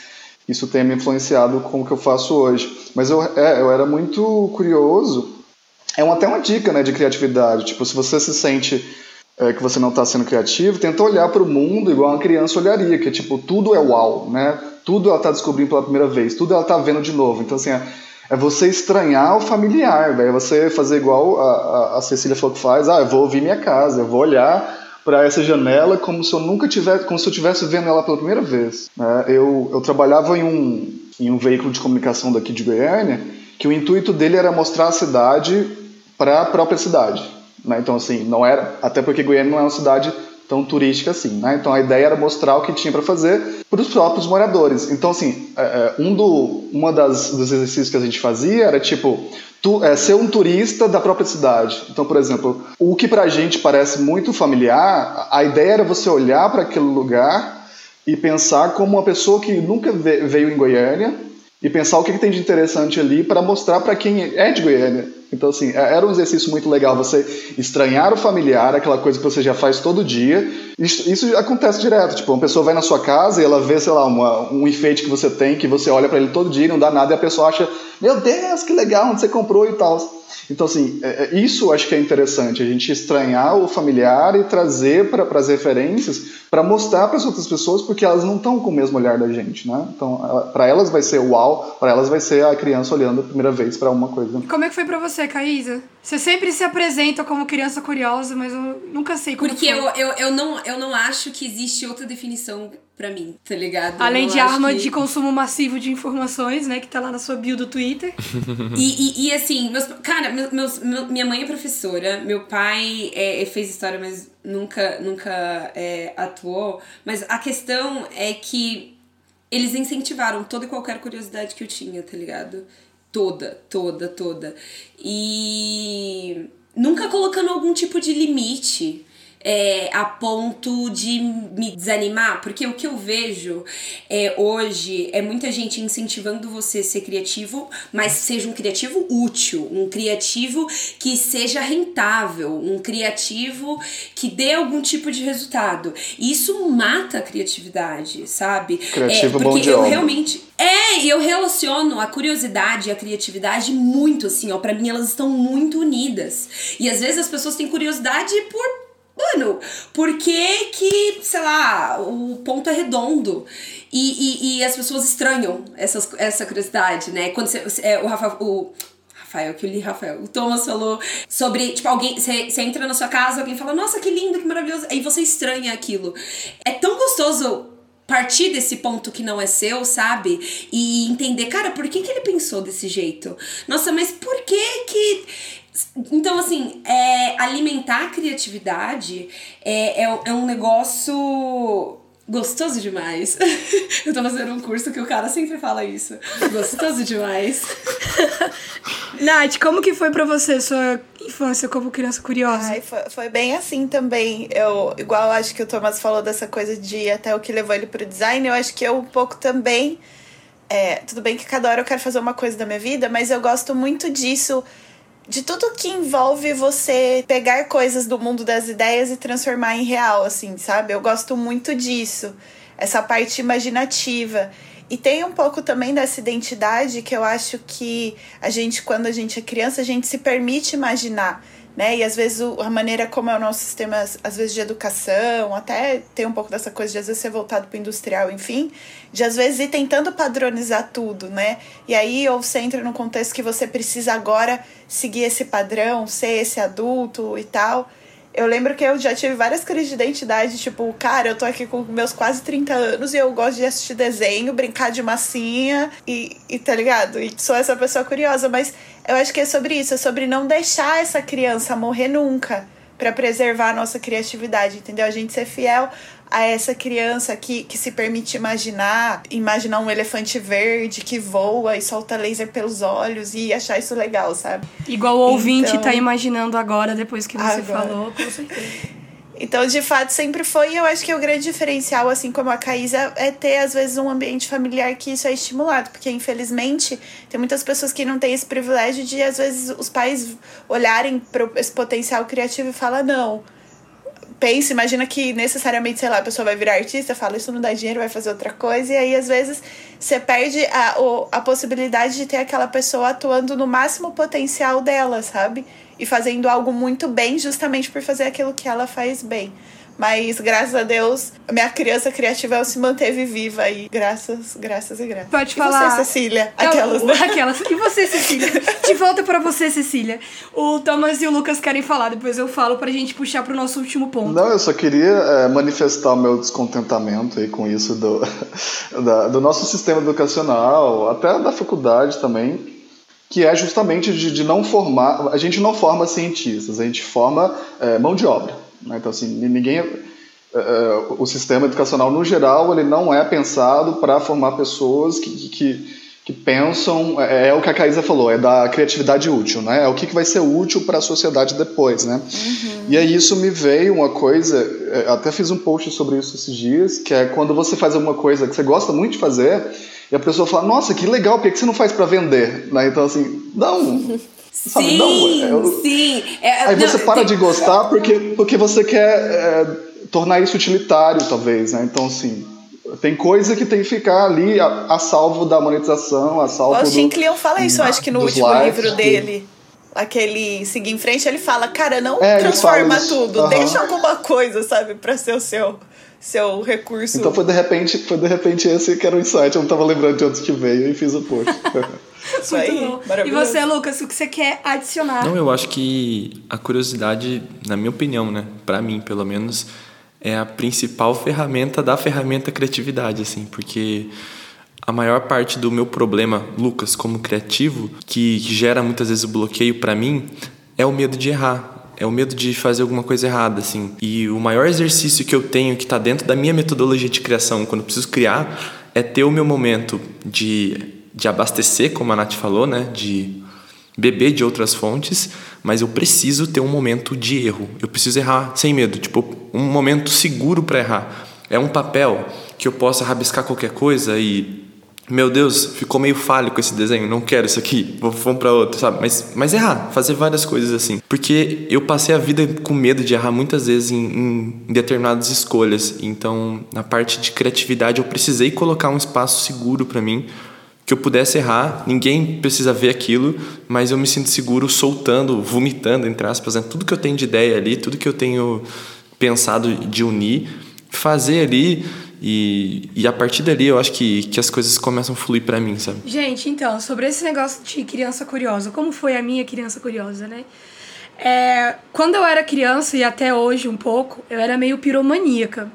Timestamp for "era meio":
474.39-474.79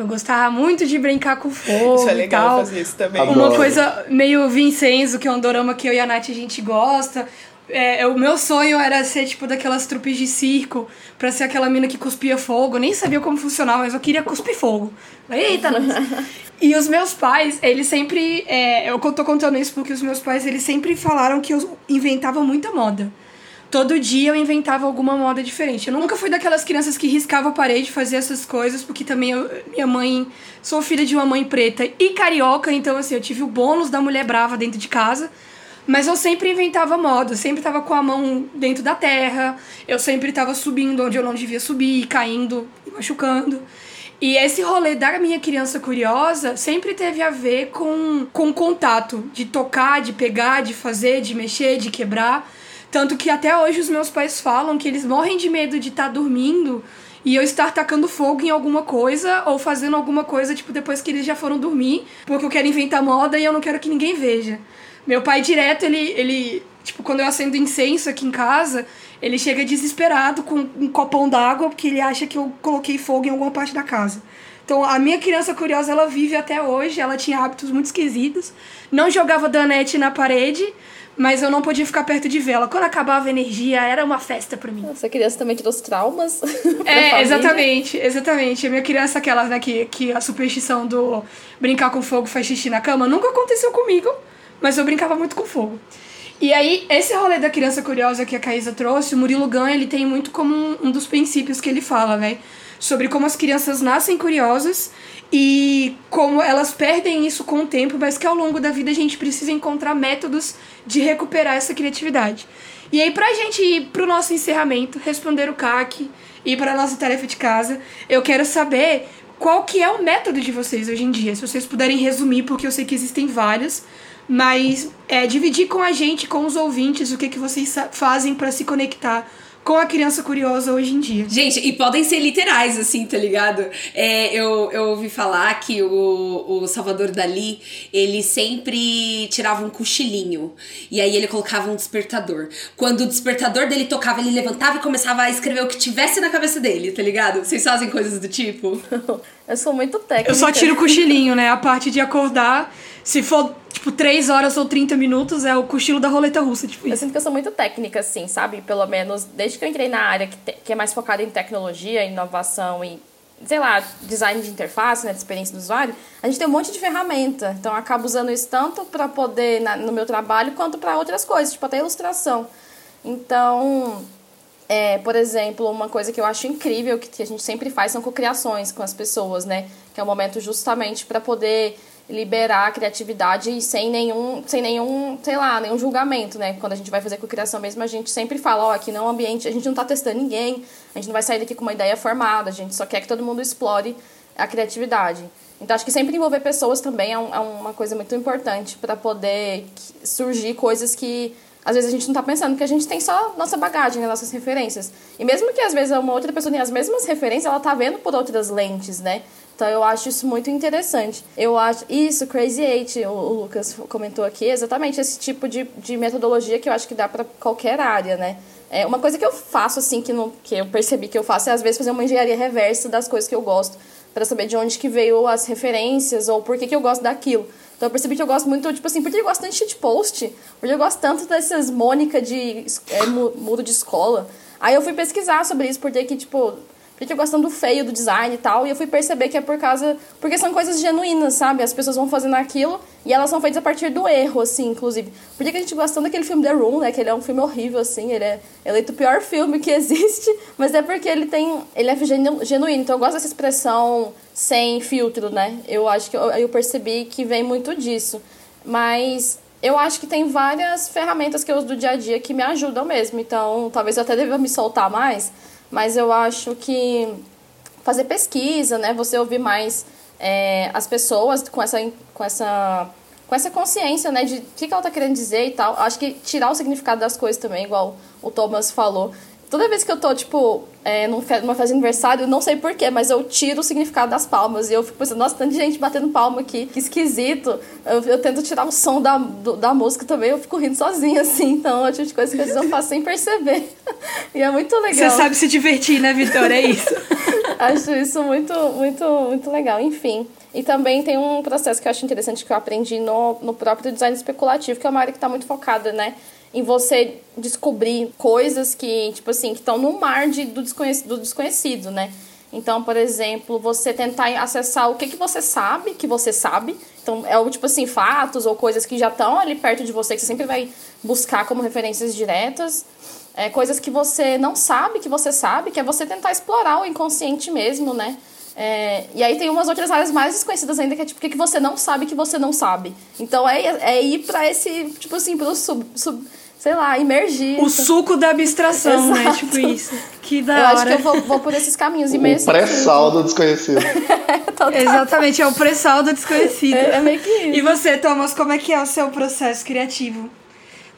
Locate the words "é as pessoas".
270.18-271.48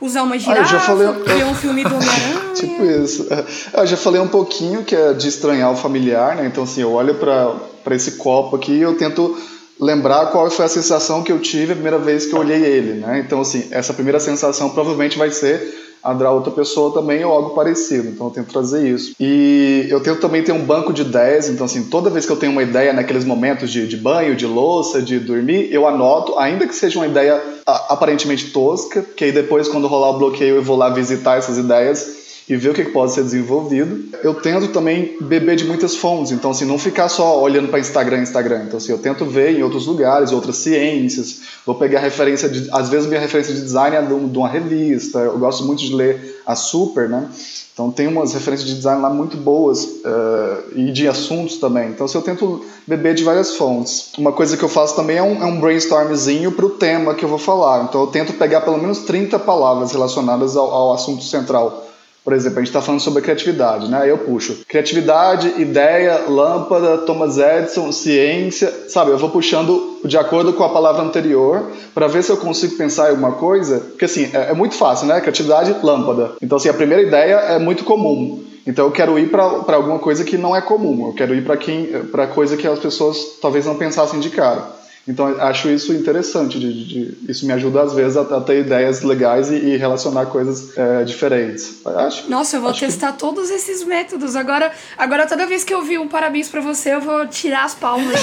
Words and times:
Usar 0.00 0.24
uma 0.24 0.36
girafa, 0.36 0.60
ah, 0.60 0.64
eu 0.64 0.66
já 0.66 0.80
falei... 0.80 1.06
ver 1.06 1.44
um 1.44 1.54
filme 1.54 1.84
do 1.84 1.94
Homem-Aranha? 1.94 2.54
tipo 2.56 2.84
isso. 2.84 3.28
Eu 3.72 3.86
já 3.86 3.96
falei 3.96 4.20
um 4.20 4.26
pouquinho 4.26 4.82
que 4.82 4.96
é 4.96 5.12
de 5.12 5.28
estranhar 5.28 5.70
o 5.70 5.76
familiar, 5.76 6.34
né? 6.34 6.44
Então, 6.44 6.64
assim, 6.64 6.80
eu 6.82 6.90
olho 6.90 7.14
para 7.14 7.94
esse 7.94 8.12
copo 8.12 8.56
aqui 8.56 8.72
e 8.72 8.82
eu 8.82 8.96
tento 8.96 9.38
lembrar 9.82 10.26
qual 10.26 10.48
foi 10.48 10.64
a 10.64 10.68
sensação 10.68 11.22
que 11.24 11.32
eu 11.32 11.40
tive 11.40 11.72
a 11.72 11.74
primeira 11.74 11.98
vez 11.98 12.24
que 12.24 12.32
eu 12.32 12.38
olhei 12.38 12.62
ele, 12.64 12.94
né? 12.94 13.22
Então, 13.26 13.40
assim, 13.40 13.66
essa 13.72 13.92
primeira 13.92 14.20
sensação 14.20 14.70
provavelmente 14.70 15.18
vai 15.18 15.30
ser 15.32 15.82
a 16.00 16.12
da 16.12 16.30
outra 16.30 16.52
pessoa 16.52 16.92
também 16.92 17.24
ou 17.24 17.32
algo 17.32 17.50
parecido. 17.50 18.08
Então, 18.08 18.28
eu 18.28 18.32
tento 18.32 18.52
trazer 18.52 18.88
isso. 18.88 19.14
E 19.18 19.86
eu 19.88 20.00
tento 20.00 20.20
também 20.20 20.42
ter 20.42 20.52
um 20.52 20.64
banco 20.64 20.92
de 20.92 21.02
ideias. 21.02 21.48
Então, 21.48 21.66
assim, 21.66 21.84
toda 21.84 22.10
vez 22.10 22.24
que 22.26 22.32
eu 22.32 22.36
tenho 22.36 22.52
uma 22.52 22.62
ideia 22.62 22.92
naqueles 22.92 23.24
momentos 23.24 23.70
de, 23.70 23.86
de 23.86 23.96
banho, 23.96 24.36
de 24.36 24.46
louça, 24.46 25.02
de 25.02 25.18
dormir, 25.18 25.68
eu 25.72 25.86
anoto, 25.86 26.38
ainda 26.38 26.66
que 26.66 26.74
seja 26.74 26.98
uma 26.98 27.06
ideia 27.06 27.40
aparentemente 27.66 28.50
tosca, 28.50 29.02
que 29.02 29.24
aí 29.24 29.32
depois, 29.32 29.68
quando 29.68 29.86
rolar 29.86 30.10
o 30.10 30.18
bloqueio, 30.18 30.56
eu 30.56 30.62
vou 30.62 30.76
lá 30.76 30.90
visitar 30.90 31.38
essas 31.38 31.58
ideias 31.58 32.21
e 32.48 32.56
ver 32.56 32.70
o 32.70 32.74
que 32.74 32.84
pode 32.84 33.12
ser 33.12 33.22
desenvolvido. 33.22 34.04
Eu 34.22 34.34
tento 34.34 34.68
também 34.68 35.16
beber 35.20 35.56
de 35.56 35.64
muitas 35.64 35.96
fontes, 35.96 36.32
então 36.32 36.50
assim, 36.50 36.64
não 36.64 36.78
ficar 36.78 37.08
só 37.08 37.40
olhando 37.40 37.68
para 37.68 37.78
Instagram, 37.78 38.22
Instagram. 38.22 38.64
Então 38.66 38.78
assim, 38.78 38.92
eu 38.92 38.98
tento 38.98 39.24
ver 39.24 39.56
em 39.58 39.62
outros 39.62 39.86
lugares, 39.86 40.32
outras 40.32 40.56
ciências. 40.56 41.40
Vou 41.64 41.74
pegar 41.74 42.00
referência 42.00 42.48
de, 42.48 42.68
às 42.72 42.88
vezes 42.88 43.06
minha 43.06 43.20
referência 43.20 43.54
de 43.54 43.60
design 43.60 43.96
é 43.96 44.02
de 44.02 44.38
uma 44.38 44.48
revista. 44.48 45.20
Eu 45.20 45.38
gosto 45.38 45.64
muito 45.64 45.80
de 45.80 45.94
ler 45.94 46.42
a 46.44 46.54
Super, 46.54 47.08
né? 47.08 47.28
Então 47.72 47.90
tem 47.90 48.06
umas 48.06 48.34
referências 48.34 48.68
de 48.68 48.74
design 48.74 49.00
lá 49.00 49.08
muito 49.08 49.36
boas 49.36 49.84
uh, 49.84 50.76
e 50.76 50.92
de 50.92 51.08
assuntos 51.08 51.56
também. 51.56 51.88
Então 51.88 52.04
assim, 52.04 52.18
eu 52.18 52.22
tento 52.22 52.62
beber 52.86 53.14
de 53.14 53.24
várias 53.24 53.56
fontes. 53.56 54.12
Uma 54.18 54.32
coisa 54.32 54.56
que 54.56 54.62
eu 54.62 54.68
faço 54.68 54.94
também 54.94 55.16
é 55.16 55.22
um, 55.22 55.42
é 55.42 55.46
um 55.46 55.58
brainstormzinho 55.58 56.52
para 56.52 56.66
o 56.66 56.70
tema 56.70 57.14
que 57.14 57.24
eu 57.24 57.28
vou 57.28 57.38
falar. 57.38 57.84
Então 57.84 58.02
eu 58.02 58.08
tento 58.08 58.34
pegar 58.34 58.60
pelo 58.60 58.76
menos 58.76 58.98
30 59.00 59.38
palavras 59.38 59.92
relacionadas 59.92 60.54
ao, 60.54 60.70
ao 60.70 60.92
assunto 60.92 61.24
central 61.24 61.91
por 62.24 62.32
exemplo, 62.32 62.58
a 62.58 62.60
gente 62.60 62.68
está 62.68 62.80
falando 62.80 63.00
sobre 63.00 63.22
criatividade, 63.22 63.90
né? 63.90 64.08
Eu 64.08 64.18
puxo 64.18 64.64
criatividade, 64.68 65.60
ideia, 65.60 66.22
lâmpada, 66.28 66.98
Thomas 66.98 67.36
Edison, 67.36 67.90
ciência, 67.90 68.72
sabe? 68.88 69.10
Eu 69.10 69.18
vou 69.18 69.30
puxando 69.30 69.98
de 70.04 70.16
acordo 70.16 70.52
com 70.52 70.62
a 70.62 70.68
palavra 70.68 71.02
anterior 71.02 71.70
para 71.92 72.06
ver 72.06 72.22
se 72.22 72.30
eu 72.30 72.36
consigo 72.36 72.76
pensar 72.76 73.08
em 73.08 73.10
alguma 73.10 73.32
coisa. 73.32 73.80
Porque 73.80 74.04
assim, 74.04 74.30
é, 74.32 74.50
é 74.50 74.54
muito 74.54 74.76
fácil, 74.76 75.06
né? 75.06 75.20
Criatividade, 75.20 75.74
lâmpada. 75.82 76.32
Então, 76.40 76.56
assim, 76.56 76.68
a 76.68 76.74
primeira 76.74 77.02
ideia 77.02 77.34
é 77.34 77.58
muito 77.58 77.84
comum. 77.84 78.44
Então 78.66 78.86
eu 78.86 78.92
quero 78.92 79.18
ir 79.18 79.28
para 79.28 79.42
alguma 79.74 79.98
coisa 79.98 80.24
que 80.24 80.38
não 80.38 80.54
é 80.54 80.60
comum. 80.60 81.08
Eu 81.08 81.14
quero 81.14 81.34
ir 81.34 81.44
para 81.44 81.56
quem 81.56 81.86
para 82.12 82.28
coisa 82.28 82.56
que 82.56 82.66
as 82.66 82.78
pessoas 82.78 83.38
talvez 83.40 83.66
não 83.66 83.74
pensassem 83.74 84.20
de 84.20 84.30
cara. 84.30 84.81
Então 85.06 85.26
acho 85.40 85.68
isso 85.68 85.92
interessante, 85.92 86.60
de, 86.60 86.84
de, 86.84 87.18
isso 87.28 87.44
me 87.44 87.52
ajuda 87.52 87.82
às 87.82 87.92
vezes 87.92 88.16
a, 88.16 88.20
a 88.20 88.40
ter 88.40 88.60
ideias 88.60 89.02
legais 89.02 89.50
e, 89.50 89.56
e 89.56 89.76
relacionar 89.76 90.26
coisas 90.26 90.76
é, 90.78 91.02
diferentes. 91.02 91.84
Acho, 91.84 92.30
Nossa, 92.30 92.56
eu 92.56 92.60
vou 92.60 92.72
testar 92.72 93.12
que... 93.12 93.18
todos 93.18 93.50
esses 93.50 93.82
métodos. 93.82 94.36
Agora, 94.36 94.72
agora 94.96 95.26
toda 95.26 95.44
vez 95.44 95.64
que 95.64 95.74
eu 95.74 95.82
vi 95.82 95.98
um 95.98 96.06
parabéns 96.06 96.48
para 96.48 96.60
você, 96.60 96.94
eu 96.94 97.00
vou 97.00 97.26
tirar 97.26 97.64
as 97.64 97.74
palmas 97.74 98.14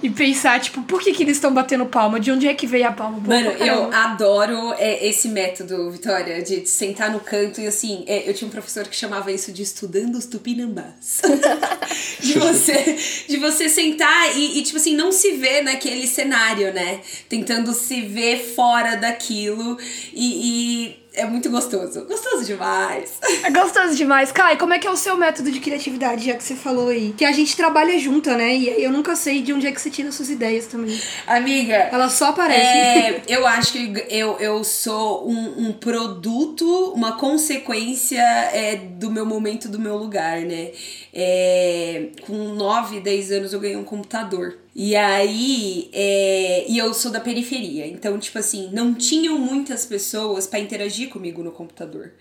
e, 0.00 0.06
e, 0.06 0.10
pensar, 0.10 0.60
tipo, 0.60 0.82
por 0.82 1.00
que, 1.00 1.12
que 1.12 1.24
eles 1.24 1.36
estão 1.36 1.52
batendo 1.52 1.84
palma? 1.86 2.20
De 2.20 2.30
onde 2.30 2.46
é 2.46 2.54
que 2.54 2.66
veio 2.66 2.86
a 2.86 2.92
palma? 2.92 3.18
Mano, 3.18 3.50
eu 3.50 3.92
adoro 3.92 4.74
é, 4.78 5.04
esse 5.08 5.28
método, 5.28 5.90
Vitória, 5.90 6.42
de 6.42 6.64
sentar 6.68 7.10
no 7.10 7.18
canto 7.18 7.60
e 7.60 7.66
assim, 7.66 8.04
é, 8.06 8.28
eu 8.28 8.34
tinha 8.34 8.46
um 8.46 8.52
professor 8.52 8.84
que 8.84 8.94
chamava 8.94 9.32
isso 9.32 9.50
de 9.50 9.62
estudando 9.62 10.14
os 10.14 10.26
tupinambás. 10.26 11.22
de 12.20 12.38
você, 12.38 12.96
de 13.28 13.36
você 13.38 13.68
sentar 13.68 14.36
e, 14.36 14.58
e, 14.58 14.62
tipo 14.62 14.78
assim, 14.78 14.94
não 14.94 15.10
se 15.10 15.32
ver, 15.32 15.62
né? 15.62 15.71
Naquele 15.72 16.06
cenário, 16.06 16.72
né? 16.72 17.00
Tentando 17.28 17.72
se 17.72 18.02
ver 18.02 18.38
fora 18.54 18.96
daquilo 18.96 19.78
e, 20.12 20.88
e 20.94 21.02
é 21.14 21.26
muito 21.26 21.50
gostoso. 21.50 22.06
Gostoso 22.06 22.44
demais. 22.44 23.18
É 23.44 23.50
gostoso 23.50 23.94
demais. 23.94 24.32
Kai, 24.32 24.56
como 24.56 24.72
é 24.72 24.78
que 24.78 24.86
é 24.86 24.90
o 24.90 24.96
seu 24.96 25.16
método 25.16 25.50
de 25.50 25.60
criatividade, 25.60 26.24
já 26.24 26.34
que 26.34 26.42
você 26.42 26.54
falou 26.54 26.88
aí? 26.88 27.14
Que 27.16 27.24
a 27.24 27.32
gente 27.32 27.54
trabalha 27.56 27.98
junto, 27.98 28.30
né? 28.30 28.56
E 28.56 28.82
eu 28.82 28.90
nunca 28.90 29.14
sei 29.14 29.42
de 29.42 29.52
onde 29.52 29.66
é 29.66 29.72
que 29.72 29.80
você 29.80 29.90
tira 29.90 30.10
suas 30.10 30.30
ideias 30.30 30.66
também. 30.66 30.98
Amiga. 31.26 31.74
Elas 31.74 32.12
só 32.12 32.28
aparecem. 32.28 32.62
É, 32.62 33.22
eu 33.28 33.46
acho 33.46 33.72
que 33.72 34.06
eu, 34.08 34.38
eu 34.38 34.64
sou 34.64 35.28
um, 35.28 35.68
um 35.68 35.72
produto, 35.72 36.92
uma 36.94 37.12
consequência 37.12 38.22
é, 38.22 38.76
do 38.76 39.10
meu 39.10 39.26
momento, 39.26 39.68
do 39.68 39.78
meu 39.78 39.96
lugar, 39.96 40.40
né? 40.40 40.70
É, 41.12 42.08
com 42.26 42.54
9, 42.54 43.00
10 43.00 43.32
anos 43.32 43.52
eu 43.52 43.60
ganhei 43.60 43.76
um 43.76 43.84
computador. 43.84 44.61
E 44.74 44.96
aí, 44.96 45.90
é, 45.92 46.64
e 46.66 46.78
eu 46.78 46.94
sou 46.94 47.10
da 47.10 47.20
periferia, 47.20 47.86
então, 47.86 48.18
tipo 48.18 48.38
assim, 48.38 48.70
não 48.72 48.94
tinham 48.94 49.38
muitas 49.38 49.84
pessoas 49.84 50.46
para 50.46 50.60
interagir 50.60 51.10
comigo 51.10 51.42
no 51.42 51.52
computador. 51.52 52.12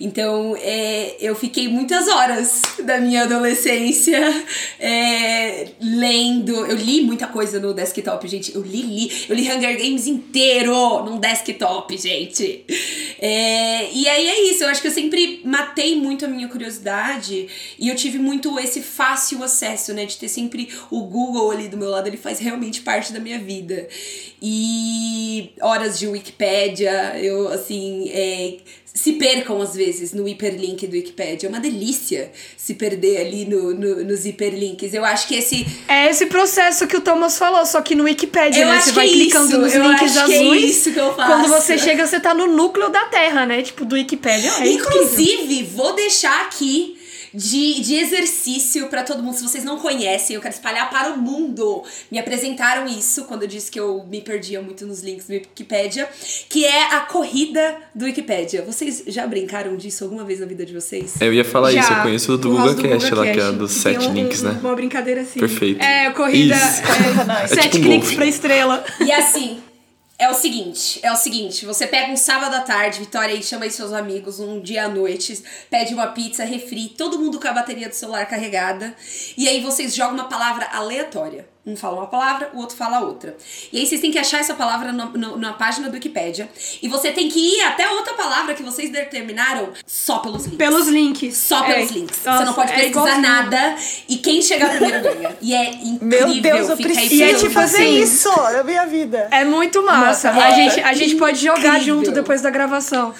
Então, 0.00 0.56
é, 0.60 1.14
eu 1.20 1.36
fiquei 1.36 1.68
muitas 1.68 2.08
horas 2.08 2.62
da 2.84 2.98
minha 2.98 3.22
adolescência 3.22 4.18
é, 4.80 5.68
lendo. 5.80 6.66
Eu 6.66 6.74
li 6.74 7.00
muita 7.00 7.28
coisa 7.28 7.60
no 7.60 7.72
desktop, 7.72 8.26
gente. 8.26 8.56
Eu 8.56 8.62
li, 8.62 8.82
li. 8.82 9.26
Eu 9.28 9.36
li 9.36 9.48
Hunger 9.48 9.78
Games 9.80 10.08
inteiro 10.08 11.04
num 11.04 11.18
desktop, 11.20 11.96
gente. 11.96 12.64
É, 13.20 13.92
e 13.92 14.08
aí 14.08 14.26
é 14.26 14.50
isso, 14.50 14.64
eu 14.64 14.68
acho 14.68 14.80
que 14.80 14.88
eu 14.88 14.92
sempre 14.92 15.42
matei 15.44 15.94
muito 15.94 16.24
a 16.24 16.28
minha 16.28 16.48
curiosidade 16.48 17.46
e 17.78 17.88
eu 17.88 17.94
tive 17.94 18.18
muito 18.18 18.58
esse 18.58 18.80
fácil 18.80 19.44
acesso, 19.44 19.92
né, 19.92 20.06
de 20.06 20.16
ter 20.16 20.28
sempre 20.28 20.70
o 20.90 21.02
Google 21.02 21.50
ali 21.50 21.68
do 21.68 21.76
meu 21.76 21.90
lado 21.90 21.99
ele 22.08 22.16
faz 22.16 22.38
realmente 22.38 22.80
parte 22.80 23.12
da 23.12 23.20
minha 23.20 23.38
vida. 23.38 23.88
E 24.40 25.50
horas 25.60 25.98
de 25.98 26.06
Wikipédia, 26.06 27.18
eu, 27.18 27.48
assim, 27.48 28.10
é, 28.10 28.56
se 28.92 29.12
percam 29.14 29.60
às 29.62 29.74
vezes 29.74 30.12
no 30.12 30.26
hiperlink 30.26 30.86
do 30.86 30.94
Wikipedia. 30.94 31.46
É 31.46 31.48
uma 31.48 31.60
delícia 31.60 32.30
se 32.56 32.74
perder 32.74 33.18
ali 33.18 33.44
no, 33.44 33.72
no, 33.72 34.04
nos 34.04 34.26
hiperlinks. 34.26 34.92
Eu 34.92 35.04
acho 35.04 35.28
que 35.28 35.34
esse. 35.36 35.66
É 35.88 36.10
esse 36.10 36.26
processo 36.26 36.86
que 36.86 36.96
o 36.96 37.00
Thomas 37.00 37.38
falou, 37.38 37.64
só 37.64 37.80
que 37.80 37.94
no 37.94 38.04
Wikipedia, 38.04 38.62
eu 38.62 38.68
né? 38.68 38.80
Você 38.80 38.92
vai 38.92 39.08
é 39.08 39.12
clicando 39.12 39.48
isso. 39.48 39.58
nos 39.58 39.74
eu 39.74 39.82
links 39.82 40.16
azuis. 40.16 40.40
É 40.40 40.66
isso 40.66 40.92
que 40.92 40.98
eu 40.98 41.14
faço. 41.14 41.32
Quando 41.32 41.48
você 41.48 41.78
chega, 41.78 42.06
você 42.06 42.18
tá 42.18 42.34
no 42.34 42.46
núcleo 42.46 42.90
da 42.90 43.04
Terra, 43.06 43.46
né? 43.46 43.62
Tipo, 43.62 43.84
do 43.84 43.94
Wikipedia. 43.94 44.50
É 44.60 44.68
Inclusive, 44.68 45.42
incrível. 45.42 45.76
vou 45.76 45.94
deixar 45.94 46.42
aqui 46.42 46.99
de, 47.34 47.80
de 47.80 47.94
exercício 47.94 48.88
para 48.88 49.02
todo 49.02 49.22
mundo. 49.22 49.34
Se 49.34 49.42
vocês 49.42 49.64
não 49.64 49.78
conhecem, 49.78 50.36
eu 50.36 50.42
quero 50.42 50.54
espalhar 50.54 50.90
para 50.90 51.12
o 51.12 51.18
mundo. 51.18 51.82
Me 52.10 52.18
apresentaram 52.18 52.86
isso 52.86 53.24
quando 53.24 53.42
eu 53.42 53.48
disse 53.48 53.70
que 53.70 53.78
eu 53.78 54.04
me 54.08 54.20
perdia 54.20 54.60
muito 54.60 54.86
nos 54.86 55.02
links 55.02 55.26
do 55.26 55.32
Wikipedia, 55.32 56.08
que 56.48 56.64
é 56.64 56.94
a 56.94 57.00
corrida 57.00 57.76
do 57.94 58.04
Wikipedia. 58.04 58.62
Vocês 58.62 59.04
já 59.06 59.26
brincaram 59.26 59.76
disso 59.76 60.04
alguma 60.04 60.24
vez 60.24 60.40
na 60.40 60.46
vida 60.46 60.64
de 60.64 60.74
vocês? 60.74 61.20
Eu 61.20 61.32
ia 61.32 61.44
falar 61.44 61.72
já, 61.72 61.80
isso, 61.80 61.92
eu 61.92 62.02
conheço 62.02 62.38
do 62.38 62.50
Google 62.50 62.74
Cast 62.76 63.14
lá, 63.14 63.24
que 63.24 63.40
é 63.40 63.52
dos 63.52 63.72
sete 63.72 64.08
um, 64.08 64.12
links, 64.12 64.42
né? 64.42 64.58
Uma 64.60 64.74
brincadeira 64.74 65.22
assim. 65.22 65.38
Perfeito. 65.40 65.82
É, 65.82 66.10
corrida. 66.10 66.54
É, 66.54 67.44
é 67.44 67.46
sete 67.46 67.70
tipo 67.70 67.78
um 67.78 67.82
cliques 67.82 68.00
golfe. 68.00 68.16
pra 68.16 68.26
estrela. 68.26 68.84
E 69.04 69.12
assim, 69.12 69.60
é 70.20 70.28
o 70.28 70.34
seguinte, 70.34 71.00
é 71.02 71.10
o 71.10 71.16
seguinte, 71.16 71.64
você 71.64 71.86
pega 71.86 72.12
um 72.12 72.16
sábado 72.16 72.54
à 72.54 72.60
tarde, 72.60 73.00
Vitória 73.00 73.34
aí 73.34 73.42
chama 73.42 73.64
aí 73.64 73.70
seus 73.70 73.90
amigos, 73.90 74.38
um 74.38 74.60
dia 74.60 74.84
à 74.84 74.88
noite, 74.88 75.42
pede 75.70 75.94
uma 75.94 76.08
pizza, 76.08 76.44
refri, 76.44 76.90
todo 76.90 77.18
mundo 77.18 77.40
com 77.40 77.48
a 77.48 77.52
bateria 77.52 77.88
do 77.88 77.94
celular 77.94 78.26
carregada, 78.26 78.94
e 79.34 79.48
aí 79.48 79.62
vocês 79.62 79.94
jogam 79.94 80.16
uma 80.16 80.28
palavra 80.28 80.68
aleatória. 80.74 81.48
Um 81.66 81.76
fala 81.76 81.98
uma 81.98 82.06
palavra, 82.06 82.50
o 82.54 82.58
outro 82.58 82.74
fala 82.74 83.00
outra. 83.00 83.36
E 83.70 83.78
aí 83.78 83.86
vocês 83.86 84.00
têm 84.00 84.10
que 84.10 84.18
achar 84.18 84.38
essa 84.40 84.54
palavra 84.54 84.92
no, 84.92 85.10
no, 85.10 85.36
na 85.36 85.52
página 85.52 85.88
do 85.90 85.94
Wikipedia. 85.94 86.48
E 86.82 86.88
você 86.88 87.12
tem 87.12 87.28
que 87.28 87.38
ir 87.38 87.60
até 87.62 87.86
outra 87.90 88.14
palavra 88.14 88.54
que 88.54 88.62
vocês 88.62 88.90
determinaram 88.90 89.68
só 89.86 90.20
pelos 90.20 90.44
links. 90.46 90.56
Pelos 90.58 90.88
links. 90.88 91.36
Só 91.36 91.62
É. 91.64 91.74
pelos 91.74 91.90
links. 91.90 92.24
Nossa, 92.24 92.38
você 92.38 92.44
não 92.46 92.54
pode 92.54 92.72
é 92.72 92.76
pesquisar 92.76 93.00
igualzinho. 93.00 93.22
nada. 93.22 93.76
E 94.08 94.16
quem 94.16 94.40
chegar 94.40 94.70
primeiro 94.70 95.02
ganha. 95.14 95.36
E 95.42 95.54
é 95.54 95.70
incrível. 95.74 96.28
Meu 96.28 96.40
Deus, 96.40 96.68
eu 96.70 96.76
preciso 96.78 97.14
E 97.14 97.22
é 97.22 97.34
tipo 97.34 97.50
fazer 97.50 97.76
assim, 97.76 98.00
isso 98.00 98.30
na 98.52 98.64
minha 98.64 98.86
vida. 98.86 99.28
É 99.30 99.44
muito 99.44 99.82
massa. 99.82 100.32
Nossa, 100.32 100.46
a, 100.46 100.50
é 100.50 100.54
gente, 100.54 100.80
a 100.80 100.94
gente 100.94 101.16
pode 101.16 101.44
jogar 101.44 101.74
incrível. 101.76 101.96
junto 101.96 102.10
depois 102.12 102.40
da 102.40 102.48
gravação. 102.48 103.14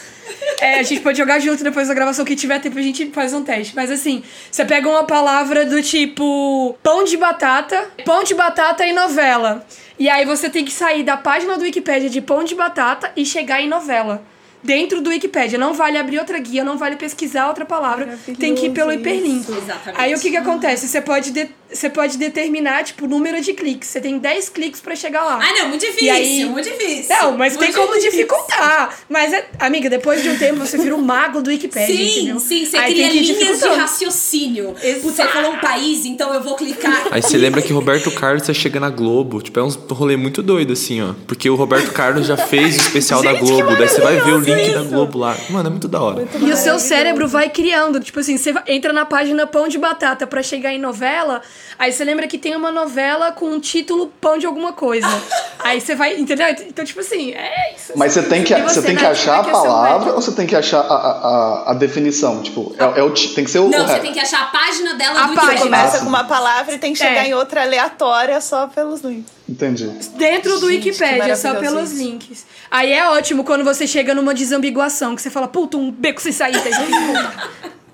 É, 0.60 0.78
a 0.78 0.82
gente 0.82 1.00
pode 1.00 1.16
jogar 1.16 1.38
junto 1.38 1.64
depois 1.64 1.88
da 1.88 1.94
gravação. 1.94 2.24
Que 2.24 2.36
tiver 2.36 2.58
tempo, 2.60 2.78
a 2.78 2.82
gente 2.82 3.10
faz 3.10 3.32
um 3.32 3.42
teste. 3.42 3.74
Mas 3.74 3.90
assim, 3.90 4.22
você 4.50 4.64
pega 4.64 4.88
uma 4.88 5.04
palavra 5.04 5.64
do 5.64 5.82
tipo 5.82 6.76
pão 6.82 7.04
de 7.04 7.16
batata, 7.16 7.90
pão 8.04 8.22
de 8.22 8.34
batata 8.34 8.86
e 8.86 8.92
novela. 8.92 9.66
E 9.98 10.08
aí 10.08 10.24
você 10.24 10.48
tem 10.48 10.64
que 10.64 10.72
sair 10.72 11.02
da 11.02 11.16
página 11.16 11.56
do 11.56 11.62
Wikipédia 11.62 12.08
de 12.08 12.20
pão 12.20 12.44
de 12.44 12.54
batata 12.54 13.12
e 13.16 13.24
chegar 13.24 13.60
em 13.60 13.68
novela. 13.68 14.22
Dentro 14.62 15.00
do 15.00 15.10
Wikipédia. 15.10 15.58
Não 15.58 15.72
vale 15.74 15.96
abrir 15.98 16.18
outra 16.18 16.38
guia, 16.38 16.62
não 16.62 16.76
vale 16.76 16.96
pesquisar 16.96 17.48
outra 17.48 17.64
palavra. 17.64 18.18
Tem 18.38 18.54
que 18.54 18.66
ir 18.66 18.70
pelo 18.70 18.92
hiperlink. 18.92 19.50
Exatamente. 19.50 19.94
Aí 20.00 20.14
o 20.14 20.20
que 20.20 20.30
que 20.30 20.36
acontece? 20.36 20.86
Você 20.86 21.00
pode, 21.00 21.30
de- 21.30 21.48
você 21.72 21.88
pode 21.88 22.18
determinar, 22.18 22.84
tipo, 22.84 23.04
o 23.06 23.08
número 23.08 23.40
de 23.40 23.52
cliques. 23.54 23.88
Você 23.88 24.00
tem 24.00 24.18
10 24.18 24.48
cliques 24.48 24.80
pra 24.80 24.94
chegar 24.94 25.22
lá. 25.24 25.38
Ah, 25.42 25.52
não, 25.60 25.68
muito 25.68 25.80
difícil, 25.86 26.12
aí- 26.12 26.44
muito 26.44 26.68
difícil. 26.68 27.06
Não, 27.16 27.36
mas 27.38 27.56
tem 27.56 27.68
Muito 27.68 27.76
como 27.80 27.94
difícil. 27.94 28.10
dificultar. 28.10 28.98
Mas, 29.08 29.32
é, 29.32 29.48
amiga, 29.58 29.88
depois 29.88 30.22
de 30.22 30.28
um 30.28 30.36
tempo 30.36 30.56
você 30.58 30.76
vira 30.76 30.94
um 30.94 31.00
mago 31.02 31.40
do 31.40 31.48
Wikipedia, 31.48 31.96
Sim, 31.96 32.10
entendeu? 32.22 32.40
sim, 32.40 32.66
você 32.66 32.76
Aí 32.76 32.92
cria 32.92 33.08
tem 33.08 33.22
linhas 33.22 33.60
de 33.60 33.68
raciocínio. 33.68 34.74
Exato. 34.82 35.00
Você 35.02 35.26
falou 35.28 35.52
um 35.52 35.58
país, 35.58 36.04
então 36.04 36.32
eu 36.34 36.42
vou 36.42 36.54
clicar. 36.56 37.06
Aí 37.10 37.22
você 37.22 37.36
lembra 37.36 37.62
que 37.62 37.72
Roberto 37.72 38.10
Carlos 38.10 38.44
você 38.44 38.54
chega 38.54 38.78
na 38.80 38.90
Globo. 38.90 39.40
Tipo, 39.40 39.60
é 39.60 39.62
um 39.64 39.68
rolê 39.90 40.16
muito 40.16 40.42
doido, 40.42 40.72
assim, 40.72 41.00
ó. 41.02 41.14
Porque 41.26 41.48
o 41.48 41.54
Roberto 41.54 41.92
Carlos 41.92 42.26
já 42.26 42.36
fez 42.36 42.76
o 42.76 42.80
especial 42.80 43.22
da 43.22 43.32
Gente, 43.32 43.40
que 43.44 43.46
Globo. 43.46 43.76
Daí 43.76 43.88
você 43.88 44.00
vai 44.00 44.20
ver 44.20 44.32
o 44.32 44.40
link 44.54 44.58
maravilhoso 44.58 44.74
da 44.74 44.80
isso. 44.86 44.94
Globo 44.94 45.18
lá. 45.18 45.36
Mano, 45.50 45.66
é 45.66 45.70
muito 45.70 45.88
da 45.88 46.00
hora. 46.00 46.28
E 46.40 46.50
o 46.52 46.56
seu 46.56 46.78
cérebro 46.78 47.26
vai 47.28 47.48
criando. 47.48 48.00
Tipo 48.00 48.20
assim, 48.20 48.36
você 48.36 48.54
entra 48.66 48.92
na 48.92 49.04
página 49.04 49.46
Pão 49.46 49.68
de 49.68 49.78
Batata 49.78 50.26
pra 50.26 50.42
chegar 50.42 50.72
em 50.72 50.78
novela. 50.78 51.40
Aí 51.78 51.92
você 51.92 52.04
lembra 52.04 52.26
que 52.26 52.38
tem 52.38 52.54
uma 52.56 52.70
novela 52.70 53.32
com 53.32 53.46
um 53.46 53.60
título 53.60 54.12
Pão 54.20 54.38
de 54.38 54.46
alguma 54.46 54.72
coisa. 54.72 55.08
aí 55.60 55.80
você 55.80 55.94
vai, 55.94 56.16
entendeu? 56.18 56.46
Então, 56.48 56.84
tipo 56.84 57.00
assim, 57.00 57.32
é 57.32 57.74
isso. 57.74 57.92
Mas 57.96 58.12
você 58.12 58.22
tem 58.22 58.44
que, 58.44 58.54
E 58.54 58.62
você 58.62 58.82
tem 58.82 58.96
que 58.96 59.04
achar 59.04 59.44
a 59.44 59.46
é 59.46 59.48
é 59.48 59.52
palavra 59.52 60.12
ou 60.12 60.20
você 60.20 60.32
tem 60.32 60.46
que 60.46 60.56
achar 60.56 60.80
a, 60.80 60.94
a, 60.94 61.70
a, 61.70 61.74
definição? 61.74 62.42
Tipo, 62.42 62.74
é, 62.78 63.00
é 63.00 63.02
o, 63.02 63.10
tem 63.10 63.44
que 63.44 63.50
ser 63.50 63.58
o. 63.60 63.68
Não, 63.68 63.84
o 63.84 63.86
você 63.88 64.00
tem 64.00 64.12
que 64.12 64.20
achar 64.20 64.42
a 64.42 64.46
página 64.46 64.94
dela 64.94 65.24
A 65.24 65.26
do 65.26 65.34
página. 65.34 65.60
Começa 65.60 65.96
Ah, 65.96 66.00
com 66.00 66.06
uma 66.06 66.24
palavra 66.24 66.74
e 66.74 66.78
tem 66.78 66.92
que 66.92 66.98
chegar 66.98 67.24
É. 67.24 67.28
em 67.28 67.34
outra 67.34 67.62
aleatória 67.62 68.40
só 68.40 68.66
pelos 68.66 69.00
links. 69.02 69.39
Entendi. 69.50 69.86
Dentro 70.16 70.60
do 70.60 70.70
Gente, 70.70 70.82
que 70.82 70.88
Wikipédia, 70.90 71.34
só 71.34 71.54
pelos 71.56 71.90
isso. 71.90 72.02
links. 72.02 72.46
Aí 72.70 72.92
é 72.92 73.04
ótimo 73.08 73.42
quando 73.42 73.64
você 73.64 73.84
chega 73.84 74.14
numa 74.14 74.32
desambiguação, 74.32 75.16
que 75.16 75.22
você 75.22 75.28
fala, 75.30 75.48
puta, 75.48 75.76
um 75.76 75.90
beco 75.90 76.20
sem 76.20 76.30
saída. 76.30 76.62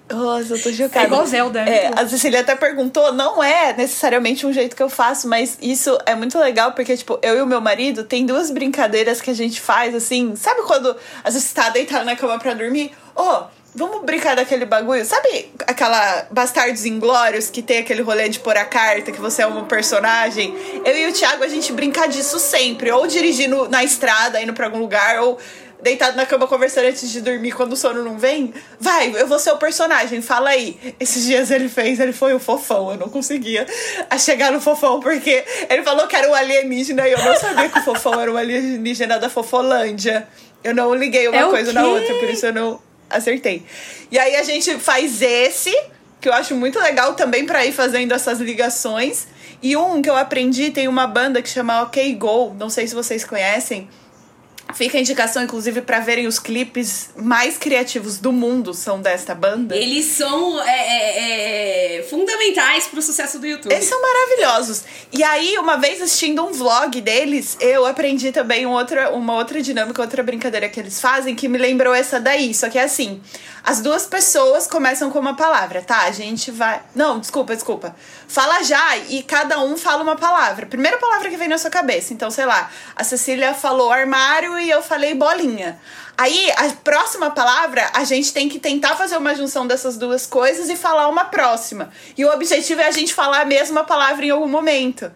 Nossa, 0.09 0.55
eu 0.55 0.63
tô 0.63 0.71
chocada. 0.71 1.01
É 1.01 1.07
igual 1.07 1.27
Zelda, 1.27 1.61
é 1.61 1.87
É, 1.87 1.91
a 1.97 2.07
Cecília 2.07 2.41
até 2.41 2.55
perguntou, 2.55 3.13
não 3.13 3.43
é 3.43 3.73
necessariamente 3.73 4.47
um 4.47 4.53
jeito 4.53 4.77
que 4.77 4.83
eu 4.83 4.89
faço, 4.89 5.27
mas 5.27 5.59
isso 5.61 5.99
é 6.07 6.15
muito 6.15 6.39
legal, 6.39 6.73
porque, 6.73 6.97
tipo, 6.97 7.19
eu 7.23 7.39
e 7.39 7.41
o 7.43 7.47
meu 7.47 7.61
marido 7.61 8.05
tem 8.05 8.25
duas 8.25 8.51
brincadeiras 8.51 9.21
que 9.21 9.31
a 9.31 9.35
gente 9.35 9.61
faz, 9.61 9.95
assim, 9.97 10.37
sabe 10.37 10.63
quando 10.63 10.95
às 11.25 11.35
vezes 11.35 11.49
você 11.49 11.55
tá 11.55 11.71
deitado 11.71 12.05
na 12.05 12.15
cama 12.15 12.39
pra 12.39 12.55
dormir? 12.55 12.93
Ô, 13.17 13.45
vamos 13.77 14.03
brincar 14.05 14.35
daquele 14.35 14.65
bagulho? 14.65 15.05
Sabe 15.05 15.53
aquela 15.67 16.27
Bastardos 16.31 16.87
Inglórios 16.87 17.51
que 17.51 17.63
tem 17.63 17.79
aquele 17.79 18.01
rolê 18.01 18.29
de 18.29 18.41
pôr 18.41 18.57
a 18.57 18.65
carta, 18.65 19.13
que 19.13 19.21
você 19.21 19.43
é 19.43 19.47
um 19.47 19.65
personagem? 19.67 20.55
Eu 20.85 20.97
e 20.97 21.07
o 21.09 21.13
Thiago, 21.13 21.45
a 21.45 21.49
gente 21.49 21.73
brinca 21.73 22.09
disso 22.09 22.39
sempre, 22.39 22.91
ou 22.91 23.07
dirigindo 23.07 23.69
na 23.69 23.85
estrada, 23.85 24.41
indo 24.41 24.55
pra 24.55 24.67
algum 24.67 24.79
lugar, 24.79 25.21
ou 25.21 25.39
deitado 25.83 26.17
na 26.17 26.25
cama 26.25 26.47
conversando 26.47 26.87
antes 26.87 27.11
de 27.11 27.21
dormir 27.21 27.53
quando 27.53 27.75
o 27.75 27.77
sono 27.77 28.03
não 28.03 28.19
vem. 28.19 28.53
Vai, 28.81 29.13
eu 29.15 29.27
vou 29.27 29.39
ser 29.39 29.51
o 29.51 29.59
personagem, 29.59 30.23
fala 30.23 30.51
aí. 30.51 30.95
Esses 30.99 31.25
dias 31.25 31.51
ele 31.51 31.69
fez, 31.69 32.01
ele 32.01 32.15
foi 32.15 32.33
o 32.33 32.41
fofão. 32.41 32.91
Eu 32.91 32.97
não 32.97 33.11
conseguia 33.11 33.67
a 34.09 34.17
chegar 34.17 34.51
no 34.51 34.61
fofão, 34.61 35.01
porque 35.01 35.45
ele 35.69 35.83
falou 35.83 36.07
que 36.07 36.17
era 36.17 36.29
um 36.29 36.35
alienígena 36.35 37.07
e 37.07 37.13
eu 37.13 37.23
não 37.23 37.37
sabia 37.37 37.69
que 37.69 37.79
o 37.79 37.83
fofão 37.83 38.19
era 38.19 38.33
um 38.33 38.37
alienígena 38.39 39.19
da 39.19 39.29
Fofolândia. 39.29 40.27
Eu 40.65 40.75
não 40.75 40.95
liguei 40.95 41.29
uma 41.29 41.37
É 41.37 41.45
coisa 41.45 41.73
na 41.73 41.87
outra, 41.87 42.15
por 42.15 42.29
isso 42.31 42.47
eu 42.47 42.53
não 42.53 42.86
acertei. 43.09 43.65
E 44.11 44.19
aí 44.19 44.37
a 44.37 44.43
gente 44.43 44.79
faz 44.79 45.23
esse, 45.23 45.75
que 46.21 46.29
eu 46.29 46.33
acho 46.33 46.55
muito 46.55 46.79
legal 46.79 47.15
também 47.15 47.47
pra 47.47 47.65
ir 47.65 47.73
fazendo 47.73 48.13
essas 48.13 48.41
ligações. 48.41 49.27
E 49.63 49.77
um 49.77 50.03
que 50.03 50.11
eu 50.11 50.17
aprendi, 50.17 50.71
tem 50.71 50.89
uma 50.89 51.07
banda 51.07 51.41
que 51.41 51.49
chama 51.49 51.83
OK 51.83 52.15
Go, 52.15 52.55
não 52.59 52.69
sei 52.69 52.87
se 52.87 52.95
vocês 52.95 53.25
conhecem. 53.25 53.89
Fica 54.75 54.99
a 54.99 55.01
indicação, 55.01 55.43
inclusive, 55.43 55.81
para 55.81 56.01
verem 56.01 56.27
os 56.27 56.39
clipes 56.39 57.11
mais 57.17 57.57
criativos 57.57 58.19
do 58.19 58.33
mundo 58.33 58.75
são 58.75 59.01
desta 59.01 59.35
banda. 59.35 59.77
Eles 59.77 60.07
são 60.07 60.61
é, 60.61 60.69
é, 60.69 61.99
é, 61.99 62.03
fundamentais 62.03 62.87
pro 62.87 63.01
sucesso 63.01 63.39
do 63.39 63.47
YouTube. 63.47 63.73
Eles 63.73 63.87
são 63.87 64.01
maravilhosos. 64.03 64.83
E 65.13 65.23
aí, 65.23 65.57
uma 65.59 65.77
vez 65.77 66.03
assistindo 66.03 66.45
um 66.45 66.53
vlog 66.53 67.01
deles, 67.01 67.57
eu 67.61 67.87
aprendi 67.87 68.33
também 68.33 68.67
uma 68.67 68.79
outra, 68.79 69.11
uma 69.11 69.35
outra 69.35 69.63
dinâmica, 69.63 70.03
outra 70.03 70.23
brincadeira 70.23 70.69
que 70.69 70.81
eles 70.81 71.01
fazem 71.01 71.35
que 71.35 71.49
me 71.49 71.59
lembrou 71.59 71.95
essa 71.95 72.19
daí. 72.19 72.53
Só 72.53 72.69
que 72.69 72.79
é 72.79 72.83
assim: 72.83 73.21
as 73.67 73.81
duas 73.81 74.07
pessoas 74.07 74.67
começam 74.69 75.11
com 75.11 75.19
uma 75.19 75.35
palavra, 75.35 75.83
tá? 75.83 76.03
A 76.03 76.13
gente 76.13 76.53
vai. 76.53 76.81
Não, 76.95 77.19
desculpa, 77.19 77.55
desculpa. 77.55 77.97
Fala 78.29 78.63
já 78.63 78.97
e 78.97 79.25
cada 79.25 79.61
um 79.61 79.77
fala 79.77 80.05
uma 80.05 80.15
palavra. 80.15 80.67
Primeira 80.67 80.99
palavra 80.99 81.29
que 81.29 81.37
vem 81.37 81.49
na 81.49 81.59
sua 81.59 81.71
cabeça. 81.71 82.13
Então, 82.13 82.31
sei 82.31 82.45
lá, 82.45 82.71
a 82.95 83.03
Cecília 83.03 83.55
falou 83.55 83.91
armário 83.91 84.56
e 84.59 84.71
eu 84.71 84.83
falei 84.83 85.15
bolinha. 85.15 85.79
Aí, 86.19 86.51
a 86.57 86.71
próxima 86.83 87.31
palavra, 87.31 87.91
a 87.93 88.03
gente 88.05 88.33
tem 88.33 88.49
que 88.49 88.59
tentar 88.59 88.97
fazer 88.97 89.17
uma 89.19 89.35
junção 89.35 89.67
dessas 89.67 89.99
duas 89.99 90.27
coisas 90.27 90.71
e 90.71 90.77
falar 90.77 91.09
uma 91.09 91.27
próxima. 91.27 91.91
E 92.17 92.25
o 92.25 92.33
objetivo 92.33 92.81
é 92.81 92.87
a 92.87 92.91
gente 92.91 93.13
falar 93.13 93.43
a 93.43 93.45
mesma 93.45 93.85
palavra 93.85 94.25
em 94.25 94.31
algum 94.31 94.49
momento. 94.49 95.11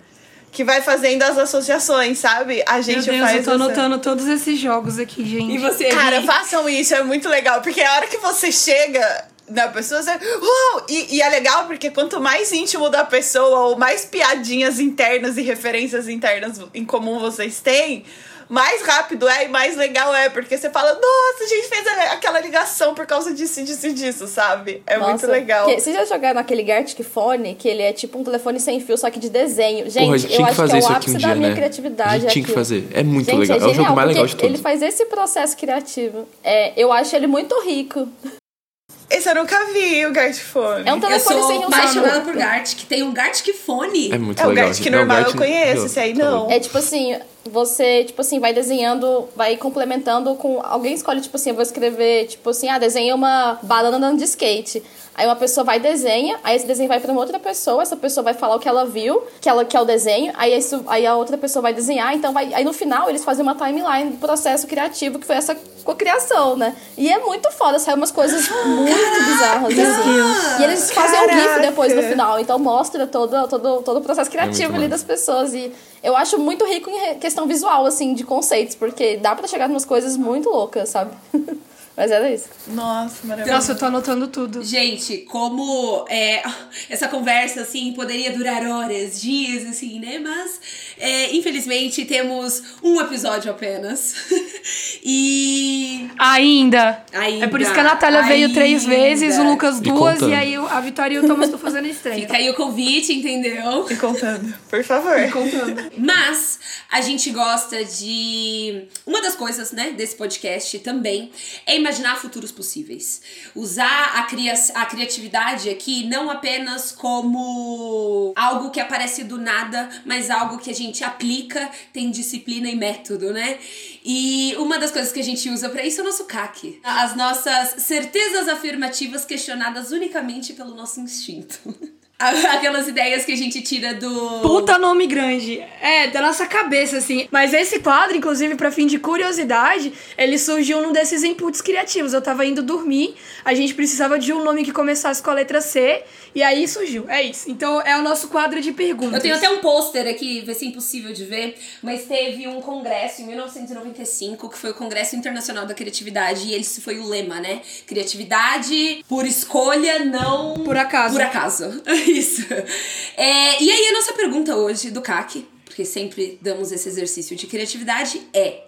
Que 0.53 0.64
vai 0.64 0.82
fazendo 0.82 1.22
as 1.22 1.38
associações, 1.38 2.18
sabe? 2.18 2.62
A 2.66 2.80
gente 2.80 3.09
Meu 3.09 3.18
Deus, 3.18 3.20
faz. 3.20 3.36
eu 3.38 3.45
tô 3.45 3.51
essa- 3.55 3.64
anotando 3.64 3.99
todos 4.01 4.26
esses 4.26 4.59
jogos 4.59 4.99
aqui, 4.99 5.24
gente. 5.24 5.55
E 5.55 5.59
você, 5.59 5.84
Cara, 5.91 6.22
façam 6.22 6.68
isso, 6.68 6.93
é 6.95 7.03
muito 7.05 7.28
legal. 7.28 7.61
Porque 7.62 7.80
a 7.80 7.95
hora 7.95 8.07
que 8.09 8.16
você 8.18 8.51
chega 8.51 9.26
na 9.49 9.68
pessoa, 9.68 10.03
você. 10.03 10.11
Uau! 10.11 10.86
E, 10.88 11.16
e 11.16 11.22
é 11.22 11.28
legal 11.28 11.66
porque 11.66 11.88
quanto 11.91 12.20
mais 12.20 12.51
íntimo 12.53 12.88
da 12.91 13.05
pessoa, 13.05 13.68
ou 13.68 13.78
mais 13.78 14.05
piadinhas 14.05 14.80
internas 14.80 15.36
e 15.36 15.43
referências 15.43 16.09
internas 16.09 16.61
em 16.74 16.84
comum 16.84 17.20
vocês 17.20 17.61
têm, 17.61 18.05
mais 18.51 18.82
rápido 18.82 19.28
é 19.28 19.44
e 19.44 19.48
mais 19.48 19.76
legal 19.76 20.14
é. 20.14 20.28
Porque 20.28 20.59
você 20.59 20.68
fala, 20.68 20.92
nossa, 20.94 21.44
a 21.44 21.46
gente 21.46 21.68
fez 21.68 21.86
a- 21.86 22.12
aquela 22.14 22.40
ligação 22.40 22.94
por 22.94 23.07
causa 23.07 23.32
disso, 23.32 23.62
disso 23.64 23.86
e 23.86 23.92
disso, 23.92 24.26
sabe? 24.26 24.82
É 24.86 24.98
muito 24.98 25.12
Nossa, 25.12 25.26
legal. 25.28 25.66
que- 25.66 25.80
vocês 25.80 25.94
já 25.96 26.05
jogaram 26.05 26.40
aquele 26.40 26.62
Gartic 26.64 27.03
Phone, 27.05 27.55
que 27.55 27.68
ele 27.68 27.82
é 27.82 27.92
tipo 27.92 28.18
um 28.18 28.24
telefone 28.24 28.59
sem 28.59 28.80
fio, 28.80 28.98
só 28.98 29.09
que 29.11 29.18
de 29.20 29.30
desenho. 29.30 29.88
Gente, 29.88 30.03
Porra, 30.05 30.14
a 30.14 30.18
gente 30.18 30.30
eu 30.32 30.36
tinha 30.36 30.46
que 30.46 30.51
acho 30.51 30.57
fazer 30.61 30.78
que 30.80 30.84
é 30.84 30.88
o 30.88 30.92
ápice 30.96 31.11
um 31.11 31.12
da 31.14 31.18
dia, 31.18 31.34
minha 31.36 31.48
né? 31.51 31.55
criatividade. 31.55 32.11
A 32.11 32.18
gente 32.18 32.32
tinha 32.32 32.44
que 32.44 32.51
aquilo. 32.51 32.59
fazer. 32.59 32.88
É 32.92 33.03
muito 33.05 33.26
Gente, 33.26 33.38
legal. 33.38 33.57
É 33.57 33.61
o 33.61 33.62
jogo 33.62 33.74
genial, 33.76 33.94
mais 33.94 34.09
legal 34.09 34.26
de 34.26 34.34
todos. 34.36 34.51
Ele 34.55 34.59
faz 34.62 34.82
esse 34.82 35.07
processo 35.07 35.57
criativo. 35.57 36.28
É, 36.42 36.72
eu 36.76 36.92
acho 36.92 37.14
ele 37.14 37.28
muito 37.28 37.55
rico. 37.62 38.09
Esse 39.11 39.28
eu 39.28 39.34
nunca 39.34 39.64
vi, 39.72 40.06
o 40.06 40.12
Gartfone. 40.12 40.82
É 40.88 40.92
um 40.92 40.96
Eu 40.96 41.00
telefone 41.00 41.42
sem 41.42 41.56
sou 41.56 41.64
apaixonada 41.66 42.20
por 42.20 42.34
Gartic. 42.36 42.84
Tem 42.86 43.02
um 43.02 43.12
Gartic 43.12 43.52
Fone. 43.54 44.12
É 44.12 44.18
muito 44.18 44.40
É 44.40 44.46
o 44.46 44.50
legal. 44.50 44.66
Gartic. 44.66 44.86
Não, 44.86 44.92
o 44.92 44.96
normal, 45.00 45.16
eu 45.18 45.22
Gartic- 45.24 45.38
conheço, 45.40 45.74
Meu, 45.76 45.86
esse 45.86 46.00
aí 46.00 46.14
tá 46.14 46.24
não. 46.24 46.50
É 46.50 46.61
tipo 46.61 46.78
assim, 46.78 47.18
você, 47.44 48.04
tipo 48.04 48.20
assim, 48.20 48.38
vai 48.38 48.52
desenhando, 48.52 49.28
vai 49.34 49.56
complementando 49.56 50.34
com. 50.36 50.61
Alguém 50.64 50.94
escolhe, 50.94 51.20
tipo 51.20 51.36
assim, 51.36 51.50
eu 51.50 51.54
vou 51.56 51.62
escrever, 51.62 52.26
tipo 52.28 52.50
assim, 52.50 52.68
ah, 52.68 52.78
desenha 52.78 53.14
uma 53.14 53.58
banana 53.62 53.96
andando 53.96 54.18
de 54.18 54.24
skate. 54.24 54.80
Aí 55.14 55.26
uma 55.26 55.36
pessoa 55.36 55.64
vai 55.64 55.76
e 55.76 55.80
desenha, 55.80 56.38
aí 56.42 56.56
esse 56.56 56.66
desenho 56.66 56.88
vai 56.88 57.00
pra 57.00 57.12
uma 57.12 57.20
outra 57.20 57.38
pessoa, 57.38 57.82
essa 57.82 57.96
pessoa 57.96 58.24
vai 58.24 58.32
falar 58.32 58.56
o 58.56 58.58
que 58.58 58.68
ela 58.68 58.86
viu, 58.86 59.22
que 59.40 59.48
ela 59.48 59.64
que 59.64 59.76
é 59.76 59.80
o 59.80 59.84
desenho, 59.84 60.32
aí, 60.36 60.56
isso, 60.56 60.82
aí 60.86 61.06
a 61.06 61.16
outra 61.16 61.36
pessoa 61.36 61.62
vai 61.62 61.74
desenhar, 61.74 62.14
então 62.14 62.32
vai. 62.32 62.54
Aí 62.54 62.64
no 62.64 62.72
final 62.72 63.08
eles 63.08 63.24
fazem 63.24 63.42
uma 63.42 63.54
timeline 63.54 64.12
do 64.12 64.16
processo 64.18 64.66
criativo, 64.66 65.18
que 65.18 65.26
foi 65.26 65.36
essa 65.36 65.56
cocriação, 65.84 66.56
né? 66.56 66.74
E 66.96 67.11
é 67.11 67.18
muito 67.18 67.50
foda, 67.50 67.78
saem 67.78 67.96
umas 67.96 68.11
coisas 68.11 68.48
muito 68.64 69.24
bizarras, 69.24 69.78
assim. 69.78 70.61
E 70.61 70.64
eles 70.64 70.90
fazem 70.90 71.18
um 71.18 71.28
GIF 71.28 71.44
Caraca! 71.44 71.61
depois 71.61 71.94
no 71.94 72.02
final, 72.02 72.38
então 72.38 72.58
mostra 72.58 73.06
todo, 73.06 73.48
todo, 73.48 73.82
todo 73.82 73.98
o 73.98 74.00
processo 74.02 74.30
criativo 74.30 74.74
ali 74.74 74.88
massa. 74.88 74.88
das 74.88 75.02
pessoas. 75.02 75.52
E 75.54 75.72
eu 76.02 76.16
acho 76.16 76.38
muito 76.38 76.64
rico 76.64 76.88
em 76.88 77.18
questão 77.18 77.46
visual, 77.46 77.84
assim, 77.84 78.14
de 78.14 78.24
conceitos, 78.24 78.74
porque 78.74 79.16
dá 79.16 79.34
pra 79.34 79.46
chegar 79.46 79.68
em 79.68 79.72
umas 79.72 79.84
coisas 79.84 80.16
muito 80.16 80.48
loucas, 80.48 80.88
sabe? 80.88 81.12
Mas 82.01 82.11
era 82.11 82.32
isso. 82.32 82.48
Nossa, 82.68 83.26
maravilhoso. 83.26 83.55
Nossa, 83.55 83.72
eu 83.72 83.78
tô 83.78 83.84
anotando 83.84 84.26
tudo. 84.28 84.64
Gente, 84.64 85.18
como 85.18 86.07
é, 86.09 86.42
essa 86.88 87.07
conversa, 87.09 87.61
assim, 87.61 87.92
poderia 87.92 88.32
durar 88.32 88.66
horas, 88.66 89.20
dias, 89.20 89.66
assim, 89.66 90.01
né? 90.01 90.18
Mas, 90.18 90.59
é, 90.98 91.36
infelizmente, 91.36 92.07
temos 92.07 92.62
um 92.82 92.98
episódio 93.03 93.51
apenas. 93.51 94.14
e... 95.05 96.09
Ainda. 96.18 97.05
Ainda, 97.12 97.44
É 97.44 97.48
por 97.48 97.61
isso 97.61 97.74
que 97.74 97.80
a 97.80 97.84
Natália 97.84 98.22
veio 98.22 98.51
três 98.55 98.84
ainda. 98.84 98.96
vezes, 98.96 99.36
o 99.38 99.42
Lucas 99.42 99.76
E 99.76 99.82
duas, 99.82 100.14
contando. 100.14 100.30
e 100.30 100.34
aí 100.34 100.57
a 100.57 100.80
Vitória 100.80 101.16
e 101.16 101.18
o 101.18 101.26
Thomas 101.26 101.48
estão 101.48 101.61
fazendo 101.61 101.86
estreia. 101.86 102.20
Fica 102.22 102.38
aí 102.38 102.48
o 102.48 102.55
convite, 102.55 103.12
entendeu? 103.12 103.86
E 103.90 103.96
contando, 103.96 104.55
por 104.70 104.82
favor. 104.82 105.16
Mas 105.98 106.61
a 106.90 107.03
gente 107.03 107.28
gosta 107.30 107.84
de. 107.84 108.84
Uma 109.07 109.20
das 109.20 109.34
coisas, 109.34 109.70
né, 109.72 109.90
desse 109.90 110.16
podcast 110.16 110.78
também 110.78 111.30
é 111.66 111.76
imaginar 111.76 111.89
futuros 112.16 112.53
possíveis. 112.53 113.20
Usar 113.55 114.18
a, 114.18 114.22
cria 114.24 114.55
a 114.74 114.86
criatividade 114.86 115.68
aqui 115.68 116.07
não 116.07 116.30
apenas 116.30 116.93
como 116.93 118.32
algo 118.36 118.70
que 118.70 118.80
aparece 118.80 119.24
do 119.24 119.38
nada, 119.38 119.88
mas 120.05 120.30
algo 120.30 120.59
que 120.59 120.70
a 120.70 120.74
gente 120.74 121.03
aplica, 121.05 121.70
tem 121.93 122.11
disciplina 122.11 122.68
e 122.68 122.76
método, 122.76 123.32
né? 123.32 123.59
E 124.05 124.55
uma 124.59 124.78
das 124.78 124.91
coisas 124.91 125.12
que 125.12 125.20
a 125.20 125.24
gente 125.24 125.49
usa 125.51 125.68
pra 125.68 125.84
isso 125.84 126.01
é 126.01 126.05
o 126.05 126.07
nosso 126.07 126.24
CAC. 126.24 126.80
As 126.82 127.16
nossas 127.16 127.82
certezas 127.82 128.49
afirmativas 128.49 129.24
questionadas 129.24 129.91
unicamente 129.91 130.53
pelo 130.53 130.74
nosso 130.74 131.01
instinto. 131.01 131.59
Aquelas 132.53 132.87
ideias 132.87 133.25
que 133.25 133.33
a 133.33 133.37
gente 133.37 133.62
tira 133.62 133.95
do. 133.95 134.41
Puta 134.43 134.79
nome 134.79 135.07
grande. 135.07 135.62
É, 135.81 136.09
da 136.09 136.21
nossa 136.21 136.47
cabeça, 136.47 136.99
assim. 136.99 137.27
Mas 137.31 137.55
esse 137.55 137.81
quadro, 137.81 138.16
inclusive, 138.16 138.55
pra 138.57 138.71
fim 138.71 138.87
de 138.87 138.99
curiosidade, 138.99 139.93
ele 140.18 140.39
surgiu 140.39 140.83
num 140.83 140.93
desses 140.93 141.25
inputs 141.25 141.62
criativos. 141.62 142.12
Eu 142.12 142.21
tava 142.21 142.45
indo 142.45 142.62
dormir, 142.62 143.14
a 143.45 143.55
gente 143.55 143.75
precisava 143.75 144.18
de 144.18 144.33
um 144.33 144.45
nome 144.45 144.64
que 144.64 144.73
começasse 144.73 145.23
com 145.23 145.31
a 145.31 145.35
letra 145.35 145.61
C, 145.62 146.03
e 146.35 146.43
aí 146.43 146.68
surgiu. 146.68 147.09
É 147.09 147.23
isso. 147.23 147.51
Então 147.51 147.81
é 147.81 147.97
o 147.99 148.03
nosso 148.03 148.29
quadro 148.29 148.61
de 148.61 148.73
perguntas. 148.73 149.14
Eu 149.14 149.21
tenho 149.23 149.35
até 149.37 149.49
um 149.49 149.59
pôster 149.59 150.07
aqui, 150.07 150.43
vai 150.43 150.55
ser 150.55 150.66
impossível 150.66 151.12
de 151.12 151.25
ver, 151.25 151.57
mas 151.83 152.05
teve 152.05 152.47
um 152.47 152.61
congresso 152.61 153.23
em 153.23 153.27
1995, 153.27 154.49
que 154.51 154.59
foi 154.59 154.71
o 154.71 154.75
Congresso 154.75 155.16
Internacional 155.16 155.64
da 155.64 155.73
Criatividade, 155.73 156.49
e 156.49 156.55
esse 156.55 156.83
foi 156.83 156.99
o 156.99 157.09
lema, 157.09 157.41
né? 157.41 157.62
Criatividade 157.87 159.03
por 159.09 159.25
escolha, 159.27 160.05
não 160.05 160.55
Por 160.55 160.77
acaso. 160.77 161.14
Por 161.14 161.23
acaso. 161.23 161.83
Isso. 162.11 162.42
É, 163.16 163.62
e 163.62 163.70
aí 163.70 163.88
a 163.88 163.92
nossa 163.92 164.12
pergunta 164.12 164.56
hoje 164.56 164.90
do 164.90 165.00
CAC, 165.00 165.46
porque 165.64 165.84
sempre 165.84 166.38
damos 166.40 166.72
esse 166.72 166.88
exercício 166.88 167.36
de 167.36 167.46
criatividade, 167.46 168.20
é 168.32 168.64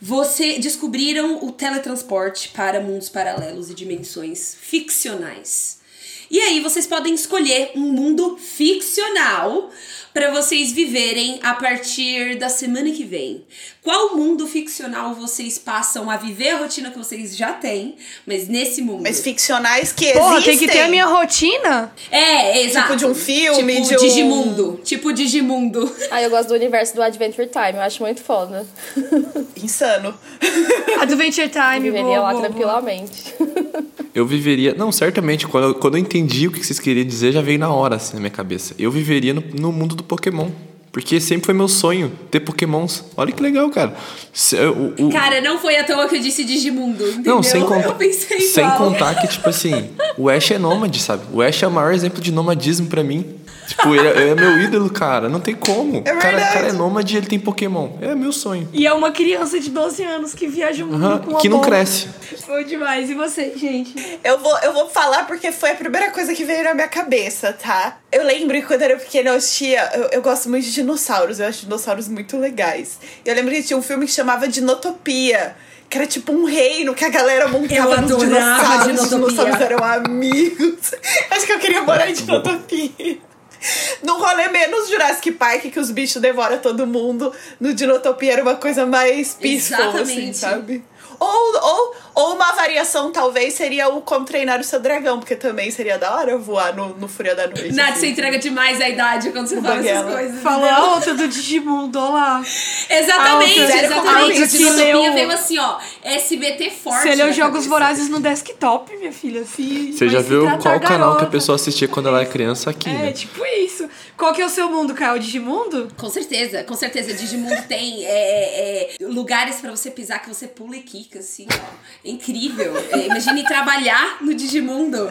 você 0.00 0.58
descobriram 0.58 1.44
o 1.44 1.50
teletransporte 1.50 2.50
para 2.50 2.80
mundos 2.80 3.08
paralelos 3.08 3.68
e 3.68 3.74
dimensões 3.74 4.56
ficcionais. 4.60 5.78
E 6.30 6.38
aí 6.40 6.60
vocês 6.60 6.86
podem 6.86 7.14
escolher 7.14 7.72
um 7.74 7.92
mundo 7.92 8.36
ficcional 8.36 9.70
para 10.18 10.32
vocês 10.32 10.72
viverem 10.72 11.38
a 11.44 11.54
partir 11.54 12.36
da 12.38 12.48
semana 12.48 12.90
que 12.90 13.04
vem. 13.04 13.44
Qual 13.84 14.16
mundo 14.16 14.48
ficcional 14.48 15.14
vocês 15.14 15.58
passam 15.58 16.10
a 16.10 16.16
viver 16.16 16.48
a 16.50 16.56
rotina 16.58 16.90
que 16.90 16.98
vocês 16.98 17.36
já 17.36 17.52
têm, 17.52 17.94
mas 18.26 18.48
nesse 18.48 18.82
mundo? 18.82 19.00
Mas 19.04 19.20
ficcionais 19.20 19.92
que 19.92 20.12
Porra, 20.12 20.32
existem. 20.38 20.58
tem 20.58 20.66
que 20.66 20.72
ter 20.74 20.80
a 20.80 20.88
minha 20.88 21.06
rotina. 21.06 21.92
É, 22.10 22.62
exato. 22.64 22.96
de 22.96 23.06
um 23.06 23.14
filme, 23.14 23.76
tipo 23.76 23.88
de 23.90 23.94
um- 23.94 23.98
Digimundo. 24.00 24.80
Tipo 24.82 25.12
Digimundo. 25.12 25.88
Ah, 26.10 26.20
eu 26.22 26.30
gosto 26.30 26.48
do 26.48 26.54
universo 26.54 26.94
do 26.96 27.02
Adventure 27.02 27.46
Time, 27.48 27.74
eu 27.74 27.82
acho 27.82 28.02
muito 28.02 28.20
foda. 28.22 28.66
Insano. 29.62 30.12
Adventure 31.00 31.48
Time, 31.48 31.80
Viveria 31.80 32.02
boa, 32.04 32.18
lá 32.20 32.32
boa. 32.32 32.42
tranquilamente. 32.44 33.34
Eu 34.14 34.26
viveria. 34.26 34.74
Não, 34.74 34.90
certamente, 34.90 35.46
quando 35.46 35.64
eu, 35.68 35.74
quando 35.74 35.96
eu 35.96 36.00
entendi 36.00 36.48
o 36.48 36.50
que 36.50 36.64
vocês 36.64 36.80
queriam 36.80 37.06
dizer, 37.06 37.30
já 37.30 37.40
veio 37.42 37.58
na 37.58 37.72
hora, 37.72 37.96
assim, 37.96 38.14
na 38.14 38.20
minha 38.20 38.30
cabeça. 38.30 38.74
Eu 38.78 38.90
viveria 38.90 39.32
no, 39.34 39.40
no 39.54 39.70
mundo 39.70 39.94
do 39.94 40.02
Pokémon. 40.08 40.48
Porque 40.90 41.20
sempre 41.20 41.44
foi 41.46 41.54
meu 41.54 41.68
sonho 41.68 42.10
ter 42.30 42.40
Pokémons. 42.40 43.04
Olha 43.16 43.30
que 43.30 43.42
legal, 43.42 43.68
cara. 43.70 43.94
O- 44.98 45.06
o- 45.06 45.12
Cara, 45.12 45.40
não 45.40 45.58
foi 45.58 45.76
à 45.76 45.84
toa 45.84 46.08
que 46.08 46.16
eu 46.16 46.20
disse 46.20 46.42
Digimundo, 46.44 47.06
entendeu? 47.06 47.34
não, 47.36 47.42
sem 47.42 47.60
contar, 47.62 47.88
Eu 47.88 47.94
pensei 47.94 48.40
sem 48.40 48.64
igual. 48.64 48.78
contar 48.78 49.14
que, 49.20 49.28
tipo 49.28 49.48
assim, 49.48 49.90
o 50.16 50.28
Ash 50.30 50.50
é 50.50 50.58
nômade, 50.58 51.00
sabe? 51.00 51.24
O 51.32 51.42
Ash 51.42 51.62
é 51.62 51.66
o 51.68 51.70
maior 51.70 51.92
exemplo 51.92 52.20
de 52.22 52.32
nomadismo 52.32 52.86
pra 52.88 53.04
mim. 53.04 53.24
Tipo, 53.68 53.94
ele 53.94 54.08
é, 54.08 54.28
é 54.30 54.34
meu 54.34 54.58
ídolo, 54.58 54.88
cara. 54.88 55.28
Não 55.28 55.40
tem 55.40 55.54
como. 55.54 56.02
É 56.04 56.14
o, 56.14 56.18
cara, 56.18 56.40
cara 56.40 56.68
é 56.68 56.72
nômade 56.72 57.14
e 57.14 57.18
ele 57.18 57.26
tem 57.26 57.38
Pokémon. 57.38 57.90
É 58.00 58.14
meu 58.14 58.32
sonho. 58.32 58.66
E 58.72 58.86
é 58.86 58.92
uma 58.94 59.12
criança 59.12 59.60
de 59.60 59.68
12 59.68 60.02
anos 60.02 60.32
que 60.34 60.46
viaja 60.48 60.86
mundo 60.86 61.04
Aham, 61.04 61.18
com 61.18 61.30
uma 61.32 61.40
que 61.40 61.48
não 61.50 61.58
bola. 61.58 61.68
cresce. 61.68 62.08
Foi 62.46 62.64
demais. 62.64 63.10
E 63.10 63.14
você, 63.14 63.52
gente? 63.56 63.94
Eu 64.24 64.38
vou, 64.38 64.58
eu 64.60 64.72
vou 64.72 64.88
falar 64.88 65.26
porque 65.26 65.52
foi 65.52 65.72
a 65.72 65.74
primeira 65.74 66.10
coisa 66.10 66.34
que 66.34 66.44
veio 66.44 66.64
na 66.64 66.72
minha 66.72 66.88
cabeça, 66.88 67.52
tá? 67.52 67.98
Eu 68.10 68.24
lembro 68.24 68.54
que 68.58 68.62
quando 68.66 68.80
eu 68.80 68.86
era 68.88 68.96
pequena 68.96 69.30
eu 69.30 69.34
assistia. 69.34 69.86
Eu, 69.94 70.08
eu 70.12 70.22
gosto 70.22 70.48
muito 70.48 70.64
de 70.64 70.72
dinossauros, 70.72 71.38
eu 71.38 71.46
acho 71.46 71.66
dinossauros 71.66 72.08
muito 72.08 72.38
legais. 72.38 72.98
E 73.22 73.28
eu 73.28 73.34
lembro 73.34 73.52
que 73.54 73.62
tinha 73.62 73.76
um 73.76 73.82
filme 73.82 74.06
que 74.06 74.12
chamava 74.12 74.48
Dinotopia. 74.48 75.54
Que 75.90 75.96
era 75.96 76.06
tipo 76.06 76.32
um 76.32 76.44
reino 76.44 76.94
que 76.94 77.02
a 77.02 77.08
galera 77.08 77.48
montava 77.48 77.94
Eu 77.94 78.00
nos 78.02 78.18
dinossauros. 78.18 79.00
Os 79.02 79.08
Dinotopia. 79.08 79.08
dinossauros 79.18 79.60
eram 79.60 79.84
amigos. 79.84 80.94
Acho 81.30 81.46
que 81.46 81.52
eu 81.52 81.58
queria 81.58 81.82
morar 81.82 82.10
em 82.10 82.12
Dinotopia. 82.14 83.18
Num 84.02 84.18
rolê 84.18 84.48
menos 84.48 84.88
Jurassic 84.88 85.32
Park, 85.32 85.62
que 85.62 85.80
os 85.80 85.90
bichos 85.90 86.20
devoram 86.20 86.58
todo 86.58 86.86
mundo, 86.86 87.32
no 87.60 87.74
Dinotopia 87.74 88.34
era 88.34 88.42
uma 88.42 88.56
coisa 88.56 88.86
mais 88.86 89.34
peaceful, 89.34 89.84
assim, 90.00 90.28
Exatamente. 90.28 90.36
sabe? 90.38 90.84
Ou, 91.18 91.62
ou, 91.62 91.94
ou 92.18 92.34
uma 92.34 92.50
variação, 92.50 93.12
talvez, 93.12 93.54
seria 93.54 93.88
o 93.88 94.00
como 94.00 94.24
treinar 94.24 94.58
o 94.58 94.64
seu 94.64 94.80
dragão, 94.80 95.20
porque 95.20 95.36
também 95.36 95.70
seria 95.70 95.96
da 95.96 96.16
hora 96.16 96.36
voar 96.36 96.74
no, 96.74 96.88
no 96.96 97.06
Fúria 97.06 97.32
da 97.32 97.46
Noite. 97.46 97.72
Nath, 97.72 97.90
assim. 97.90 98.00
você 98.00 98.06
entrega 98.08 98.38
demais 98.40 98.80
a 98.80 98.88
idade 98.88 99.30
quando 99.30 99.46
você 99.46 99.56
O 99.58 99.62
fala 99.62 99.78
essas 99.88 100.12
coisas. 100.12 100.42
Falou 100.42 100.66
entendeu? 100.66 100.84
a 100.84 100.94
outra 100.94 101.14
do 101.14 101.28
Digimundo, 101.28 101.96
olha 101.96 102.10
lá. 102.10 102.42
Exatamente, 102.90 103.66
zero 103.66 103.84
exatamente. 103.86 104.42
A 104.42 104.46
Dinotopia 104.46 105.12
veio 105.12 105.30
assim, 105.30 105.58
ó, 105.58 105.78
SBT 106.02 106.70
forte. 106.70 107.02
Você 107.02 107.14
leu 107.14 107.26
na 107.26 107.32
Jogos 107.32 107.52
cabeça. 107.52 107.68
Vorazes 107.68 108.08
no 108.08 108.18
desktop, 108.18 108.96
minha 108.96 109.12
filha. 109.12 109.44
Se 109.44 109.92
Você 109.92 110.08
já 110.08 110.20
viu 110.20 110.44
qual 110.58 110.80
canal 110.80 111.16
que 111.18 111.24
a 111.24 111.28
pessoa 111.28 111.54
assistia 111.54 111.86
quando 111.86 112.08
ela 112.08 112.20
era 112.22 112.28
criança 112.28 112.70
aqui, 112.70 112.90
É, 112.90 112.94
né? 112.94 113.12
tipo 113.12 113.44
isso. 113.46 113.88
Qual 114.16 114.32
que 114.34 114.42
é 114.42 114.46
o 114.46 114.48
seu 114.48 114.68
mundo, 114.68 114.92
Caio? 114.92 115.14
O 115.14 115.18
Digimundo? 115.20 115.88
Com 115.96 116.10
certeza, 116.10 116.64
com 116.64 116.74
certeza. 116.74 117.14
Digimundo 117.14 117.62
tem 117.68 118.04
é, 118.04 118.10
é, 118.10 118.96
lugares 119.00 119.60
pra 119.60 119.70
você 119.70 119.88
pisar 119.88 120.20
que 120.20 120.28
você 120.28 120.48
pula 120.48 120.74
e 120.74 120.80
quica, 120.80 121.20
assim, 121.20 121.46
ó. 121.52 122.07
É 122.08 122.10
incrível. 122.10 122.72
É, 122.90 123.06
imagine 123.06 123.44
trabalhar 123.44 124.16
no 124.22 124.32
Digimundo. 124.32 125.10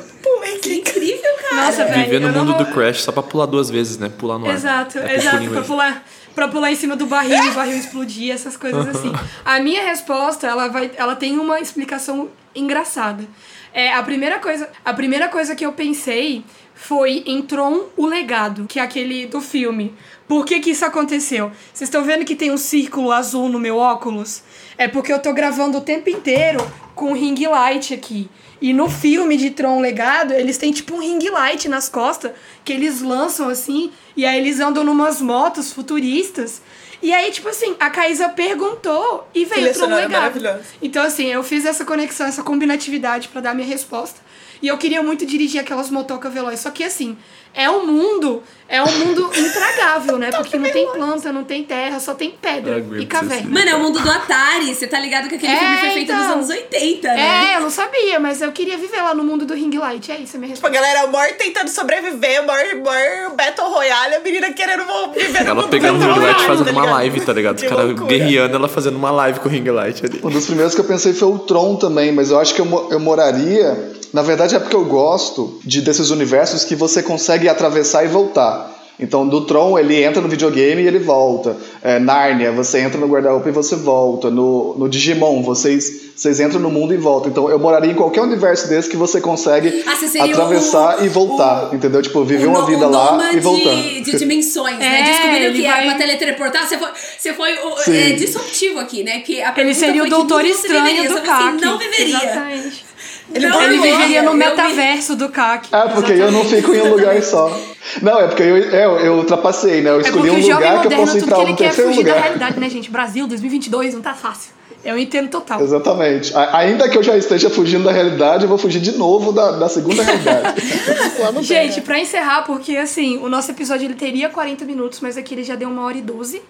Que 0.61 0.73
incrível, 0.75 1.31
cara. 1.49 1.65
Nossa, 1.67 1.85
velho. 1.85 2.03
Viver 2.05 2.19
no 2.21 2.29
mundo 2.29 2.55
vou- 2.55 2.65
do 2.65 2.73
Crash 2.73 3.03
só 3.03 3.11
pra 3.11 3.21
pular 3.21 3.45
duas 3.45 3.69
vezes, 3.69 3.97
né? 3.99 4.09
Pular 4.09 4.39
no 4.39 4.47
ar. 4.47 4.53
Exato, 4.55 4.97
É 4.97 5.15
exato. 5.15 5.35
pulinho 5.37 5.51
Pra 5.51 5.61
pular, 5.61 6.03
pra 6.33 6.47
pular 6.47 6.71
em 6.71 6.75
cima 6.75 6.95
do 6.95 7.05
barril 7.05 7.37
e 7.43 7.49
o 7.49 7.53
barril 7.53 7.77
explodir, 7.77 8.33
essas 8.33 8.57
coisas 8.57 8.87
assim. 8.89 9.13
A 9.45 9.59
minha 9.59 9.83
resposta, 9.83 10.47
ela, 10.47 10.69
vai, 10.69 10.89
ela 10.95 11.15
tem 11.15 11.37
uma 11.37 11.59
explicação 11.59 12.29
engraçada. 12.55 13.23
É, 13.71 13.93
a, 13.93 14.01
primeira 14.01 14.39
coisa, 14.39 14.67
a 14.83 14.91
primeira 14.93 15.27
coisa 15.27 15.55
que 15.55 15.63
eu 15.63 15.71
pensei 15.73 16.43
foi 16.73 17.23
em 17.27 17.41
Tron, 17.43 17.85
o 17.95 18.07
Legado, 18.07 18.65
que 18.67 18.79
é 18.79 18.81
aquele 18.81 19.27
do 19.27 19.39
filme. 19.39 19.93
Por 20.27 20.45
que 20.45 20.59
que 20.59 20.71
isso 20.71 20.85
aconteceu? 20.85 21.51
Vocês 21.73 21.87
estão 21.87 22.03
vendo 22.03 22.25
que 22.25 22.35
tem 22.35 22.51
um 22.51 22.57
círculo 22.57 23.11
azul 23.11 23.47
no 23.47 23.59
meu 23.59 23.77
óculos? 23.77 24.43
É 24.77 24.87
porque 24.87 25.11
eu 25.11 25.19
tô 25.19 25.31
gravando 25.33 25.77
o 25.77 25.81
tempo 25.81 26.09
inteiro 26.09 26.59
com 26.93 27.13
ring 27.13 27.47
light 27.47 27.93
aqui. 27.93 28.29
E 28.59 28.73
no 28.73 28.89
filme 28.89 29.37
de 29.37 29.51
Tron 29.51 29.79
Legado, 29.79 30.33
eles 30.33 30.57
têm 30.57 30.71
tipo 30.71 30.95
um 30.95 30.99
ring 30.99 31.29
light 31.29 31.69
nas 31.69 31.87
costas, 31.87 32.31
que 32.65 32.73
eles 32.73 33.01
lançam 33.01 33.47
assim, 33.49 33.91
e 34.15 34.25
aí 34.25 34.37
eles 34.37 34.59
andam 34.59 34.83
numas 34.83 35.21
motos 35.21 35.71
futuristas. 35.71 36.61
E 37.01 37.13
aí, 37.13 37.31
tipo 37.31 37.47
assim, 37.47 37.75
a 37.79 37.91
Caísa 37.91 38.29
perguntou 38.29 39.27
e 39.33 39.45
veio 39.45 39.71
Tron 39.73 39.93
Legado. 39.93 40.59
Então, 40.81 41.03
assim, 41.03 41.27
eu 41.27 41.43
fiz 41.43 41.63
essa 41.63 41.85
conexão, 41.85 42.25
essa 42.25 42.41
combinatividade 42.41 43.27
pra 43.27 43.39
dar 43.39 43.53
minha 43.53 43.67
resposta. 43.67 44.19
E 44.61 44.67
eu 44.67 44.77
queria 44.77 45.01
muito 45.03 45.25
dirigir 45.25 45.61
aquelas 45.61 45.89
motocas 45.89 46.33
velozes. 46.33 46.59
Só 46.61 46.71
que, 46.71 46.83
assim, 46.83 47.17
é 47.53 47.69
um 47.69 47.85
mundo, 47.85 48.41
é 48.67 48.81
um 48.83 48.91
mundo 48.99 49.29
intragável, 49.35 50.17
né? 50.17 50.31
Porque 50.31 50.57
não 50.57 50.69
tem 50.71 50.85
planta, 50.91 51.31
não 51.31 51.43
tem 51.43 51.63
terra, 51.63 51.99
só 51.99 52.13
tem 52.13 52.31
pedra 52.31 52.83
e 52.99 53.05
caverna. 53.05 53.49
Mano, 53.49 53.69
é 53.69 53.75
o 53.75 53.79
mundo 53.79 53.99
do 53.99 54.09
Atari. 54.11 54.73
Você 54.75 54.87
tá 54.87 54.99
ligado 54.99 55.27
que 55.29 55.35
aquele 55.35 55.53
É, 55.53 55.57
filme 55.57 55.77
foi 55.77 55.89
feito 55.91 56.13
nos 56.13 56.21
então. 56.23 56.33
anos 56.33 56.49
80, 56.49 57.07
né? 57.07 57.51
É, 57.53 57.55
eu 57.57 57.61
não 57.61 57.69
sabia, 57.69 58.19
mas 58.19 58.41
eu 58.41 58.51
queria 58.51 58.77
viver 58.77 59.01
lá 59.01 59.13
no 59.13 59.23
mundo 59.23 59.45
do 59.45 59.53
ring 59.53 59.75
light. 59.77 60.11
É 60.11 60.17
isso, 60.17 60.37
a 60.37 60.39
minha 60.39 60.53
Tipo, 60.53 60.67
a 60.67 60.69
resposta. 60.69 60.93
galera 60.93 61.07
mor 61.11 61.27
tentando 61.37 61.67
sobreviver, 61.69 62.43
mor, 62.45 62.57
mor 62.83 63.35
Battle 63.35 63.69
Royale, 63.69 64.15
a 64.15 64.19
menina 64.19 64.51
querendo 64.53 64.83
viver 65.13 65.43
no 65.43 65.49
Ela 65.51 65.55
mundo 65.55 65.69
pegando 65.69 66.03
o 66.03 66.13
ring 66.13 66.19
light 66.19 66.41
fazendo 66.43 66.65
tá 66.65 66.71
uma 66.71 66.85
live, 66.91 67.21
tá 67.21 67.33
ligado? 67.33 67.61
Caras 67.61 67.85
loucura. 67.87 68.07
guerreando, 68.07 68.55
ela 68.55 68.67
fazendo 68.67 68.97
uma 68.97 69.11
live 69.11 69.39
com 69.39 69.49
o 69.49 69.51
ring 69.51 69.69
light 69.69 70.05
ali. 70.05 70.19
Um 70.23 70.29
dos 70.29 70.45
primeiros 70.45 70.75
que 70.75 70.81
eu 70.81 70.85
pensei 70.85 71.13
foi 71.13 71.27
o 71.29 71.39
Tron 71.39 71.75
também, 71.77 72.11
mas 72.11 72.29
eu 72.31 72.39
acho 72.39 72.53
que 72.53 72.61
eu, 72.61 72.87
eu 72.91 72.99
moraria. 72.99 73.96
Na 74.13 74.21
verdade 74.21 74.55
é 74.55 74.59
porque 74.59 74.75
eu 74.75 74.85
gosto 74.85 75.59
de 75.63 75.81
desses 75.81 76.09
universos 76.09 76.63
que 76.63 76.75
você 76.75 77.01
consegue 77.03 77.47
atravessar 77.49 78.03
e 78.05 78.07
voltar. 78.07 78.75
Então, 78.99 79.27
do 79.27 79.41
Tron, 79.45 79.77
ele 79.77 80.03
entra 80.03 80.19
no 80.19 80.27
videogame 80.27 80.81
e 80.81 80.87
ele 80.87 80.97
volta. 80.97 81.55
É, 81.83 81.99
Nárnia, 81.99 82.51
você 82.51 82.79
entra 82.79 82.99
no 82.99 83.05
guarda-roupa 83.05 83.47
e 83.47 83.51
você 83.51 83.75
volta. 83.75 84.31
No, 84.31 84.75
no 84.75 84.89
Digimon, 84.89 85.43
vocês, 85.43 86.13
vocês 86.15 86.39
entram 86.39 86.59
no 86.59 86.71
mundo 86.71 86.95
e 86.95 86.97
voltam. 86.97 87.29
Então, 87.29 87.47
eu 87.47 87.59
moraria 87.59 87.91
em 87.91 87.93
qualquer 87.93 88.21
universo 88.21 88.67
desse 88.67 88.89
que 88.89 88.97
você 88.97 89.21
consegue 89.21 89.83
Ah, 89.85 90.23
atravessar 90.23 90.99
o- 90.99 91.05
e 91.05 91.09
voltar. 91.09 91.69
o- 91.71 91.75
entendeu? 91.75 92.01
Tipo, 92.01 92.23
viver 92.23 92.47
uma 92.47 92.65
vida 92.65 92.87
lá 92.87 93.31
e 93.33 93.39
voltar. 93.39 93.69
de 94.01 94.17
dimensões, 94.17 94.79
né? 94.79 95.01
É, 95.01 95.03
Descobriram 95.03 95.45
ele 95.45 95.59
que 95.59 95.65
era 95.67 95.75
vai- 95.75 95.85
pra 95.89 95.95
teletransportar. 95.99 96.67
Você 96.67 96.77
foi, 96.79 96.89
você 97.19 97.33
foi 97.33 97.53
o, 97.53 97.91
é, 97.91 98.11
disruptivo 98.13 98.79
aqui, 98.79 99.03
né? 99.03 99.21
A 99.45 99.61
Ele 99.61 99.75
seria 99.75 100.01
o 100.01 100.05
que 100.05 100.09
doutor 100.09 100.43
estranho 100.43 100.85
viveria. 100.85 101.09
do 101.09 101.17
assim, 101.17 101.25
CAC. 101.27 101.61
não 101.61 101.77
viveria. 101.77 102.15
Exatamente. 102.15 102.86
Ele 103.33 103.47
Não 103.47 103.61
Ele 103.61 103.77
viveria. 103.79 104.23
no 104.23 104.33
metaverso 104.33 105.15
do 105.15 105.29
CAC. 105.29 105.67
Ah, 105.71 105.89
porque 105.93 106.13
eu 106.13 106.31
não 106.31 106.43
fico 106.45 106.73
em 106.73 106.81
um 106.81 106.89
lugar 106.91 107.21
só. 107.21 107.55
Não, 108.01 108.19
é 108.19 108.27
porque 108.27 108.43
eu, 108.43 108.57
é, 108.57 108.85
eu, 108.85 108.91
eu 108.99 109.13
ultrapassei, 109.15 109.81
né? 109.81 109.89
Eu 109.89 109.97
É 109.99 110.01
escolhi 110.01 110.29
porque 110.29 110.29
um 110.29 110.39
o 110.39 110.41
jovem 110.41 110.53
lugar 110.55 110.71
que 110.81 110.87
eu 110.87 110.91
moderno, 110.97 111.05
posso 111.05 111.17
ir 111.17 111.21
tudo 111.21 111.35
que 111.35 111.41
ele 111.41 111.53
quer 111.53 111.65
é 111.65 111.71
fugir 111.71 112.03
da 112.03 112.11
lugar. 112.11 112.21
realidade, 112.23 112.59
né, 112.59 112.69
gente? 112.69 112.89
Brasil, 112.89 113.27
2022, 113.27 113.93
não 113.93 114.01
tá 114.01 114.13
fácil. 114.13 114.51
Eu 114.85 114.97
entendo 114.97 115.29
total. 115.29 115.59
Exatamente. 115.61 116.31
Ainda 116.53 116.87
que 116.87 116.97
eu 116.97 117.03
já 117.03 117.17
esteja 117.17 117.49
fugindo 117.49 117.83
da 117.83 117.91
realidade, 117.91 118.43
eu 118.43 118.49
vou 118.49 118.57
fugir 118.57 118.79
de 118.79 118.93
novo 118.97 119.33
da, 119.33 119.51
da 119.51 119.67
segunda 119.67 120.01
realidade. 120.01 120.61
Gente, 121.43 121.77
né? 121.77 121.83
pra 121.85 121.99
encerrar, 121.99 122.43
porque 122.43 122.77
assim, 122.77 123.17
o 123.17 123.27
nosso 123.27 123.51
episódio 123.51 123.85
ele 123.85 123.95
teria 123.95 124.29
40 124.29 124.63
minutos, 124.65 125.01
mas 125.01 125.17
aqui 125.17 125.33
ele 125.33 125.43
já 125.43 125.55
deu 125.55 125.67
uma 125.67 125.83
hora 125.83 125.97
e 125.97 126.01
12. 126.01 126.41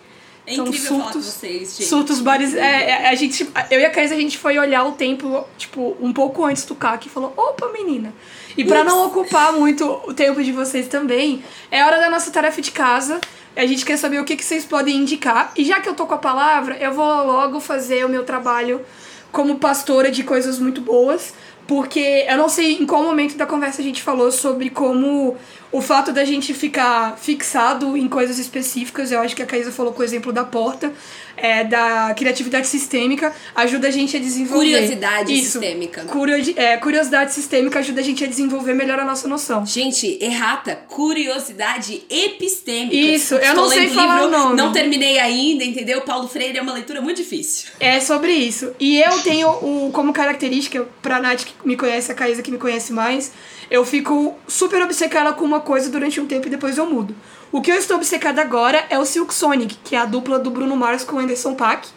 É 0.48 0.54
Então, 0.54 0.66
incrível 0.66 0.98
falar 0.98 1.12
com 1.12 1.22
vocês, 1.22 1.78
gente. 1.78 1.84
Surtos 1.84 2.22
bares. 2.22 2.56
É, 2.56 2.90
é, 2.90 3.10
a 3.10 3.16
gente, 3.16 3.48
eu 3.70 3.82
e 3.82 3.86
a 3.86 3.90
Caís, 3.90 4.14
a 4.14 4.16
gente 4.16 4.38
foi 4.38 4.58
olhar 4.58 4.86
o 4.86 4.94
tempo, 4.94 5.46
tipo, 5.58 5.98
um 6.00 6.14
pouco 6.14 6.46
antes 6.46 6.64
do 6.64 6.74
CAC 6.74 7.08
e 7.08 7.10
falou: 7.10 7.34
opa, 7.36 7.68
menina. 7.74 8.14
E 8.58 8.64
pra 8.64 8.82
não 8.84 9.06
ocupar 9.06 9.52
muito 9.52 9.86
o 10.08 10.14
tempo 10.14 10.42
de 10.42 10.54
vocês 10.54 10.88
também, 10.88 11.44
é 11.70 11.84
hora 11.84 12.00
da 12.00 12.10
nossa 12.10 12.32
tarefa 12.32 12.62
de 12.62 12.72
casa. 12.72 13.20
A 13.58 13.66
gente 13.66 13.86
quer 13.86 13.98
saber 13.98 14.22
o 14.22 14.24
que, 14.24 14.38
que 14.38 14.46
vocês 14.46 14.64
podem 14.64 14.96
indicar. 14.96 15.52
E 15.58 15.66
já 15.66 15.82
que 15.82 15.90
eu 15.90 15.94
tô 15.94 16.06
com 16.06 16.14
a 16.14 16.18
palavra, 16.18 16.78
eu 16.78 16.94
vou 16.94 17.06
logo 17.06 17.60
fazer 17.60 18.06
o 18.06 18.10
meu 18.10 18.24
trabalho 18.24 18.82
como 19.32 19.60
pastora 19.60 20.10
de 20.10 20.24
coisas 20.24 20.60
muito 20.60 20.80
boas. 20.80 21.34
Porque 21.68 22.26
eu 22.28 22.38
não 22.38 22.48
sei 22.48 22.78
em 22.78 22.86
qual 22.86 23.04
momento 23.04 23.36
da 23.36 23.46
conversa 23.46 23.82
a 23.82 23.84
gente 23.84 24.02
falou 24.02 24.32
sobre 24.32 24.70
como 24.70 25.36
o 25.72 25.82
fato 25.82 26.14
da 26.14 26.24
gente 26.24 26.54
ficar 26.54 27.18
fixado 27.18 27.98
em 27.98 28.08
coisas 28.08 28.40
específicas, 28.40 29.12
eu 29.12 29.20
acho 29.20 29.36
que 29.36 29.44
a 29.44 29.46
Caísa 29.46 29.72
falou 29.72 29.92
com 29.92 30.02
o 30.02 30.04
exemplo 30.04 30.32
da 30.32 30.44
porta, 30.44 30.94
é, 31.36 31.64
da 31.64 32.14
criatividade 32.16 32.68
sistêmica, 32.68 33.34
ajuda 33.54 33.90
a 33.90 33.92
gente 33.92 34.16
a 34.18 34.20
desenvolver. 34.20 34.72
Curiosidade 34.72 35.34
Isso. 35.34 35.52
sistêmica. 35.52 36.06
É, 36.56 36.78
curiosidade 36.78 37.34
sistêmica 37.34 37.80
ajuda 37.80 38.02
a 38.02 38.04
gente 38.04 38.24
a 38.24 38.28
desenvolver 38.28 38.74
melhor 38.74 39.00
a 39.00 39.06
nossa 39.06 39.28
noção. 39.28 39.66
Gente, 39.66 40.18
errata, 40.22 40.76
curiosidade 40.88 42.02
epistêmica. 42.10 42.96
Isso, 42.96 43.36
Estou 43.36 43.48
eu 43.48 43.56
não 43.56 43.70
sei 43.70 43.90
falar 43.90 44.22
livro, 44.22 44.28
o 44.28 44.44
nome. 44.44 44.56
Não 44.56 44.72
terminei 44.72 45.20
ainda, 45.20 45.64
entendeu? 45.64 46.02
Paulo 46.02 46.28
Freire 46.28 46.58
é 46.58 46.62
uma 46.62 46.74
leitura 46.74 47.02
muito 47.02 47.18
difícil. 47.18 47.70
É 47.80 48.00
sobre 48.00 48.32
isso. 48.32 48.74
E 48.80 49.00
eu 49.00 49.22
tenho 49.22 49.50
o, 49.50 49.92
como 49.94 50.12
característica, 50.14 50.88
pra 51.02 51.20
Nath 51.20 51.44
que 51.44 51.54
me 51.64 51.76
conhece, 51.76 52.12
a 52.12 52.16
Caísa 52.16 52.42
que 52.42 52.52
me 52.52 52.58
conhece 52.58 52.94
mais, 52.94 53.32
eu 53.70 53.86
fico 53.86 54.36
super 54.48 54.82
obcecada 54.82 55.34
com 55.34 55.44
uma 55.44 55.60
coisa 55.60 55.90
durante 55.90 56.20
um 56.20 56.26
tempo 56.26 56.48
e 56.48 56.50
depois 56.50 56.78
eu 56.78 56.86
mudo. 56.86 57.16
O 57.52 57.62
que 57.62 57.72
eu 57.72 57.76
estou 57.76 57.98
obcecada 57.98 58.42
agora 58.42 58.86
é 58.90 59.00
o 59.00 59.06
Silk 59.06 59.34
Sonic, 59.34 59.78
que 59.84 59.96
é 59.96 60.00
a 60.00 60.06
dupla 60.06 60.38
do 60.38 60.50
Bruno 60.50 60.76
Mars 60.76 61.04
com 61.04 61.16
o 61.16 61.20
Anderson 61.20 61.56
Paak. 61.56 61.88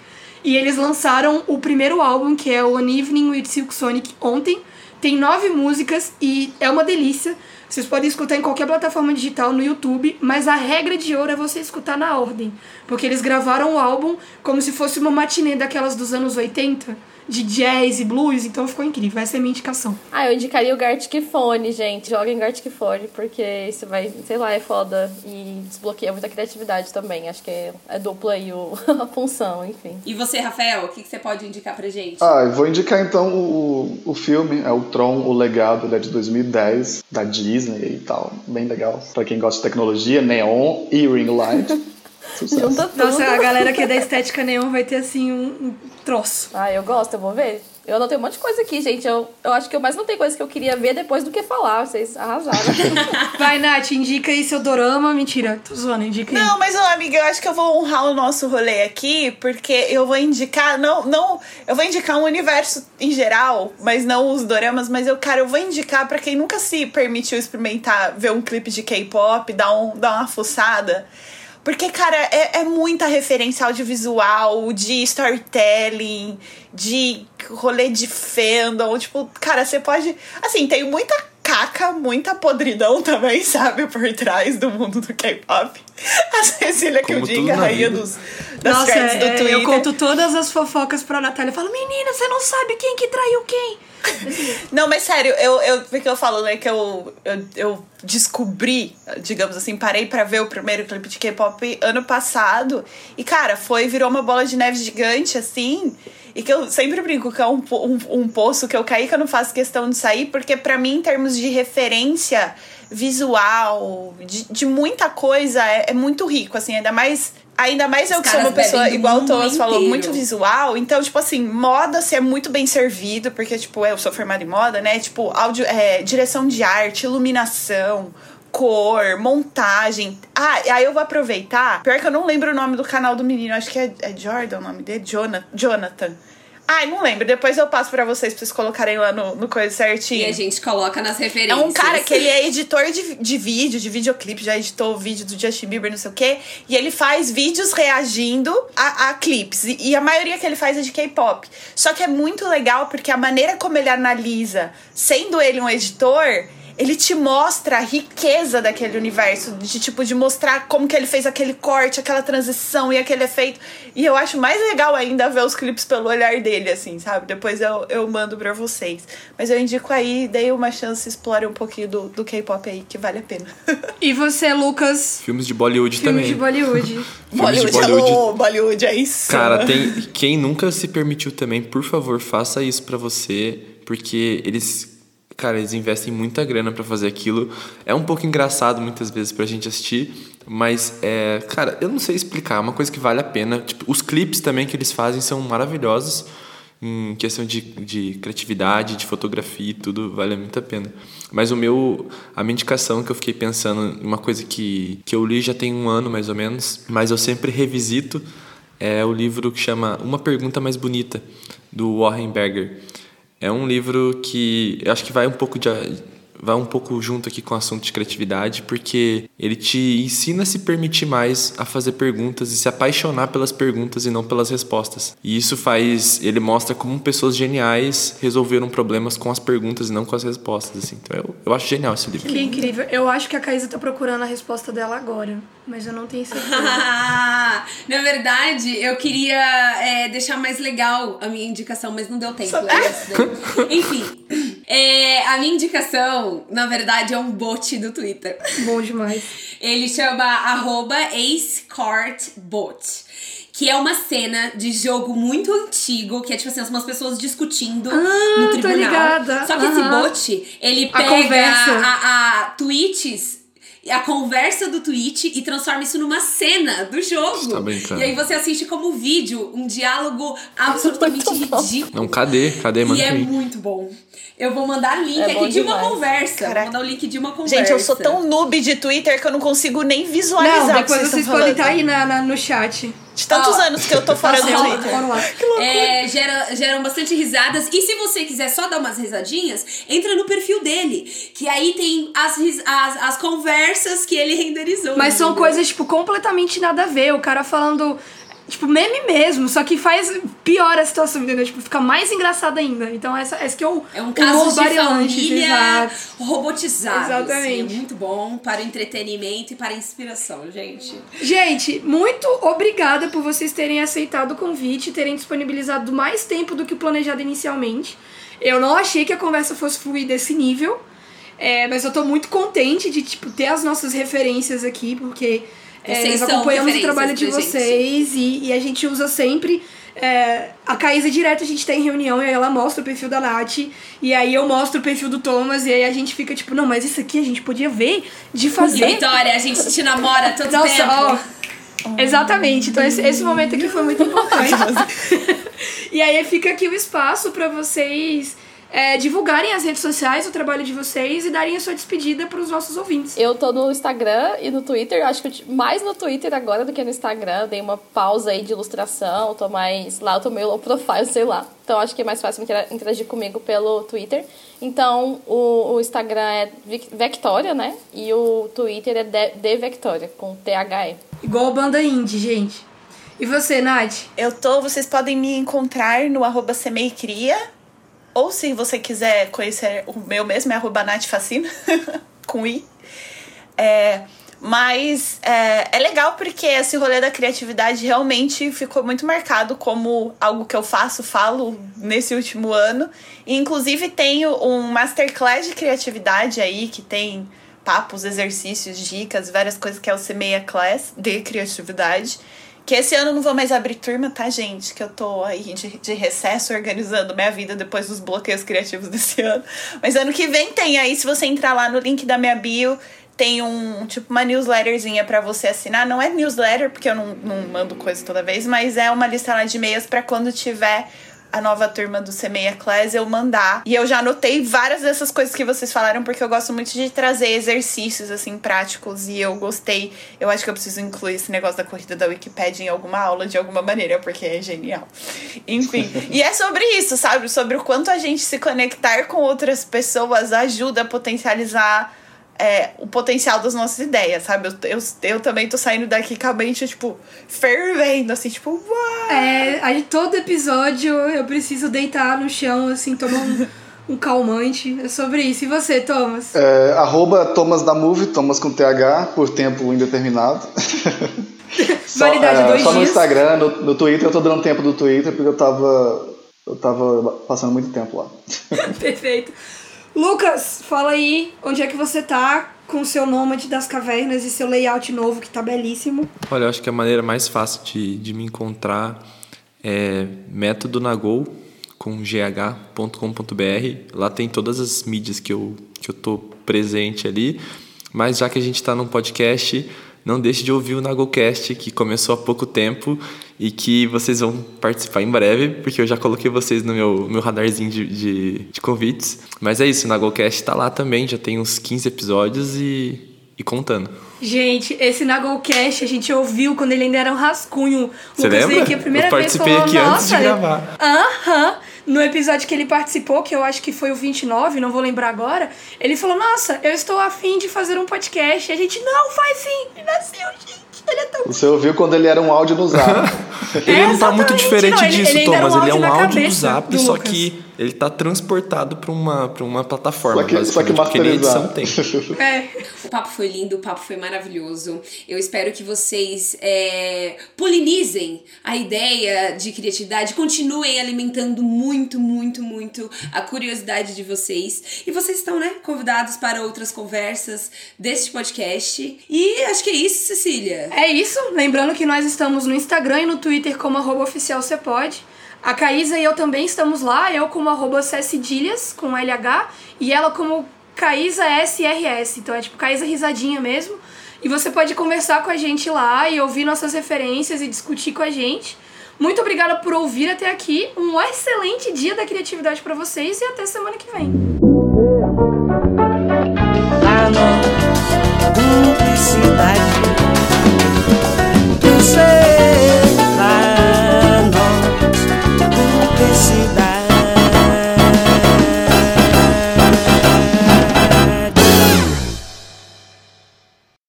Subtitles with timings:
[0.42, 4.62] E eles lançaram o primeiro álbum, que é o An Evening with Silk Sonic, ontem.
[5.00, 7.36] Tem nove músicas e é uma delícia.
[7.70, 11.36] Vocês podem escutar em qualquer plataforma digital no YouTube, mas a regra de ouro é
[11.36, 12.52] você escutar na ordem.
[12.88, 16.96] Porque eles gravaram o álbum como se fosse uma matinê daquelas dos anos 80,
[17.30, 19.22] de jazz e blues, então ficou incrível.
[19.22, 19.96] Essa é a minha indicação.
[20.10, 22.10] Ah, eu indicaria o Gartic Phone, gente.
[22.10, 25.10] Joguem Gartic Phone, porque isso vai, sei lá, é foda.
[25.24, 27.28] E desbloqueia muita criatividade também.
[27.28, 29.96] Acho que é, é dupla aí o, a função, enfim.
[30.04, 32.16] E você, Rafael, o que, que você pode indicar pra gente?
[32.20, 35.98] Ah, eu vou indicar então o, o filme, é o Tron, o Legado, ele é
[36.00, 39.02] de 2010, da Disney e tal, bem legal.
[39.14, 41.68] Pra quem gosta de tecnologia, neon e ring light.
[42.96, 45.74] Nossa, a galera que é da estética neon vai ter assim um, um
[46.04, 46.50] troço.
[46.54, 47.62] Ah, eu gosto, eu vou ver.
[47.90, 49.04] Eu anotei um monte de coisa aqui, gente.
[49.04, 51.32] Eu, eu acho que eu mais não tenho coisa que eu queria ver depois do
[51.32, 51.84] que falar.
[51.84, 52.60] Vocês arrasaram.
[53.36, 55.12] Vai, Nath, indica aí seu dorama.
[55.12, 56.40] Mentira, tô zoando, indica aí.
[56.40, 60.06] Não, mas, amiga, eu acho que eu vou honrar o nosso rolê aqui, porque eu
[60.06, 64.88] vou indicar, não, não, eu vou indicar um universo em geral, mas não os doramas,
[64.88, 68.70] mas eu, cara, eu vou indicar para quem nunca se permitiu experimentar ver um clipe
[68.70, 71.08] de K-pop, dar, um, dar uma fuçada.
[71.62, 76.38] Porque, cara, é, é muita referência audiovisual, de storytelling,
[76.72, 78.98] de rolê de fandom.
[78.98, 80.16] Tipo, cara, você pode.
[80.42, 83.86] Assim, tem muita caca, muita podridão também, sabe?
[83.88, 85.80] Por trás do mundo do K-pop.
[86.32, 88.16] A Cecília que eu diga, rainha dos,
[88.62, 89.52] das Nossa, threads do é, Twitter.
[89.52, 91.50] eu conto todas as fofocas pra Natália.
[91.50, 93.78] Eu falo, menina, você não sabe quem que traiu quem.
[94.72, 99.54] Não, mas sério, eu, eu, porque eu falo, né, que eu, eu, eu descobri, digamos
[99.58, 102.82] assim, parei pra ver o primeiro clipe de K-pop ano passado.
[103.18, 105.94] E, cara, foi, virou uma bola de neve gigante, assim.
[106.34, 109.14] E que eu sempre brinco que é um, um, um poço que eu caí que
[109.14, 112.54] eu não faço questão de sair, porque pra mim, em termos de referência
[112.90, 117.32] visual, de, de muita coisa, é, é muito rico, assim, ainda mais.
[117.56, 120.78] Ainda mais eu Os que sou uma pessoa, igual o Thomas falou, muito visual.
[120.78, 124.46] Então, tipo assim, moda se é muito bem servido, porque, tipo, eu sou formada em
[124.46, 124.98] moda, né?
[124.98, 128.14] Tipo, áudio, é, direção de arte, iluminação,
[128.50, 130.18] cor, montagem.
[130.34, 131.82] Ah, aí eu vou aproveitar.
[131.82, 134.16] Pior que eu não lembro o nome do canal do menino, acho que é, é
[134.16, 135.04] Jordan o nome dele?
[135.54, 136.14] Jonathan.
[136.72, 137.26] Ai, não lembro.
[137.26, 140.20] Depois eu passo pra vocês, pra vocês colocarem lá no, no coisa certinho.
[140.20, 141.58] E a gente coloca nas É referências.
[141.68, 145.26] um cara que ele é editor de, de vídeo, de videoclipe, já editou o vídeo
[145.26, 146.38] do Justin Bieber, não sei o quê.
[146.68, 149.64] E ele faz vídeos reagindo a, a clipes.
[149.64, 151.48] E, e a maioria que ele faz é de K-pop.
[151.74, 156.44] Só que é muito legal porque a maneira como ele analisa, sendo ele um editor.
[156.80, 161.26] Ele te mostra a riqueza daquele universo, de tipo, de mostrar como que ele fez
[161.26, 163.60] aquele corte, aquela transição e aquele efeito.
[163.94, 167.26] E eu acho mais legal ainda ver os clipes pelo olhar dele, assim, sabe?
[167.26, 169.06] Depois eu, eu mando pra vocês.
[169.36, 172.96] Mas eu indico aí, dei uma chance, explore um pouquinho do, do K-pop aí, que
[172.96, 173.44] vale a pena.
[174.00, 175.20] E você, Lucas?
[175.22, 176.32] Filmes de Bollywood Filme também.
[176.32, 177.04] de Bollywood.
[177.30, 178.12] Filmes de Bollywood, Bollywood.
[178.12, 179.30] alô, Bollywood, é isso.
[179.30, 184.99] Cara, tem quem nunca se permitiu também, por favor, faça isso pra você, porque eles,
[185.40, 187.50] cara, eles investem muita grana pra fazer aquilo.
[187.86, 190.12] É um pouco engraçado muitas vezes pra gente assistir,
[190.46, 193.58] mas é, cara, eu não sei explicar, é uma coisa que vale a pena.
[193.60, 196.26] Tipo, os clipes também que eles fazem são maravilhosos
[196.82, 200.92] em questão de, de criatividade, de fotografia e tudo, vale muito a pena.
[201.32, 205.24] Mas o meu, a minha indicação que eu fiquei pensando, uma coisa que, que eu
[205.24, 208.22] li já tem um ano mais ou menos, mas eu sempre revisito,
[208.78, 211.22] é o livro que chama Uma Pergunta Mais Bonita,
[211.70, 212.80] do Warren Berger.
[213.40, 215.68] É um livro que eu acho que vai um pouco de,
[216.42, 220.46] vai um pouco junto aqui com o assunto de criatividade, porque ele te ensina a
[220.46, 225.16] se permitir mais a fazer perguntas e se apaixonar pelas perguntas e não pelas respostas.
[225.22, 230.04] E isso faz, ele mostra como pessoas geniais resolveram problemas com as perguntas e não
[230.04, 230.98] com as respostas, assim.
[231.02, 232.28] Então eu, eu acho genial esse livro.
[232.28, 232.84] Que incrível.
[232.90, 235.38] Eu acho que a Caísa tá procurando a resposta dela agora,
[235.70, 236.56] mas eu não tenho certeza.
[237.88, 239.38] Na verdade, eu queria
[239.80, 242.50] é, deixar mais legal a minha indicação, mas não deu tempo.
[242.52, 242.90] daí.
[243.78, 244.04] Enfim,
[244.66, 248.36] é, a minha indicação, na verdade, é um bot do Twitter.
[248.66, 249.22] Bom demais.
[249.60, 252.78] Ele chama arroba acecartbot.
[253.52, 257.90] Que é uma cena de jogo muito antigo, que é tipo assim, umas pessoas discutindo
[257.90, 258.76] Ah, no tô tribunal.
[258.78, 259.46] ligada.
[259.46, 260.02] Só que esse Aham.
[260.02, 261.70] bot, ele A pega conversa.
[261.84, 263.39] a, a tweets,
[263.90, 267.48] a conversa do tweet e transforma isso numa cena do jogo.
[267.48, 268.00] Tá brincando.
[268.00, 271.92] e aí você assiste como vídeo, um diálogo absolutamente ridículo.
[271.94, 272.50] Não, cadê?
[272.52, 272.98] Cadê, mano?
[272.98, 273.90] E é muito bom.
[274.40, 275.88] Eu vou mandar link É aqui de uma demais.
[275.88, 276.34] conversa.
[276.46, 276.60] Caraca.
[276.60, 277.56] Vou mandar o link de uma conversa.
[277.56, 280.76] Gente, eu sou tão noob de Twitter que eu não consigo nem visualizar Não, o
[280.76, 282.90] que depois vocês estão podem estar aí na, na- no chat.
[283.14, 283.60] De tantos Ó.
[283.60, 284.90] anos que eu tô fora do Twitter.
[285.60, 287.68] É, gera, geram bastante risadas.
[287.70, 291.02] E se você quiser só dar umas risadinhas, entra no perfil dele.
[291.34, 294.96] Que aí tem as, as, as conversas que ele renderizou.
[294.96, 295.44] Mas são entendeu?
[295.44, 297.12] coisas, tipo, completamente nada a ver.
[297.14, 297.98] O cara falando,
[298.50, 301.44] tipo, meme mesmo, só que faz pior a situação, entendeu?
[301.44, 302.90] Tipo, fica mais engraçado ainda.
[302.90, 305.94] Então, essa, esse que é o É um caso de família exato.
[306.18, 307.04] robotizado.
[307.06, 307.32] Exatamente.
[307.32, 307.60] assim.
[307.60, 310.94] é muito bom para o entretenimento e para a inspiração, gente.
[311.20, 316.74] Gente, muito obrigada por vocês terem aceitado o convite, terem disponibilizado mais tempo do que
[316.74, 317.96] o planejado inicialmente.
[318.40, 320.80] Eu não achei que a conversa fosse fluir desse nível,
[321.38, 325.44] é, mas eu tô muito contente de tipo, ter as nossas referências aqui, porque
[325.84, 329.62] é, nós acompanhamos o trabalho de vocês e, e a gente usa sempre.
[329.96, 333.08] é, a Caísa direto a gente tá em reunião e aí ela mostra o perfil
[333.08, 333.58] da Nath,
[334.00, 336.64] e aí eu mostro o perfil do Thomas, e aí a gente fica tipo, não,
[336.64, 338.86] mas isso aqui a gente podia ver de fazer.
[338.86, 340.88] Vitória, a gente te namora todo Nossa, tempo.
[340.90, 341.40] ó.
[341.98, 342.70] Exatamente.
[342.70, 344.52] Então esse, esse momento aqui foi muito importante.
[345.90, 348.36] E aí fica aqui o espaço para vocês
[348.72, 352.38] é, divulgarem as redes sociais, o trabalho de vocês e darem a sua despedida para
[352.38, 353.16] os nossos ouvintes.
[353.16, 356.82] Eu tô no Instagram e no Twitter, acho que mais no Twitter agora do que
[356.84, 357.48] no Instagram.
[357.48, 360.00] dei uma pausa aí de ilustração, tô mais.
[360.00, 361.46] Lá eu tô meio low profile, sei lá.
[361.64, 364.24] Então acho que é mais fácil interagir comigo pelo Twitter.
[364.62, 366.50] Então o, o Instagram é
[366.92, 367.76] Vectoria, né?
[367.92, 370.96] E o Twitter é de, de Vectoria, com T-H-E.
[371.22, 372.64] Igual banda indie, gente.
[373.18, 374.06] E você, Nath?
[374.16, 377.36] Eu tô, vocês podem me encontrar no arroba Semeicria
[378.14, 381.48] ou se você quiser conhecer o meu mesmo, é arroba Fascina,
[382.26, 382.64] com I.
[383.56, 384.02] É,
[384.40, 390.46] mas é, é legal porque esse rolê da criatividade realmente ficou muito marcado como algo
[390.46, 392.88] que eu faço, falo nesse último ano.
[393.26, 397.28] E, inclusive tenho um masterclass de criatividade aí que tem
[397.62, 402.18] papos, exercícios, dicas, várias coisas que é o Semeia Class de criatividade.
[402.70, 404.72] Que esse ano eu não vou mais abrir turma, tá, gente?
[404.74, 409.20] Que eu tô aí de, de recesso organizando minha vida depois dos bloqueios criativos desse
[409.22, 409.42] ano.
[409.82, 412.78] Mas ano que vem tem aí, se você entrar lá no link da minha bio,
[413.16, 415.84] tem um tipo uma newsletterzinha para você assinar.
[415.84, 419.34] Não é newsletter, porque eu não, não mando coisa toda vez, mas é uma lista
[419.34, 420.86] lá de e-mails para quando tiver
[421.32, 423.62] a nova turma do Semeia Class eu mandar.
[423.64, 426.90] E eu já anotei várias dessas coisas que vocês falaram, porque eu gosto muito de
[426.90, 429.08] trazer exercícios, assim, práticos.
[429.08, 429.92] E eu gostei.
[430.18, 433.26] Eu acho que eu preciso incluir esse negócio da corrida da Wikipedia em alguma aula,
[433.26, 434.86] de alguma maneira, porque é genial.
[435.46, 435.90] Enfim.
[436.10, 437.28] e é sobre isso, sabe?
[437.28, 441.99] Sobre o quanto a gente se conectar com outras pessoas ajuda a potencializar
[442.40, 444.48] é, o potencial das nossas ideias, sabe?
[444.48, 446.96] Eu, eu, eu também tô saindo daqui com a mente, tipo,
[447.28, 449.10] fervendo, assim, tipo, uau!
[449.10, 453.46] É, aí todo episódio eu preciso deitar no chão, assim, tomar um,
[453.90, 454.80] um calmante.
[454.82, 455.44] É sobre isso.
[455.44, 456.34] E você, Thomas?
[456.34, 460.46] É, arroba Thomas da Move, Thomas com TH, por tempo indeterminado.
[461.86, 462.82] só, Validade é, dois só dias.
[462.82, 466.08] no Instagram, no, no Twitter, eu tô dando tempo do Twitter, porque eu tava.
[466.46, 468.06] Eu tava passando muito tempo lá.
[468.80, 469.30] Perfeito.
[469.94, 474.30] Lucas, fala aí onde é que você tá com o seu Nômade das Cavernas e
[474.30, 476.08] seu layout novo que tá belíssimo.
[476.30, 479.04] Olha, eu acho que a maneira mais fácil de, de me encontrar
[479.62, 481.26] é método Nagol
[481.76, 482.84] com gh.com.br.
[483.92, 487.40] Lá tem todas as mídias que eu, que eu tô presente ali.
[487.92, 489.68] Mas já que a gente está num podcast,
[490.04, 492.98] não deixe de ouvir o Nagocast, que começou há pouco tempo
[493.38, 497.20] e que vocês vão participar em breve, porque eu já coloquei vocês no meu, meu
[497.20, 499.20] radarzinho de, de, de convites.
[499.40, 503.00] Mas é isso, o Nagocast está lá também, já tem uns 15 episódios e,
[503.38, 503.90] e contando.
[504.20, 507.90] Gente, esse Nagolcast a gente ouviu quando ele ainda era um rascunho.
[508.14, 508.62] Você Lucas lembra?
[508.62, 510.76] aqui a primeira eu participei vez aqui antes de gravar.
[510.78, 511.54] Aham.
[511.90, 515.08] No episódio que ele participou, que eu acho que foi o 29, não vou lembrar
[515.08, 515.50] agora,
[515.80, 518.48] ele falou: Nossa, eu estou afim de fazer um podcast.
[518.48, 519.66] E a gente, não, faz sim.
[519.76, 520.84] E nasceu, gente.
[520.88, 521.24] Ele é tão...
[521.26, 523.10] Você ouviu quando ele era um áudio no zap.
[523.66, 525.54] ele é, não tá muito diferente não, disso, ele, ele Thomas.
[525.56, 527.10] Um ele é um áudio no zap, só Lucas.
[527.10, 530.22] que ele tá transportado para uma, pra uma plataforma.
[530.22, 531.52] Só que, só que masterizado.
[531.52, 531.66] tem.
[532.18, 532.48] É.
[532.84, 534.80] O papo foi lindo, o papo foi maravilhoso.
[535.06, 542.90] Eu espero que vocês é, polinizem a ideia de criatividade, continuem alimentando muito, muito, muito
[543.12, 544.82] a curiosidade de vocês.
[544.86, 548.98] E vocês estão, né, convidados para outras conversas deste podcast.
[549.08, 550.70] E acho que é isso, Cecília.
[550.72, 551.18] É isso.
[551.32, 555.04] Lembrando que nós estamos no Instagram e no Twitter como arroba oficial pode.
[555.42, 559.48] A Caísa e eu também estamos lá, eu como arroba Cedilhas, com LH,
[559.80, 560.46] e ela como
[560.76, 562.18] Caísa SRS.
[562.18, 563.78] Então é tipo Caísa Risadinha mesmo.
[564.22, 568.02] E você pode conversar com a gente lá e ouvir nossas referências e discutir com
[568.02, 568.56] a gente.
[568.98, 570.68] Muito obrigada por ouvir até aqui.
[570.76, 574.12] Um excelente dia da criatividade para vocês e até semana que vem.
[586.20, 586.49] see